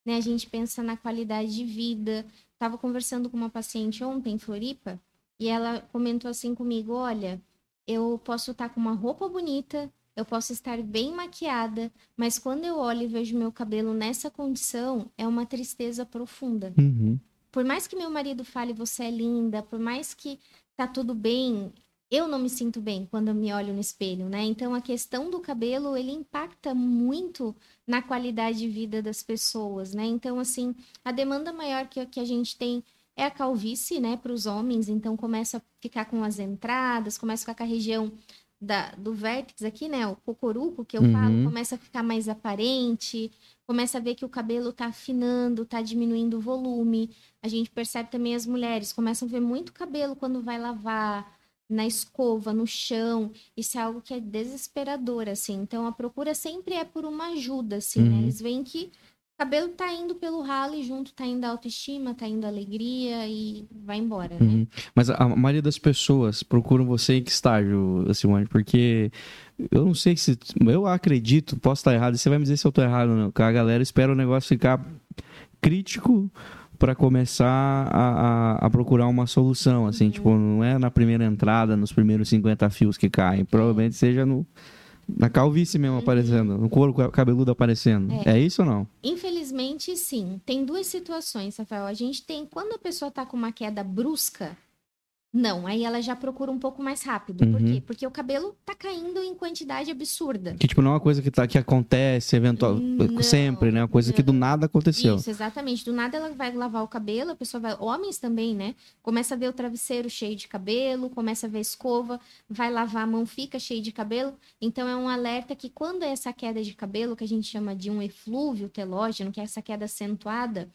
né? 0.06 0.18
A 0.18 0.20
gente 0.20 0.46
pensa 0.46 0.84
na 0.84 0.98
qualidade 0.98 1.56
de 1.56 1.64
vida. 1.64 2.26
Tava 2.58 2.78
conversando 2.78 3.30
com 3.30 3.38
uma 3.38 3.50
paciente 3.50 4.04
ontem 4.04 4.34
em 4.34 4.38
Floripa 4.38 5.00
e 5.40 5.48
ela 5.48 5.80
comentou 5.94 6.30
assim 6.30 6.54
comigo: 6.54 6.92
olha, 6.92 7.42
eu 7.88 8.20
posso 8.26 8.52
estar 8.52 8.68
com 8.68 8.82
uma 8.82 8.92
roupa 8.92 9.30
bonita, 9.30 9.90
eu 10.18 10.26
posso 10.26 10.52
estar 10.52 10.82
bem 10.82 11.14
maquiada, 11.14 11.90
mas 12.18 12.38
quando 12.38 12.66
eu 12.66 12.78
olho 12.78 13.04
e 13.04 13.08
vejo 13.08 13.38
meu 13.38 13.50
cabelo 13.50 13.94
nessa 13.94 14.30
condição, 14.30 15.10
é 15.18 15.26
uma 15.26 15.46
tristeza 15.46 16.06
profunda. 16.06 16.74
Uhum. 16.78 17.18
Por 17.54 17.64
mais 17.64 17.88
que 17.88 17.96
meu 17.96 18.10
marido 18.10 18.44
fale 18.44 18.74
você 18.74 19.06
é 19.06 19.12
linda, 19.12 19.64
por 19.64 19.80
mais 19.80 20.14
que 20.14 20.42
tá 20.76 20.86
tudo 20.86 21.16
bem, 21.16 21.72
eu 22.12 22.28
não 22.28 22.40
me 22.40 22.50
sinto 22.50 22.82
bem 22.82 23.06
quando 23.06 23.28
eu 23.30 23.36
me 23.36 23.54
olho 23.54 23.74
no 23.74 23.80
espelho, 23.80 24.28
né? 24.30 24.44
Então 24.44 24.74
a 24.74 24.82
questão 24.82 25.30
do 25.30 25.40
cabelo, 25.40 25.96
ele 25.96 26.12
impacta 26.12 26.74
muito 26.74 27.56
na 27.86 28.02
qualidade 28.02 28.60
de 28.60 28.68
vida 28.68 29.02
das 29.02 29.22
pessoas, 29.24 29.94
né? 29.94 30.06
Então 30.06 30.40
assim, 30.40 30.76
a 31.04 31.12
demanda 31.12 31.54
maior 31.54 31.88
que, 31.88 32.04
que 32.08 32.20
a 32.20 32.26
gente 32.26 32.58
tem 32.58 32.84
é 33.16 33.26
a 33.26 33.32
calvície, 33.32 34.00
né, 34.00 34.16
para 34.16 34.32
os 34.32 34.46
homens, 34.46 34.88
então 34.88 35.18
começa 35.18 35.58
a 35.58 35.62
ficar 35.82 36.06
com 36.06 36.24
as 36.24 36.40
entradas, 36.40 37.18
começa 37.18 37.42
a 37.42 37.46
ficar 37.54 37.56
com 37.56 37.64
a 37.64 37.74
região 37.74 38.10
da, 38.62 38.92
do 38.92 39.14
vértex 39.14 39.64
aqui, 39.64 39.88
né, 39.88 40.06
o 40.08 40.16
cocoruco 40.18 40.84
que 40.86 40.98
eu 40.98 41.02
Uhum. 41.02 41.12
falo, 41.12 41.44
começa 41.44 41.76
a 41.76 41.78
ficar 41.78 42.04
mais 42.04 42.28
aparente, 42.28 43.32
começa 43.66 43.98
a 43.98 44.02
ver 44.02 44.16
que 44.16 44.26
o 44.26 44.30
cabelo 44.30 44.74
tá 44.74 44.88
afinando, 44.88 45.66
tá 45.66 45.82
diminuindo 45.82 46.38
o 46.38 46.42
volume. 46.42 47.10
A 47.42 47.48
gente 47.48 47.70
percebe 47.70 48.10
também 48.12 48.36
as 48.36 48.46
mulheres 48.46 48.92
começam 48.92 49.28
a 49.28 49.32
ver 49.32 49.40
muito 49.40 49.72
cabelo 49.74 50.16
quando 50.16 50.42
vai 50.42 50.60
lavar, 50.60 51.39
na 51.70 51.86
escova, 51.86 52.52
no 52.52 52.66
chão. 52.66 53.32
Isso 53.56 53.78
é 53.78 53.82
algo 53.82 54.02
que 54.02 54.14
é 54.14 54.20
desesperador, 54.20 55.30
assim. 55.30 55.62
Então 55.62 55.86
a 55.86 55.92
procura 55.92 56.34
sempre 56.34 56.74
é 56.74 56.84
por 56.84 57.06
uma 57.06 57.28
ajuda, 57.28 57.78
assim, 57.78 58.02
né? 58.02 58.16
Uhum. 58.16 58.22
Eles 58.24 58.42
veem 58.42 58.64
que 58.64 58.92
o 59.36 59.40
cabelo 59.40 59.70
tá 59.70 59.94
indo 59.94 60.16
pelo 60.16 60.42
ralo 60.42 60.74
e 60.74 60.84
junto 60.84 61.14
tá 61.14 61.26
indo 61.26 61.46
a 61.46 61.50
autoestima, 61.50 62.14
tá 62.14 62.28
indo 62.28 62.46
a 62.46 62.50
alegria 62.50 63.28
e 63.28 63.66
vai 63.72 63.98
embora, 63.98 64.36
né? 64.36 64.42
Uhum. 64.42 64.68
Mas 64.96 65.10
a, 65.10 65.28
maioria 65.30 65.62
das 65.62 65.78
pessoas 65.78 66.42
procuram 66.42 66.86
você 66.86 67.16
em 67.16 67.24
que 67.24 67.32
estágio, 67.32 68.06
Simone? 68.14 68.48
Porque 68.48 69.12
eu 69.70 69.86
não 69.86 69.94
sei 69.94 70.18
se. 70.18 70.38
Eu 70.66 70.88
acredito, 70.88 71.56
posso 71.58 71.82
estar 71.82 71.94
errado, 71.94 72.18
você 72.18 72.30
vai 72.30 72.40
me 72.40 72.44
dizer 72.44 72.58
se 72.58 72.66
eu 72.66 72.70
estou 72.70 72.84
errado 72.84 73.10
ou 73.10 73.16
não. 73.16 73.32
A 73.34 73.52
galera 73.52 73.84
espera 73.84 74.12
o 74.12 74.16
negócio 74.16 74.48
ficar 74.48 74.84
crítico 75.62 76.32
para 76.80 76.96
começar 76.96 77.46
a, 77.92 78.56
a, 78.62 78.66
a 78.66 78.70
procurar 78.70 79.08
uma 79.08 79.28
solução, 79.28 79.86
assim, 79.86 80.06
Uhum. 80.06 80.12
tipo, 80.12 80.30
não 80.36 80.64
é 80.64 80.80
na 80.80 80.90
primeira 80.90 81.26
entrada, 81.26 81.76
nos 81.76 81.92
primeiros 81.92 82.30
50 82.30 82.70
fios 82.70 82.98
que 82.98 83.10
caem, 83.10 83.44
provavelmente 83.46 83.96
seja 83.96 84.26
no 84.26 84.46
na 85.12 85.28
calvície 85.28 85.80
mesmo 85.80 85.98
aparecendo, 85.98 86.56
no 86.56 86.70
couro 86.70 86.94
cabeludo 87.10 87.50
aparecendo. 87.52 88.12
Uhum. 88.12 88.22
É. 88.26 88.38
É 88.38 88.40
isso 88.40 88.62
ou 88.62 88.68
não? 88.68 88.88
Infelizmente, 89.04 89.96
sim. 89.98 90.40
Tem 90.46 90.64
duas 90.64 90.86
situações, 90.86 91.58
Rafael. 91.58 91.86
A 91.88 91.94
gente 91.94 92.24
tem 92.24 92.46
quando 92.46 92.74
a 92.74 92.78
pessoa 92.78 93.10
tá 93.10 93.26
com 93.26 93.36
uma 93.36 93.52
queda 93.52 93.84
brusca, 93.84 94.56
não, 95.32 95.68
aí 95.68 95.84
ela 95.84 96.02
já 96.02 96.16
procura 96.16 96.52
um 96.52 96.58
pouco 96.58 96.82
mais 96.82 97.04
rápido. 97.04 97.46
Por 97.46 97.62
Uhum. 97.62 97.74
quê? 97.74 97.84
Porque 97.86 98.08
o 98.08 98.10
cabelo 98.12 98.56
tá 98.66 98.74
caindo 98.74 99.20
em 99.22 99.36
quantidade 99.36 99.92
absurda. 99.92 100.56
Que 100.60 100.68
tipo, 100.68 100.82
não 100.82 100.90
é 100.92 100.94
uma 100.96 101.00
coisa 101.00 101.22
que, 101.22 101.30
tá, 101.30 101.46
que 101.46 101.58
acontece 101.58 102.36
eventual, 102.36 102.76
Não, 102.76 103.22
sempre, 103.22 103.72
né? 103.72 103.82
Uma 103.84 103.88
coisa 103.88 104.12
que 104.12 104.24
do 104.24 104.34
nada 104.34 104.66
aconteceu. 104.66 105.18
Isso, 105.18 105.30
exatamente. 105.30 105.86
Do 105.86 105.94
nada 105.94 106.18
ela 106.18 106.32
vai 106.32 106.52
lavar 106.52 106.84
o 106.84 106.88
cabelo, 106.88 107.32
a 107.32 107.36
pessoa 107.36 107.62
vai. 107.62 107.76
Homens 107.80 108.18
também, 108.18 108.56
né? 108.56 108.74
Começa 109.04 109.36
a 109.36 109.38
ver 109.38 109.50
o 109.50 109.54
travesseiro 109.54 110.10
cheio 110.10 110.36
de 110.36 110.48
cabelo, 110.48 111.10
começa 111.12 111.46
a 111.46 111.50
ver 111.50 111.60
a 111.60 111.62
escova, 111.62 112.20
vai 112.50 112.72
lavar 112.72 113.04
a 113.04 113.08
mão, 113.08 113.26
fica 113.26 113.60
cheio 113.60 113.82
de 113.84 113.92
cabelo. 113.92 114.34
Então 114.60 114.88
é 114.88 114.96
um 114.96 115.08
alerta 115.08 115.56
que 115.56 115.70
quando 115.70 116.02
é 116.04 116.10
essa 116.10 116.34
queda 116.34 116.64
de 116.64 116.74
cabelo, 116.74 117.16
que 117.16 117.24
a 117.24 117.28
gente 117.28 117.48
chama 117.48 117.76
de 117.76 117.92
um 117.92 118.02
eflúvio 118.02 118.68
telógeno, 118.68 119.32
que 119.32 119.40
é 119.40 119.44
essa 119.44 119.62
queda 119.62 119.86
acentuada, 119.86 120.68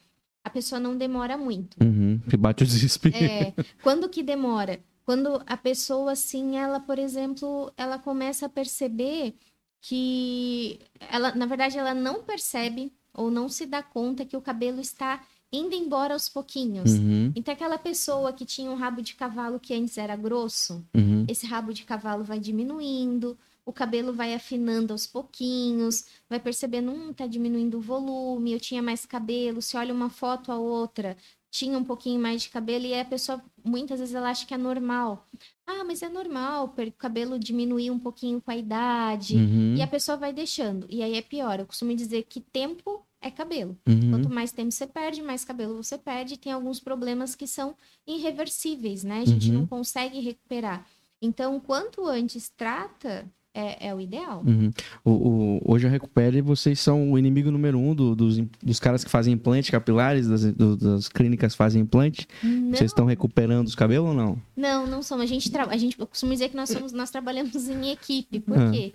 a 0.45 0.49
pessoa 0.51 0.79
não 0.79 0.95
demora 0.95 1.35
muito. 1.35 1.75
Uhum, 1.83 2.21
que 2.29 2.37
bate 2.37 2.63
o 2.63 2.67
desespero. 2.67 3.15
É, 3.17 3.51
quando 3.81 4.07
que 4.07 4.21
demora? 4.21 4.79
Quando 5.03 5.41
a 5.45 5.57
pessoa, 5.57 6.11
assim, 6.11 6.55
ela, 6.55 6.79
por 6.79 6.99
exemplo, 6.99 7.73
ela 7.75 7.97
começa 7.97 8.45
a 8.45 8.49
perceber 8.49 9.35
que 9.81 10.79
ela, 11.11 11.33
na 11.33 11.47
verdade, 11.47 11.79
ela 11.79 11.95
não 11.95 12.23
percebe 12.23 12.93
ou 13.11 13.31
não 13.31 13.49
se 13.49 13.65
dá 13.65 13.81
conta 13.81 14.23
que 14.23 14.37
o 14.37 14.41
cabelo 14.41 14.79
está 14.79 15.19
indo 15.51 15.73
embora 15.73 16.13
aos 16.13 16.29
pouquinhos. 16.29 16.91
Uhum, 16.91 17.31
Então, 17.35 17.53
aquela 17.53 17.77
pessoa 17.77 18.31
que 18.31 18.45
tinha 18.45 18.69
um 18.69 18.75
rabo 18.75 19.01
de 19.01 19.15
cavalo 19.15 19.59
que 19.59 19.73
antes 19.73 19.97
era 19.97 20.15
grosso, 20.15 20.85
uhum. 20.95 21.25
esse 21.27 21.47
rabo 21.47 21.73
de 21.73 21.83
cavalo 21.83 22.23
vai 22.23 22.39
diminuindo, 22.39 23.37
o 23.65 23.73
cabelo 23.73 24.13
vai 24.13 24.33
afinando 24.33 24.93
aos 24.93 25.07
pouquinhos, 25.07 26.05
vai 26.29 26.39
percebendo, 26.39 26.91
hum, 26.91 27.11
tá 27.13 27.25
diminuindo 27.27 27.77
o 27.77 27.81
volume, 27.81 28.53
eu 28.53 28.59
tinha 28.59 28.81
mais 28.81 29.05
cabelo, 29.05 29.61
se 29.61 29.75
olha 29.75 29.93
uma 29.93 30.09
foto 30.09 30.51
a 30.51 30.57
outra, 30.57 31.17
tinha 31.49 31.77
um 31.77 31.83
pouquinho 31.83 32.19
mais 32.21 32.43
de 32.43 32.49
cabelo, 32.49 32.85
e 32.85 32.93
a 32.93 33.03
pessoa, 33.05 33.41
muitas 33.63 33.99
vezes, 33.99 34.13
ela 34.13 34.29
acha 34.29 34.45
que 34.45 34.53
é 34.53 34.57
normal. 34.57 35.25
Ah, 35.65 35.83
mas 35.83 36.03
é 36.03 36.09
normal, 36.09 36.65
o 36.77 36.91
cabelo 36.91 37.39
diminuir 37.39 37.89
um 37.91 37.97
pouquinho 37.99 38.39
com 38.41 38.51
a 38.51 38.57
idade, 38.57 39.37
Uhum, 39.37 39.75
e 39.77 39.81
a 39.81 39.87
pessoa 39.87 40.17
vai 40.17 40.31
deixando. 40.33 40.85
E 40.89 41.01
aí 41.01 41.15
é 41.15 41.21
pior, 41.21 41.59
eu 41.59 41.65
costumo 41.65 41.95
dizer 41.95 42.23
que 42.23 42.39
tempo 42.41 43.05
é 43.21 43.31
cabelo. 43.31 43.75
uhum. 43.87 44.11
Quanto 44.11 44.29
mais 44.29 44.51
tempo 44.51 44.71
você 44.71 44.85
perde, 44.85 45.21
mais 45.23 45.43
cabelo 45.43 45.81
você 45.81 45.97
perde. 45.97 46.37
Tem 46.37 46.51
alguns 46.51 46.79
problemas 46.79 47.33
que 47.33 47.47
são 47.47 47.75
irreversíveis, 48.05 49.03
né? 49.03 49.21
A 49.21 49.25
gente 49.25 49.49
Uhum. 49.49 49.59
não 49.59 49.65
consegue 49.67 50.19
recuperar. 50.19 50.85
Então, 51.21 51.59
quanto 51.59 52.05
antes 52.05 52.49
trata, 52.49 53.25
é, 53.55 53.87
é 53.87 53.95
o 53.95 53.99
ideal. 54.01 54.43
Uhum. 54.45 54.69
O, 55.03 55.11
o, 55.11 55.61
hoje 55.65 55.87
a 55.87 55.89
Recupere, 55.89 56.41
vocês 56.41 56.79
são 56.79 57.11
o 57.11 57.17
inimigo 57.17 57.49
número 57.49 57.79
um 57.79 57.95
do, 57.95 58.13
dos, 58.15 58.37
dos 58.61 58.79
caras 58.79 59.03
que 59.03 59.09
fazem 59.09 59.33
implante 59.33 59.71
capilares, 59.71 60.27
das, 60.27 60.43
do, 60.53 60.75
das 60.75 61.07
clínicas 61.07 61.53
que 61.53 61.57
fazem 61.57 61.81
implante? 61.81 62.27
Não, 62.43 62.71
Vocês 62.71 62.91
estão 62.91 63.05
recuperando 63.05 63.65
os 63.67 63.75
cabelos 63.75 64.09
ou 64.09 64.13
não? 64.13 64.37
não, 64.55 64.85
não 64.85 65.01
somos. 65.01 65.23
A 65.23 65.27
gente, 65.27 65.49
tra... 65.49 65.65
a 65.65 65.77
gente 65.77 65.99
eu 65.99 66.05
costumo 66.05 66.31
dizer 66.33 66.49
que 66.49 66.55
nós 66.55 66.69
somos, 66.69 66.91
nós 66.91 67.09
trabalhamos 67.09 67.69
em 67.69 67.91
equipe. 67.91 68.39
Por 68.41 68.57
Ah. 68.59 68.71
quê? 68.71 68.93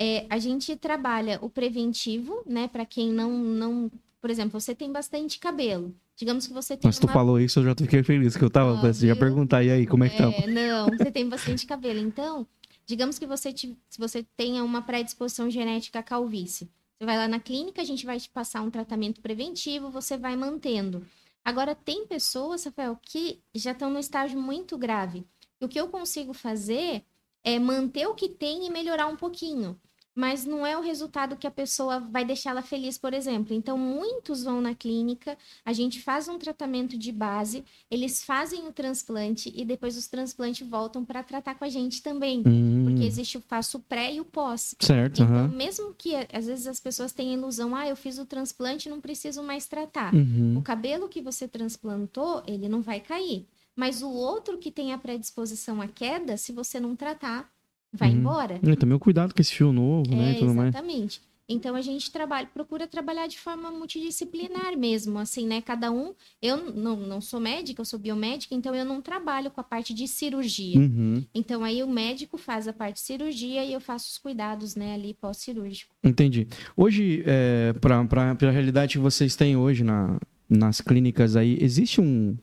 É, 0.00 0.26
a 0.30 0.38
gente 0.38 0.76
trabalha 0.76 1.38
o 1.42 1.48
preventivo, 1.50 2.42
né? 2.46 2.68
Para 2.68 2.84
quem 2.84 3.12
não, 3.12 3.30
não. 3.38 3.90
Por 4.20 4.30
exemplo, 4.30 4.60
você 4.60 4.74
tem 4.74 4.92
bastante 4.92 5.38
cabelo. 5.38 5.94
Digamos 6.16 6.46
que 6.48 6.52
você 6.52 6.76
tem 6.76 6.88
Mas 6.88 6.98
tu 6.98 7.06
uma 7.06 7.12
falou 7.12 7.40
isso, 7.40 7.60
eu 7.60 7.64
já 7.64 7.74
fiquei 7.76 8.02
feliz, 8.02 8.36
que 8.36 8.42
eu 8.44 8.50
tava 8.50 8.76
Ah, 8.76 8.80
pensando, 8.80 9.06
já 9.06 9.14
perguntar, 9.14 9.62
e 9.62 9.70
aí, 9.70 9.86
como 9.86 10.02
é 10.02 10.08
que 10.08 10.18
tá? 10.18 10.28
É, 10.32 10.46
não, 10.48 10.86
você 10.88 11.12
tem 11.12 11.28
bastante 11.28 11.64
cabelo. 11.64 12.00
Então, 12.00 12.44
digamos 12.88 13.18
que 13.18 13.26
você, 13.26 13.52
te- 13.52 13.78
se 13.90 13.98
você 13.98 14.22
tenha 14.34 14.64
uma 14.64 14.80
predisposição 14.80 15.50
genética 15.50 15.98
à 15.98 16.02
calvície. 16.02 16.70
Você 16.98 17.04
vai 17.04 17.18
lá 17.18 17.28
na 17.28 17.38
clínica, 17.38 17.82
a 17.82 17.84
gente 17.84 18.06
vai 18.06 18.18
te 18.18 18.30
passar 18.30 18.62
um 18.62 18.70
tratamento 18.70 19.20
preventivo, 19.20 19.90
você 19.90 20.16
vai 20.16 20.34
mantendo. 20.34 21.06
Agora, 21.44 21.74
tem 21.74 22.06
pessoas, 22.06 22.64
Rafael, 22.64 22.98
que 23.00 23.40
já 23.54 23.72
estão 23.72 23.90
no 23.90 23.98
estágio 23.98 24.40
muito 24.40 24.76
grave. 24.78 25.24
E 25.60 25.64
o 25.64 25.68
que 25.68 25.78
eu 25.78 25.88
consigo 25.88 26.32
fazer 26.32 27.04
é 27.44 27.58
manter 27.58 28.06
o 28.06 28.14
que 28.14 28.28
tem 28.28 28.66
e 28.66 28.70
melhorar 28.70 29.06
um 29.06 29.16
pouquinho. 29.16 29.78
Mas 30.18 30.44
não 30.44 30.66
é 30.66 30.76
o 30.76 30.80
resultado 30.80 31.36
que 31.36 31.46
a 31.46 31.50
pessoa 31.50 32.00
vai 32.00 32.24
deixá-la 32.24 32.60
feliz, 32.60 32.98
por 32.98 33.14
exemplo. 33.14 33.54
Então, 33.54 33.78
muitos 33.78 34.42
vão 34.42 34.60
na 34.60 34.74
clínica, 34.74 35.38
a 35.64 35.72
gente 35.72 36.02
faz 36.02 36.26
um 36.26 36.36
tratamento 36.36 36.98
de 36.98 37.12
base, 37.12 37.64
eles 37.88 38.24
fazem 38.24 38.66
o 38.66 38.72
transplante 38.72 39.52
e 39.54 39.64
depois 39.64 39.96
os 39.96 40.08
transplantes 40.08 40.68
voltam 40.68 41.04
para 41.04 41.22
tratar 41.22 41.54
com 41.54 41.64
a 41.64 41.68
gente 41.68 42.02
também. 42.02 42.42
Hum, 42.44 42.82
Porque 42.84 43.04
existe 43.04 43.38
o 43.38 43.40
faço 43.40 43.78
o 43.78 43.80
pré 43.80 44.12
e 44.12 44.20
o 44.20 44.24
pós. 44.24 44.74
certo, 44.80 45.22
Então, 45.22 45.36
aham. 45.36 45.48
mesmo 45.54 45.94
que 45.94 46.16
às 46.32 46.46
vezes 46.46 46.66
as 46.66 46.80
pessoas 46.80 47.12
tenham 47.12 47.34
a 47.34 47.38
ilusão, 47.38 47.76
ah, 47.76 47.86
eu 47.86 47.94
fiz 47.94 48.18
o 48.18 48.26
transplante, 48.26 48.88
não 48.88 49.00
preciso 49.00 49.40
mais 49.40 49.68
tratar. 49.68 50.12
Uhum. 50.12 50.58
O 50.58 50.62
cabelo 50.62 51.08
que 51.08 51.22
você 51.22 51.46
transplantou, 51.46 52.42
ele 52.44 52.68
não 52.68 52.82
vai 52.82 52.98
cair. 52.98 53.46
Mas 53.76 54.02
o 54.02 54.10
outro 54.10 54.58
que 54.58 54.72
tem 54.72 54.92
a 54.92 54.98
predisposição 54.98 55.80
à 55.80 55.86
queda, 55.86 56.36
se 56.36 56.50
você 56.50 56.80
não 56.80 56.96
tratar, 56.96 57.48
vai 57.92 58.10
Uhum. 58.10 58.16
embora. 58.16 58.60
E 58.62 58.76
também 58.76 58.96
o 58.96 59.00
cuidado 59.00 59.34
com 59.34 59.40
esse 59.40 59.54
fio 59.54 59.72
novo, 59.72 60.14
né, 60.14 60.30
É, 60.30 60.32
e 60.32 60.38
tudo 60.38 60.54
mais. 60.54 60.68
exatamente. 60.68 61.20
Então 61.50 61.74
a 61.74 61.80
gente 61.80 62.10
trabalha, 62.12 62.46
procura 62.52 62.86
trabalhar 62.86 63.26
de 63.26 63.38
forma 63.40 63.70
multidisciplinar 63.70 64.76
mesmo, 64.76 65.18
assim, 65.18 65.46
né? 65.46 65.62
Cada 65.62 65.90
um, 65.90 66.12
eu 66.42 66.74
não, 66.74 66.96
não 66.96 67.22
sou 67.22 67.40
médica, 67.40 67.80
eu 67.80 67.86
sou 67.86 67.98
biomédica, 67.98 68.54
então 68.54 68.74
eu 68.74 68.84
não 68.84 69.00
trabalho 69.00 69.50
com 69.50 69.58
a 69.58 69.64
parte 69.64 69.94
de 69.94 70.06
cirurgia. 70.06 70.78
Uhum. 70.78 71.24
Então 71.34 71.64
aí 71.64 71.82
o 71.82 71.88
médico 71.88 72.36
faz 72.36 72.68
a 72.68 72.72
parte 72.74 72.96
de 72.96 73.00
cirurgia 73.00 73.64
e 73.64 73.72
eu 73.72 73.80
faço 73.80 74.10
os 74.10 74.18
cuidados, 74.18 74.76
né, 74.76 74.92
ali 74.92 75.14
pós-cirúrgico. 75.14 75.94
Entendi. 76.04 76.46
Hoje, 76.76 77.22
é, 77.24 77.72
para 77.80 77.98
a 77.98 78.50
realidade 78.50 78.92
que 78.92 78.98
vocês 78.98 79.34
têm 79.34 79.56
hoje 79.56 79.82
na, 79.82 80.18
nas 80.50 80.82
clínicas 80.82 81.34
aí, 81.34 81.56
existe 81.62 81.98
um, 81.98 82.36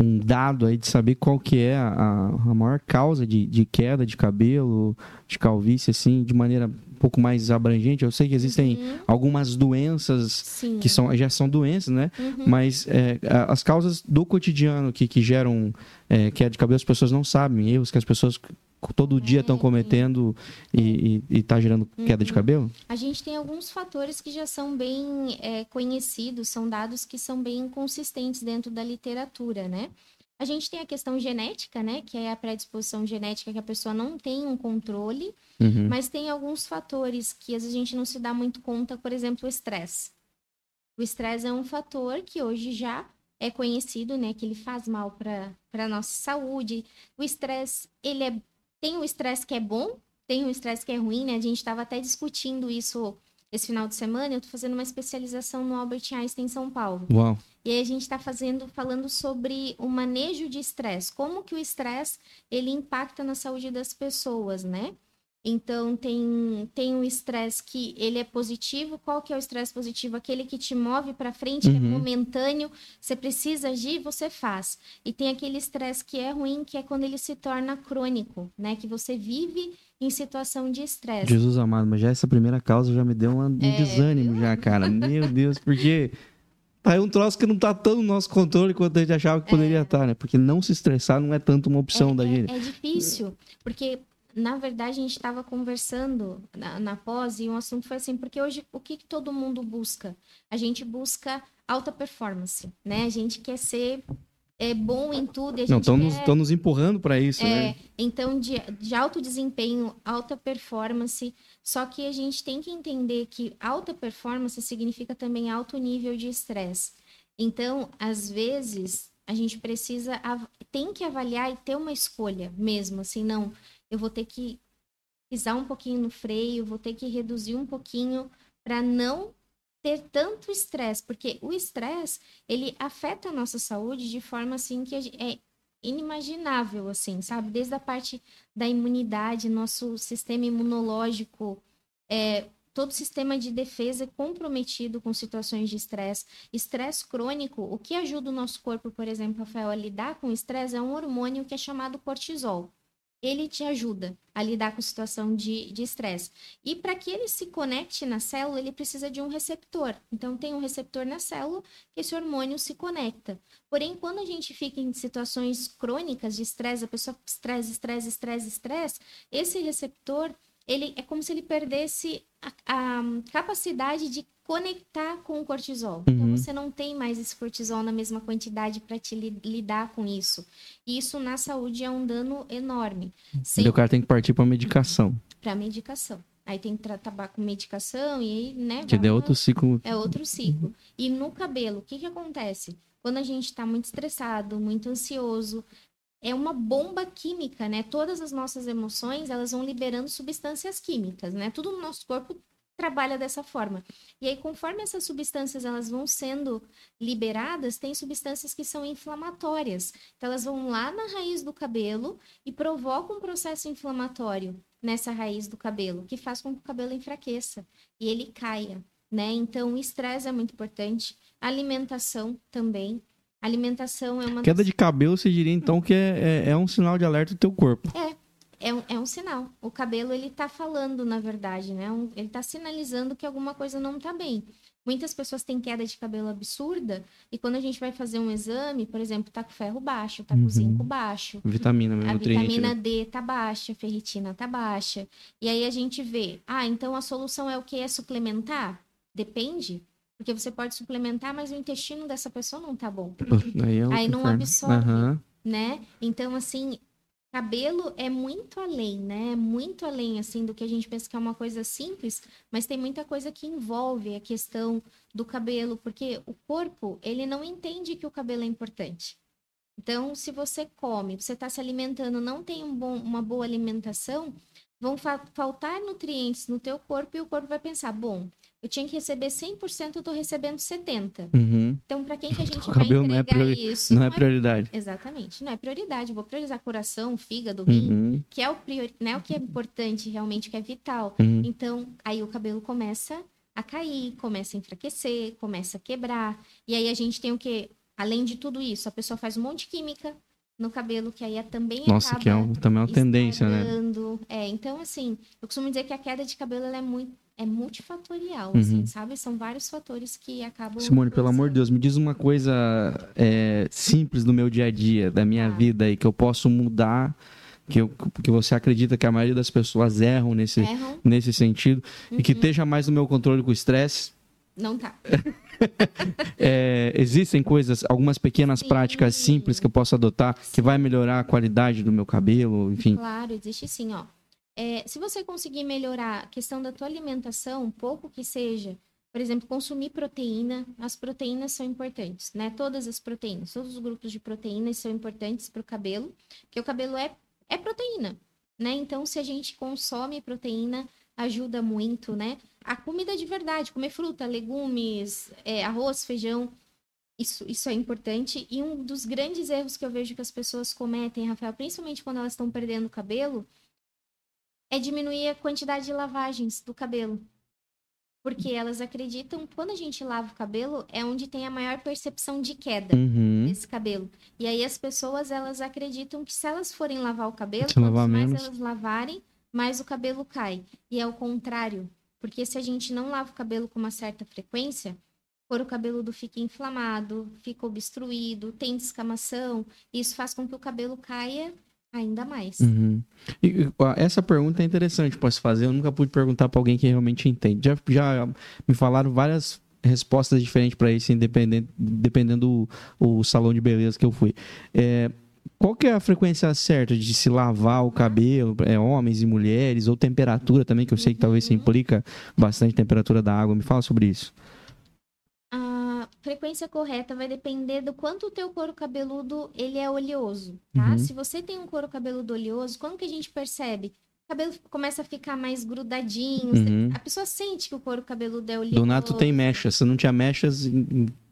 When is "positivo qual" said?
68.24-69.22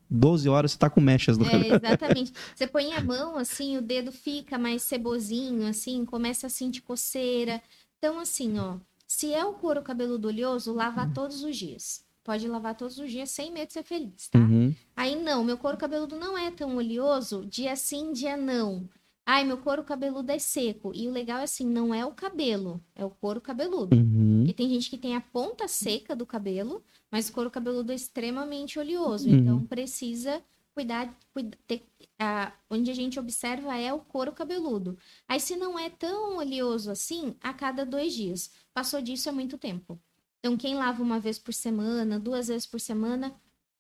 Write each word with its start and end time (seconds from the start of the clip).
12 0.09 0.49
horas 0.49 0.73
você 0.73 0.79
tá 0.79 0.89
com 0.89 1.01
mechas 1.01 1.37
no 1.37 1.47
é, 1.47 1.51
cabelo. 1.51 1.75
Exatamente. 1.77 2.33
Você 2.55 2.67
põe 2.67 2.93
a 2.93 3.01
mão 3.01 3.37
assim, 3.37 3.77
o 3.77 3.83
dedo 3.83 4.13
fica 4.13 4.57
mais 4.57 4.83
cebosinho, 4.83 5.67
assim, 5.67 6.05
começa 6.05 6.47
a 6.47 6.51
sentir 6.51 6.83
coceira. 6.83 7.61
Então, 7.99 8.19
assim, 8.19 8.59
ó, 8.59 8.77
se 9.07 9.33
é 9.33 9.45
o 9.45 9.55
couro 9.55 9.83
cabeludo 9.83 10.29
oleoso, 10.29 10.73
lava 10.73 11.05
uhum. 11.05 11.13
todos 11.13 11.43
os 11.43 11.57
dias. 11.57 12.05
Pode 12.23 12.49
lavar 12.49 12.75
todos 12.75 12.99
os 12.99 13.11
dias 13.11 13.31
sem 13.31 13.53
medo 13.53 13.69
de 13.69 13.75
ser 13.75 13.85
feliz, 13.85 14.29
tá? 14.29 14.39
Uhum. 14.39 14.75
Aí 14.97 15.15
não, 15.15 15.45
meu 15.45 15.57
couro 15.57 15.77
cabeludo 15.77 16.17
não 16.17 16.37
é 16.37 16.51
tão 16.51 16.77
oleoso, 16.77 17.47
dia 17.47 17.77
sim, 17.77 18.13
dia 18.13 18.37
não. 18.37 18.89
Ai, 19.29 19.43
meu 19.43 19.59
couro 19.59 19.83
cabeludo 19.83 20.31
é 20.31 20.39
seco. 20.39 20.93
E 20.95 21.09
o 21.09 21.11
legal 21.11 21.41
é 21.41 21.43
assim, 21.43 21.66
não 21.66 21.93
é 21.93 22.07
o 22.07 22.12
cabelo, 22.12 22.81
é 22.95 23.05
o 23.05 23.11
couro 23.11 23.41
cabeludo. 23.41 23.97
Uhum. 23.97 24.45
E 24.47 24.53
tem 24.53 24.68
gente 24.68 24.89
que 24.89 24.97
tem 24.97 25.16
a 25.16 25.20
ponta 25.20 25.66
seca 25.66 26.14
do 26.14 26.24
cabelo, 26.24 26.81
mas 27.11 27.29
o 27.29 27.33
couro 27.33 27.51
cabeludo 27.51 27.91
é 27.91 27.95
extremamente 27.97 28.79
oleoso. 28.79 29.29
Uhum. 29.29 29.35
Então 29.35 29.66
precisa 29.66 30.41
cuidar, 30.72 31.12
cuidar 31.33 31.59
ter, 31.66 31.89
a, 32.20 32.53
onde 32.70 32.89
a 32.89 32.95
gente 32.95 33.18
observa 33.18 33.77
é 33.77 33.93
o 33.93 33.99
couro 33.99 34.31
cabeludo. 34.31 34.97
Aí 35.27 35.41
se 35.41 35.57
não 35.57 35.77
é 35.77 35.91
tão 35.91 36.37
oleoso 36.37 36.89
assim, 36.89 37.35
a 37.41 37.53
cada 37.53 37.85
dois 37.85 38.14
dias. 38.14 38.53
Passou 38.72 39.03
disso 39.03 39.29
é 39.29 39.33
muito 39.33 39.59
tempo. 39.59 39.99
Então, 40.39 40.57
quem 40.57 40.77
lava 40.77 41.03
uma 41.03 41.18
vez 41.18 41.41
por 41.41 41.53
semana, 41.53 42.20
duas 42.20 42.47
vezes 42.47 42.66
por 42.66 42.79
semana, 42.79 43.35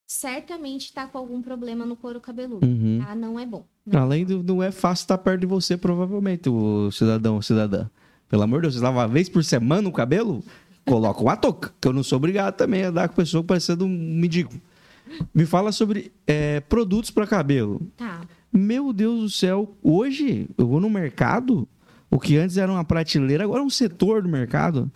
certamente 0.06 0.84
está 0.84 1.06
com 1.06 1.18
algum 1.18 1.42
problema 1.42 1.84
no 1.84 1.96
couro 1.96 2.20
cabeludo. 2.20 2.66
Uhum. 2.66 3.02
Tá? 3.04 3.14
Não 3.14 3.38
é 3.38 3.44
bom. 3.44 3.66
Não 3.84 4.00
Além 4.00 4.24
do 4.24 4.42
não 4.42 4.62
é 4.62 4.70
fácil 4.70 5.04
estar 5.04 5.18
perto 5.18 5.40
de 5.40 5.46
você, 5.46 5.76
provavelmente, 5.76 6.48
o 6.48 6.90
cidadão 6.92 7.34
ou 7.34 7.42
cidadã. 7.42 7.88
Pelo 8.28 8.42
amor 8.42 8.60
de 8.60 8.62
Deus, 8.62 8.74
você 8.74 8.80
lava 8.80 8.98
uma 8.98 9.08
vez 9.08 9.28
por 9.28 9.42
semana 9.42 9.88
o 9.88 9.92
cabelo? 9.92 10.42
Coloca 10.84 11.20
uma 11.20 11.36
touca, 11.36 11.74
que 11.80 11.88
eu 11.88 11.92
não 11.92 12.04
sou 12.04 12.16
obrigado 12.16 12.54
também 12.54 12.84
a 12.84 12.90
dar 12.90 13.08
com 13.08 13.14
a 13.14 13.16
pessoa 13.16 13.42
parecendo 13.42 13.84
um 13.84 13.88
mendigo. 13.88 14.52
Me 15.34 15.44
fala 15.44 15.72
sobre 15.72 16.12
é, 16.26 16.60
produtos 16.60 17.10
para 17.10 17.26
cabelo. 17.26 17.80
Tá. 17.96 18.20
Meu 18.52 18.92
Deus 18.92 19.20
do 19.20 19.30
céu, 19.30 19.76
hoje 19.82 20.48
eu 20.56 20.66
vou 20.66 20.80
no 20.80 20.88
mercado, 20.88 21.68
o 22.10 22.18
que 22.18 22.36
antes 22.36 22.56
era 22.56 22.70
uma 22.70 22.84
prateleira, 22.84 23.44
agora 23.44 23.60
é 23.60 23.64
um 23.64 23.70
setor 23.70 24.22
do 24.22 24.28
mercado. 24.28 24.90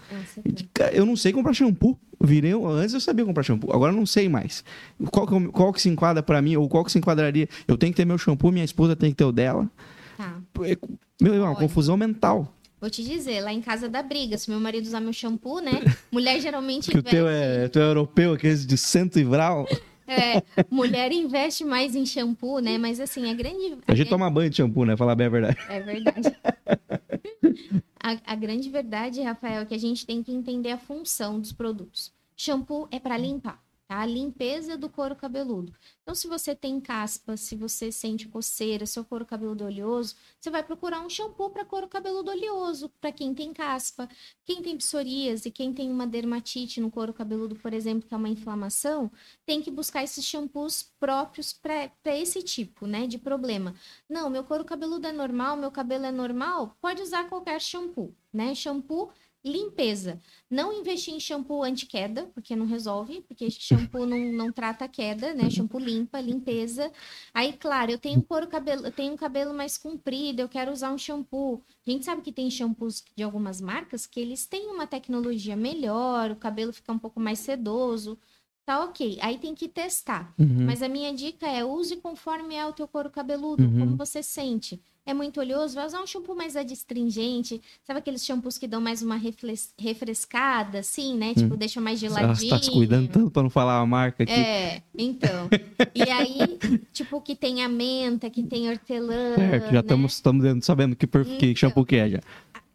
É 0.78 0.98
Eu 0.98 1.04
não 1.06 1.16
sei 1.16 1.32
comprar 1.32 1.52
shampoo. 1.52 1.98
Virei, 2.22 2.52
antes 2.52 2.92
eu 2.92 3.00
sabia 3.00 3.24
comprar 3.24 3.42
shampoo, 3.42 3.72
agora 3.72 3.92
eu 3.92 3.96
não 3.96 4.04
sei 4.04 4.28
mais. 4.28 4.62
Qual 5.10 5.26
que, 5.26 5.32
eu- 5.32 5.50
qual 5.52 5.72
que 5.72 5.80
se 5.80 5.88
enquadra 5.88 6.22
pra 6.22 6.42
mim, 6.42 6.54
ou 6.56 6.68
qual 6.68 6.84
que 6.84 6.92
se 6.92 6.98
enquadraria? 6.98 7.48
Eu 7.66 7.78
tenho 7.78 7.92
que 7.92 7.96
ter 7.96 8.04
meu 8.04 8.18
shampoo, 8.18 8.52
minha 8.52 8.64
esposa 8.64 8.94
tem 8.94 9.10
que 9.10 9.16
ter 9.16 9.24
o 9.24 9.32
dela. 9.32 9.70
Tá. 10.18 10.36
É, 10.64 10.76
Meu, 11.22 11.34
é 11.34 11.38
uma 11.38 11.48
Olha. 11.48 11.56
confusão 11.58 11.96
mental. 11.96 12.54
Vou 12.78 12.88
te 12.90 13.02
dizer, 13.02 13.40
lá 13.42 13.52
em 13.52 13.60
casa 13.62 13.88
dá 13.88 14.02
briga. 14.02 14.36
Se 14.38 14.50
meu 14.50 14.60
marido 14.60 14.84
usar 14.86 15.00
meu 15.00 15.12
shampoo, 15.14 15.60
né? 15.60 15.72
Mulher 16.12 16.40
geralmente 16.40 16.90
Que 16.90 16.98
o 16.98 17.02
teu 17.02 17.26
investe. 17.26 17.58
é, 17.64 17.68
teu 17.68 17.82
é 17.82 17.86
europeu, 17.86 18.32
aqueles 18.34 18.66
de 18.66 18.76
cento 18.76 19.18
e 19.18 19.24
vral. 19.24 19.66
É, 20.12 20.42
mulher 20.68 21.12
investe 21.12 21.64
mais 21.64 21.94
em 21.94 22.04
shampoo, 22.04 22.58
né? 22.58 22.76
Mas 22.78 22.98
assim, 22.98 23.30
a 23.30 23.32
grande. 23.32 23.56
A 23.56 23.68
gente 23.68 23.78
grande- 23.86 24.04
toma 24.06 24.28
banho 24.28 24.50
de 24.50 24.56
shampoo, 24.56 24.84
né? 24.84 24.96
Falar 24.96 25.14
bem 25.14 25.28
a 25.28 25.30
verdade. 25.30 25.56
É 25.68 25.78
verdade. 25.80 26.32
A, 28.02 28.32
a 28.32 28.34
grande 28.34 28.70
verdade, 28.70 29.20
Rafael, 29.20 29.60
é 29.62 29.66
que 29.66 29.74
a 29.74 29.78
gente 29.78 30.06
tem 30.06 30.22
que 30.22 30.32
entender 30.32 30.70
a 30.70 30.78
função 30.78 31.38
dos 31.38 31.52
produtos. 31.52 32.10
Shampoo 32.34 32.88
é 32.90 32.98
para 32.98 33.18
limpar, 33.18 33.62
tá? 33.90 33.98
A 33.98 34.06
limpeza 34.06 34.76
do 34.76 34.88
couro 34.88 35.16
cabeludo. 35.16 35.74
Então, 36.02 36.14
se 36.14 36.28
você 36.28 36.54
tem 36.54 36.80
caspa, 36.80 37.36
se 37.36 37.56
você 37.56 37.90
sente 37.90 38.28
coceira, 38.28 38.86
seu 38.86 39.04
couro 39.04 39.26
cabeludo 39.26 39.64
oleoso, 39.64 40.14
você 40.38 40.48
vai 40.48 40.62
procurar 40.62 41.00
um 41.00 41.10
shampoo 41.10 41.50
para 41.50 41.64
couro 41.64 41.88
cabeludo 41.88 42.30
oleoso, 42.30 42.88
para 43.00 43.10
quem 43.10 43.34
tem 43.34 43.52
caspa. 43.52 44.08
Quem 44.44 44.62
tem 44.62 44.76
psoríase, 44.76 45.50
quem 45.50 45.74
tem 45.74 45.90
uma 45.90 46.06
dermatite 46.06 46.80
no 46.80 46.88
couro 46.90 47.12
cabeludo, 47.12 47.56
por 47.56 47.72
exemplo, 47.74 48.08
que 48.08 48.14
é 48.14 48.16
uma 48.16 48.28
inflamação, 48.28 49.10
tem 49.44 49.60
que 49.60 49.72
buscar 49.72 50.04
esses 50.04 50.24
shampoos 50.24 50.84
próprios 51.00 51.52
para 51.52 51.90
esse 52.16 52.42
tipo, 52.42 52.86
né, 52.86 53.08
de 53.08 53.18
problema. 53.18 53.74
Não, 54.08 54.30
meu 54.30 54.44
couro 54.44 54.64
cabeludo 54.64 55.06
é 55.08 55.12
normal, 55.12 55.56
meu 55.56 55.70
cabelo 55.72 56.06
é 56.06 56.12
normal, 56.12 56.76
pode 56.80 57.02
usar 57.02 57.28
qualquer 57.28 57.60
shampoo, 57.60 58.14
né? 58.32 58.54
Shampoo 58.54 59.10
limpeza. 59.44 60.20
Não 60.50 60.72
investir 60.72 61.14
em 61.14 61.20
shampoo 61.20 61.62
anti-queda, 61.62 62.26
porque 62.34 62.54
não 62.54 62.66
resolve, 62.66 63.22
porque 63.22 63.50
shampoo 63.50 64.04
não, 64.06 64.18
não 64.32 64.52
trata 64.52 64.84
a 64.84 64.88
queda, 64.88 65.32
né? 65.34 65.48
Shampoo 65.48 65.78
limpa, 65.78 66.20
limpeza. 66.20 66.92
Aí, 67.32 67.52
claro, 67.52 67.90
eu 67.90 67.98
tenho 67.98 68.22
couro 68.22 68.46
cabelo, 68.46 68.86
eu 68.86 68.92
tenho 68.92 69.12
um 69.14 69.16
cabelo 69.16 69.54
mais 69.54 69.78
comprido, 69.78 70.40
eu 70.40 70.48
quero 70.48 70.70
usar 70.72 70.92
um 70.92 70.98
shampoo. 70.98 71.62
A 71.86 71.90
gente 71.90 72.04
sabe 72.04 72.22
que 72.22 72.32
tem 72.32 72.50
shampoos 72.50 73.02
de 73.16 73.22
algumas 73.22 73.60
marcas 73.60 74.06
que 74.06 74.20
eles 74.20 74.46
têm 74.46 74.66
uma 74.68 74.86
tecnologia 74.86 75.56
melhor, 75.56 76.30
o 76.30 76.36
cabelo 76.36 76.72
fica 76.72 76.92
um 76.92 76.98
pouco 76.98 77.18
mais 77.20 77.38
sedoso. 77.38 78.18
Tá 78.66 78.84
ok. 78.84 79.18
Aí 79.22 79.38
tem 79.38 79.54
que 79.54 79.68
testar. 79.68 80.32
Uhum. 80.38 80.66
Mas 80.66 80.82
a 80.82 80.88
minha 80.88 81.12
dica 81.12 81.46
é 81.48 81.64
use 81.64 81.96
conforme 81.96 82.54
é 82.54 82.64
o 82.66 82.72
teu 82.72 82.86
couro 82.86 83.10
cabeludo, 83.10 83.62
Uhum. 83.64 83.78
como 83.80 83.96
você 83.96 84.22
sente. 84.22 84.80
É 85.10 85.14
muito 85.14 85.40
oleoso, 85.40 85.74
vai 85.74 85.84
usar 85.86 86.00
um 86.00 86.06
shampoo 86.06 86.36
mais 86.36 86.54
adstringente. 86.54 87.60
Sabe 87.84 87.98
aqueles 87.98 88.24
shampoos 88.24 88.56
que 88.56 88.68
dão 88.68 88.80
mais 88.80 89.02
uma 89.02 89.18
refrescada, 89.76 90.78
assim, 90.78 91.16
né? 91.16 91.34
Tipo, 91.34 91.56
deixa 91.56 91.80
mais 91.80 91.98
geladinho. 91.98 92.36
você 92.36 92.48
tá 92.48 92.62
se 92.62 92.70
cuidando 92.70 93.08
tanto 93.08 93.28
pra 93.28 93.42
não 93.42 93.50
falar 93.50 93.80
a 93.80 93.86
marca 93.86 94.22
aqui. 94.22 94.32
É, 94.32 94.82
então. 94.96 95.48
E 95.92 96.02
aí, 96.02 96.80
tipo, 96.92 97.20
que 97.20 97.34
tem 97.34 97.64
a 97.64 97.68
menta, 97.68 98.30
que 98.30 98.44
tem 98.44 98.68
hortelã. 98.70 99.34
Certo, 99.34 99.64
já 99.66 99.72
né? 99.72 99.80
estamos 99.80 100.12
estamos 100.12 100.64
sabendo 100.64 100.94
que, 100.94 101.08
perf- 101.08 101.26
que 101.38 101.46
Então. 101.46 101.56
shampoo 101.56 101.84
que 101.84 101.96
é 101.96 102.08
já. 102.10 102.20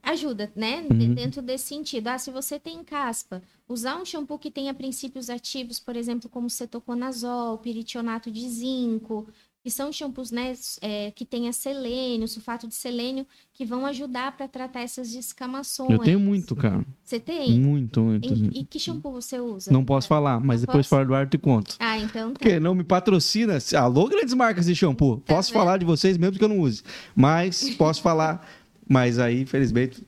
ajuda, 0.03 0.51
né? 0.55 0.85
Uhum. 0.91 1.13
Dentro 1.15 1.41
desse 1.41 1.67
sentido. 1.67 2.07
Ah, 2.09 2.17
se 2.17 2.29
você 2.31 2.59
tem 2.59 2.83
caspa, 2.83 3.41
usar 3.67 3.95
um 3.99 4.05
shampoo 4.05 4.37
que 4.37 4.51
tenha 4.51 4.73
princípios 4.73 5.29
ativos, 5.29 5.79
por 5.79 5.95
exemplo, 5.95 6.29
como 6.29 6.49
cetoconazol, 6.49 7.57
piritionato 7.59 8.29
de 8.29 8.47
zinco, 8.49 9.25
que 9.65 9.71
são 9.71 9.91
shampoos, 9.91 10.29
né, 10.29 10.53
é, 10.79 11.09
que 11.09 11.25
tenha 11.25 11.51
selênio, 11.51 12.27
sulfato 12.27 12.67
de 12.67 12.75
selênio, 12.75 13.25
que 13.51 13.65
vão 13.65 13.83
ajudar 13.87 14.37
para 14.37 14.47
tratar 14.47 14.81
essas 14.81 15.11
descamações. 15.11 15.89
Eu 15.89 15.97
tenho 15.97 16.19
muito, 16.19 16.55
cara. 16.55 16.85
Você 17.03 17.19
tem? 17.19 17.59
Muito, 17.59 17.99
muito. 17.99 18.31
E, 18.31 18.59
e 18.59 18.63
que 18.63 18.77
shampoo 18.77 19.11
você 19.11 19.39
usa? 19.39 19.71
Não 19.71 19.83
posso 19.83 20.07
falar, 20.07 20.39
mas 20.39 20.61
Não 20.61 20.67
depois 20.67 20.85
posso? 20.85 20.89
fora 20.89 21.05
do 21.07 21.15
ar 21.15 21.27
te 21.27 21.39
conto. 21.39 21.77
Ah, 21.79 21.97
então 21.97 22.31
tá. 22.31 22.37
Porque 22.37 22.59
não 22.59 22.75
me 22.75 22.83
patrocina. 22.83 23.57
Alô, 23.75 24.07
grandes 24.07 24.35
marcas 24.35 24.67
de 24.67 24.75
shampoo. 24.75 25.17
Posso 25.25 25.51
vendo? 25.51 25.59
falar 25.59 25.79
de 25.79 25.85
vocês 25.85 26.15
mesmo 26.15 26.37
que 26.37 26.43
eu 26.43 26.49
não 26.49 26.59
use. 26.59 26.83
Mas 27.15 27.67
posso 27.71 28.03
falar. 28.03 28.47
Mas 28.87 29.17
aí, 29.17 29.41
infelizmente, 29.41 30.05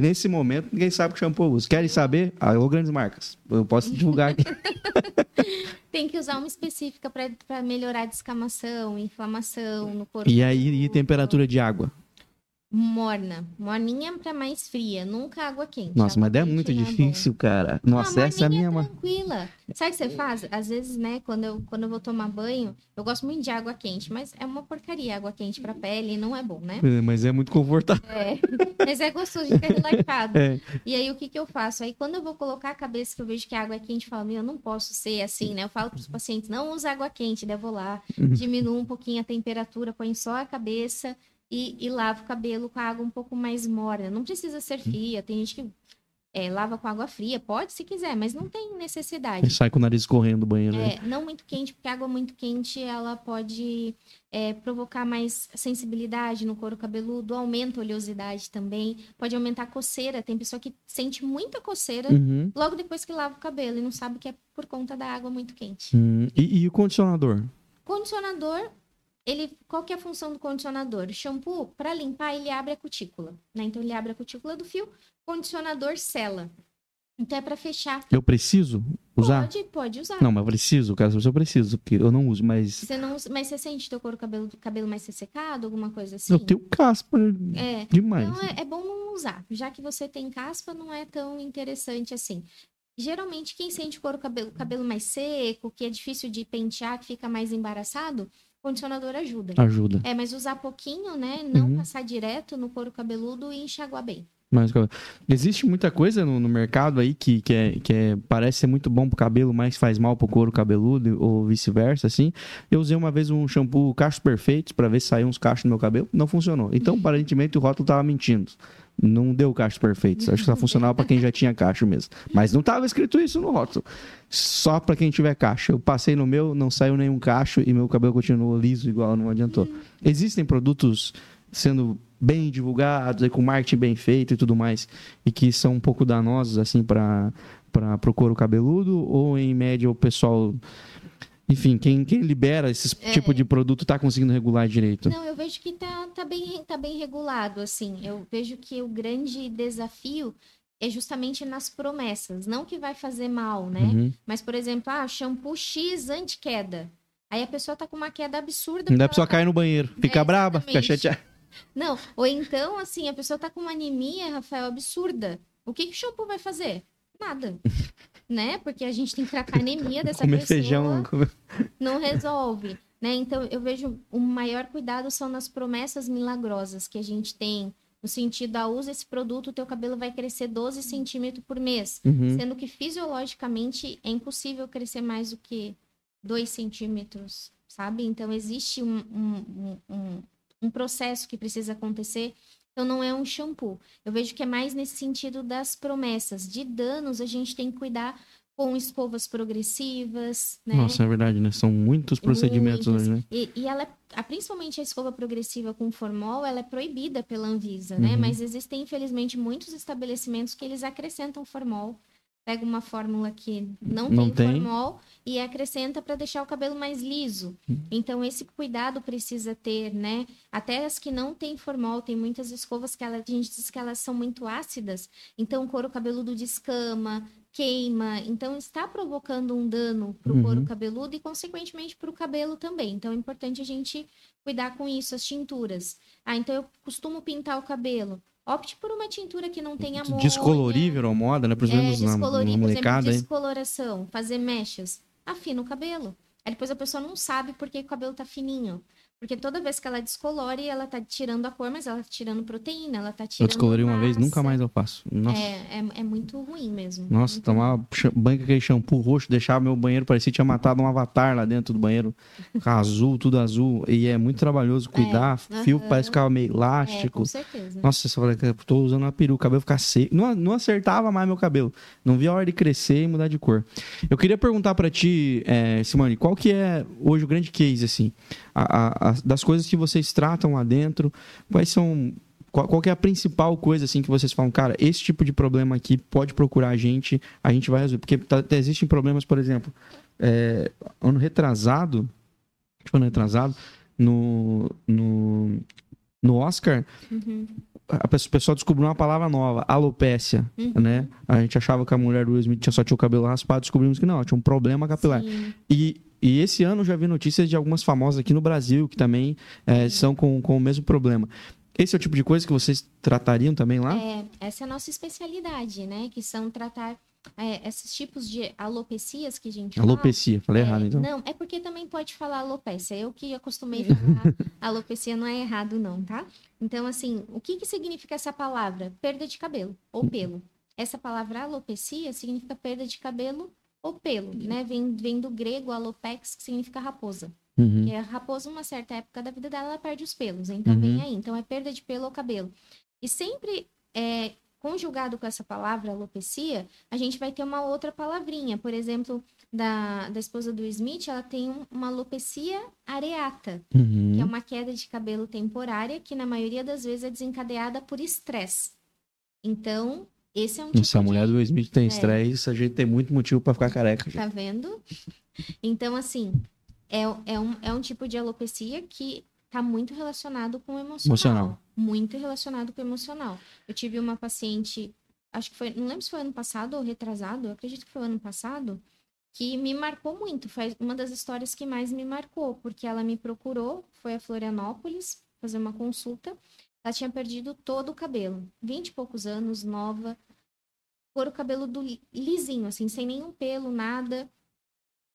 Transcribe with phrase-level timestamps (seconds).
[0.00, 1.68] nesse momento, ninguém sabe que shampoo eu uso.
[1.68, 2.32] Querem saber?
[2.38, 3.38] Alô, grandes marcas.
[3.50, 4.44] Eu posso divulgar aqui.
[5.90, 10.30] Tem que usar uma específica para melhorar a descamação, inflamação no corpo.
[10.30, 11.92] E aí, e temperatura de água?
[12.72, 13.44] Morna.
[13.58, 15.92] Morninha para mais fria, nunca água quente.
[15.96, 16.78] Nossa, Água mas é muito bom.
[16.84, 17.78] difícil, cara.
[17.84, 18.82] Nossa, Ah, essa é a morninha minha.
[18.82, 19.48] ma- tranquila.
[19.74, 20.46] Sabe o que você faz?
[20.50, 23.74] Às vezes, né, quando eu, quando eu vou tomar banho, eu gosto muito de água
[23.74, 26.80] quente, mas é uma porcaria água quente pra pele, não é bom, né?
[26.82, 28.02] É, Mas é muito confortável.
[28.10, 28.38] É.
[28.84, 30.36] Mas é gostoso de ficar relaxado.
[30.36, 30.58] É.
[30.84, 31.84] E aí, o que que eu faço?
[31.84, 34.06] Aí, quando eu vou colocar a cabeça, que eu vejo que a água é quente,
[34.06, 35.62] eu falo, meu, eu não posso ser assim, né?
[35.64, 38.30] Eu falo pros pacientes, não usa água quente, vou lá, Uhum.
[38.30, 41.16] diminuo um pouquinho a temperatura, põe só a cabeça
[41.52, 44.10] e, e lavo o cabelo com a água um pouco mais morna.
[44.10, 44.84] Não precisa ser Uhum.
[44.84, 45.70] fria, tem gente que
[46.34, 49.50] é, lava com água fria, pode se quiser, mas não tem E necessidade.
[49.50, 50.74] sai com o nariz correndo do banheiro.
[50.78, 50.94] né?
[50.94, 53.94] É, não muito quente, porque a água muito quente ela pode
[54.30, 60.22] é, provocar mais sensibilidade no couro cabeludo, aumenta a oleosidade também, pode aumentar a coceira.
[60.22, 62.50] Tem pessoa que sente muita coceira Uhum.
[62.56, 65.30] logo depois que lava o cabelo e não sabe que é por conta da água
[65.30, 65.94] muito quente.
[65.94, 67.42] Hum, E, e o condicionador?
[67.84, 68.70] Condicionador,
[69.26, 71.06] ele, qual que é a função do condicionador?
[71.08, 73.64] O shampoo, para limpar, ele abre a cutícula, né?
[73.64, 74.88] Então ele abre a cutícula do fio,
[75.24, 76.50] condicionador sela.
[77.18, 78.04] Então é para fechar.
[78.10, 78.82] Eu preciso
[79.16, 79.42] usar?
[79.46, 80.20] Pode, pode usar.
[80.20, 81.10] Não, mas preciso, cara.
[81.20, 84.00] Se eu preciso, porque eu não uso, mas Você não, usa- mas você sente teu
[84.00, 86.32] couro cabelo, cabelo mais ressecado, alguma coisa assim?
[86.32, 87.18] eu tenho caspa
[87.54, 87.84] É.
[87.86, 88.28] demais.
[88.28, 89.44] Então é, é bom não usar.
[89.50, 92.42] Já que você tem caspa, não é tão interessante assim.
[92.98, 97.06] Geralmente, quem sente o couro cabelo, cabelo mais seco, que é difícil de pentear, que
[97.06, 98.30] fica mais embaraçado,
[98.62, 99.54] condicionador ajuda.
[99.56, 100.00] Ajuda.
[100.04, 101.40] É, mas usar pouquinho, né?
[101.52, 101.76] Não Uhum.
[101.76, 104.26] passar direto no couro cabeludo e enxaguar bem.
[104.54, 104.70] Mas
[105.26, 108.90] existe muita coisa no, no mercado aí que, que, é, que é- parece ser muito
[108.90, 112.34] bom pro cabelo, mas faz mal pro couro cabeludo ou vice-versa, assim.
[112.70, 115.70] Eu usei uma vez um shampoo cachos perfeitos para ver se saiu uns cachos no
[115.70, 116.68] meu cabelo, não funcionou.
[116.70, 118.52] Então, aparentemente, o rótulo tava mentindo.
[119.00, 120.28] Não deu cachos perfeitos.
[120.28, 122.10] Acho que só funcionava para quem já tinha cacho mesmo.
[122.32, 123.84] Mas não tava escrito isso no rótulo.
[124.28, 125.72] Só para quem tiver cacho.
[125.72, 129.28] Eu passei no meu, não saiu nenhum cacho e meu cabelo continuou liso igual, não
[129.28, 129.68] adiantou.
[130.04, 131.12] Existem produtos
[131.50, 134.88] sendo bem divulgados, com marketing bem feito e tudo mais,
[135.26, 137.32] e que são um pouco danosos assim para
[137.72, 140.54] para o couro cabeludo ou em média o pessoal
[141.48, 143.12] enfim, quem, quem libera esse É.
[143.12, 145.08] tipo de produto tá conseguindo regular direito.
[145.10, 148.00] Não, eu vejo que tá, tá, bem, tá bem regulado, assim.
[148.06, 150.34] Eu vejo que o grande desafio
[150.80, 152.46] é justamente nas promessas.
[152.46, 153.80] Não que vai fazer mal, né?
[153.82, 154.12] Uhum.
[154.26, 156.90] Mas, por exemplo, ah, shampoo X anti-queda.
[157.30, 158.90] Aí a pessoa tá com uma queda absurda.
[158.90, 159.88] Não pra pessoa tá cair no banheiro.
[160.00, 161.18] Fica É, braba, fica chateada.
[161.74, 165.38] Não, ou então, assim, a pessoa tá com uma anemia, Rafael, absurda.
[165.64, 166.82] O que, que o shampoo vai fazer?
[167.20, 167.58] Nada.
[168.32, 168.58] né?
[168.58, 170.46] Porque a gente tem que tratar a anemia dessa Comer pessoa.
[170.58, 171.02] feijão.
[171.04, 171.30] comer-
[171.78, 172.78] Não resolve.
[173.00, 173.14] Né?
[173.14, 177.74] Então, eu vejo o maior cuidado são nas promessas milagrosas que a gente tem.
[178.02, 182.00] No sentido, ah, usa esse produto, o teu cabelo vai crescer 12 centímetros por mês.
[182.04, 182.36] Uhum.
[182.38, 185.76] Sendo que fisiologicamente é impossível crescer mais do que
[186.22, 188.04] 2 centímetros, sabe?
[188.04, 189.36] Então existe um, um,
[189.90, 190.22] um, um-
[190.62, 192.34] um processo que precisa acontecer.
[192.72, 193.78] Então não é um shampoo.
[194.04, 196.48] Eu vejo que é mais nesse sentido das promessas.
[196.50, 198.18] De danos, a gente tem que cuidar
[198.56, 200.74] com escovas progressivas, né?
[200.74, 201.50] Nossa, é verdade, né?
[201.50, 203.08] São muitos procedimentos Muitas.
[203.08, 203.24] hoje, né?
[203.30, 207.46] E, e ela, é- a- principalmente a escova progressiva com formol, ela é proibida pela
[207.48, 208.14] Anvisa, né?
[208.14, 208.20] Uhum.
[208.20, 211.98] Mas existem, infelizmente, muitos estabelecimentos que eles acrescentam formol.
[212.44, 214.60] Pega uma fórmula que não, Não tem, tem.
[214.60, 217.56] formol e acrescenta para deixar o cabelo mais liso.
[217.68, 217.86] Uhum.
[217.88, 220.26] Então, esse cuidado precisa ter, né?
[220.50, 223.78] Até as que não têm formol, tem muitas escovas que ela, a gente diz que
[223.78, 225.08] elas são muito ácidas.
[225.38, 228.18] Então, o couro cabeludo descama, queima.
[228.20, 230.42] Então, está provocando um dano para o Uhum.
[230.42, 232.94] couro cabeludo e, consequentemente, para o cabelo também.
[232.94, 234.08] Então, é importante a gente
[234.42, 235.96] cuidar com isso, as tinturas.
[236.24, 238.20] Ah, então eu costumo pintar o cabelo.
[238.44, 240.22] Opte por uma tintura que não tenha amônia.
[240.22, 241.54] Descolorível a moda, né?
[241.54, 243.12] Pros É, menos na, na descolorir, por exemplo, molecada, hein?
[243.18, 245.00] descoloração, fazer mechas.
[245.24, 246.16] Afina o cabelo.
[246.44, 248.82] Aí depois a pessoa não sabe por que o cabelo tá fininho.
[249.22, 252.42] Porque toda vez que ela descolore, ela tá tirando a cor, mas ela tá tirando
[252.42, 255.04] proteína, ela tá Eu tirando descolori uma vez, nunca mais eu faço.
[255.12, 257.06] Nossa, É, é, é muito ruim mesmo.
[257.08, 257.78] nossa Muito tomar
[258.16, 261.44] banho com aquele shampoo roxo, deixar meu banheiro parecia que tinha matado um avatar lá
[261.44, 262.12] dentro do banheiro.
[262.66, 263.84] Azul, tudo azul.
[263.86, 265.38] E é muito trabalhoso cuidar.
[265.38, 265.88] Fio aham.
[265.88, 267.20] parece que ficava meio É, elástico.
[267.20, 267.80] com certeza.
[267.80, 270.12] Nossa, você fala que eu tô usando uma peruca, o cabelo ficar seco.
[270.12, 271.72] Não, não acertava mais meu cabelo.
[272.04, 273.64] Não via a hora de crescer e mudar de cor.
[274.10, 278.10] Eu queria perguntar pra ti, é, Simone, qual que é hoje o grande case, assim?
[278.54, 281.12] A- a- das coisas que vocês tratam lá dentro,
[281.50, 282.12] quais são.
[282.50, 285.74] Qual, qual é a principal coisa, assim, que vocês falam, cara, esse tipo de problema
[285.74, 287.98] aqui pode procurar a gente, a gente vai resolver.
[288.00, 289.72] Porque tá- tá- existem problemas, por exemplo,
[290.18, 292.06] é, ano retrasado,
[292.84, 293.54] tipo, ano retrasado,
[293.98, 295.60] no, no,
[296.22, 297.46] no Oscar, Uhum,
[297.88, 300.72] a pessoa- o pessoal descobriu uma palavra nova, alopécia, uhum.
[300.80, 301.08] né?
[301.26, 303.62] A gente achava que a mulher do Will Smith tinha- só tinha o cabelo raspado,
[303.62, 305.22] descobrimos que não, tinha um problema capilar.
[305.22, 305.54] Sim.
[305.70, 308.96] E, e esse ano eu já vi notícias de algumas famosas aqui no Brasil que
[308.96, 311.28] também é, são com, com o mesmo problema.
[311.76, 313.96] Esse é o tipo de coisa que vocês tratariam também lá?
[313.96, 316.10] É, essa é a nossa especialidade, né?
[316.12, 316.98] Que são tratar
[317.36, 319.92] é, esses tipos de alopecias que a gente fala.
[319.92, 321.00] Alopecia, falei É, errado então.
[321.00, 322.98] Não, é porque também pode falar alopecia.
[322.98, 326.26] Eu que acostumei falar alopecia não é errado, não, tá?
[326.60, 328.92] Então, assim, o que, que significa essa palavra?
[329.00, 330.42] Perda de cabelo ou pelo.
[330.76, 333.52] Essa palavra alopecia significa perda de cabelo
[333.82, 334.62] ou pelo, né?
[334.64, 337.32] Vem, vem do grego alopex, que significa raposa.
[337.58, 337.84] Uhum.
[337.86, 340.48] E a raposa, uma certa época da vida dela, ela perde os pelos.
[340.50, 340.80] Então, Uhum.
[340.80, 341.12] vem aí.
[341.14, 342.52] Então, é perda de pelo ou cabelo.
[343.02, 348.56] E sempre é, conjugado com essa palavra alopecia, a gente vai ter uma outra palavrinha.
[348.56, 349.22] Por exemplo,
[349.52, 354.12] da, da esposa do Smith, ela tem um- uma alopecia areata, Uhum.
[354.14, 357.98] que é uma queda de cabelo temporária, que na maioria das vezes é desencadeada por
[358.00, 358.70] estresse.
[359.44, 361.06] Então, esse é um tipo Nossa, a de...
[361.06, 361.86] mulher do Will Smith tem É.
[361.88, 364.04] estresse, a gente tem muito motivo pra ficar careca.
[364.04, 364.14] gente.
[364.14, 364.80] Tá vendo?
[365.62, 366.32] Então, assim,
[366.88, 371.06] é, é, um, é um tipo de alopecia que tá muito relacionado com o emocional.
[371.06, 371.62] Emocional.
[371.76, 373.38] Muito relacionado com o emocional.
[373.66, 374.94] Eu tive uma paciente,
[375.32, 378.18] acho que foi, não lembro se foi ano passado ou retrasado, acredito que foi ano
[378.18, 378.80] passado,
[379.34, 380.48] que me marcou muito.
[380.48, 385.22] Foi uma das histórias que mais me marcou, porque ela me procurou, foi a Florianópolis
[385.40, 386.36] fazer uma consulta.
[386.84, 390.18] Ela tinha perdido todo o cabelo, 20 e poucos anos, nova,
[391.14, 394.30] couro cabeludo li- lisinho, assim, sem nenhum pelo, nada.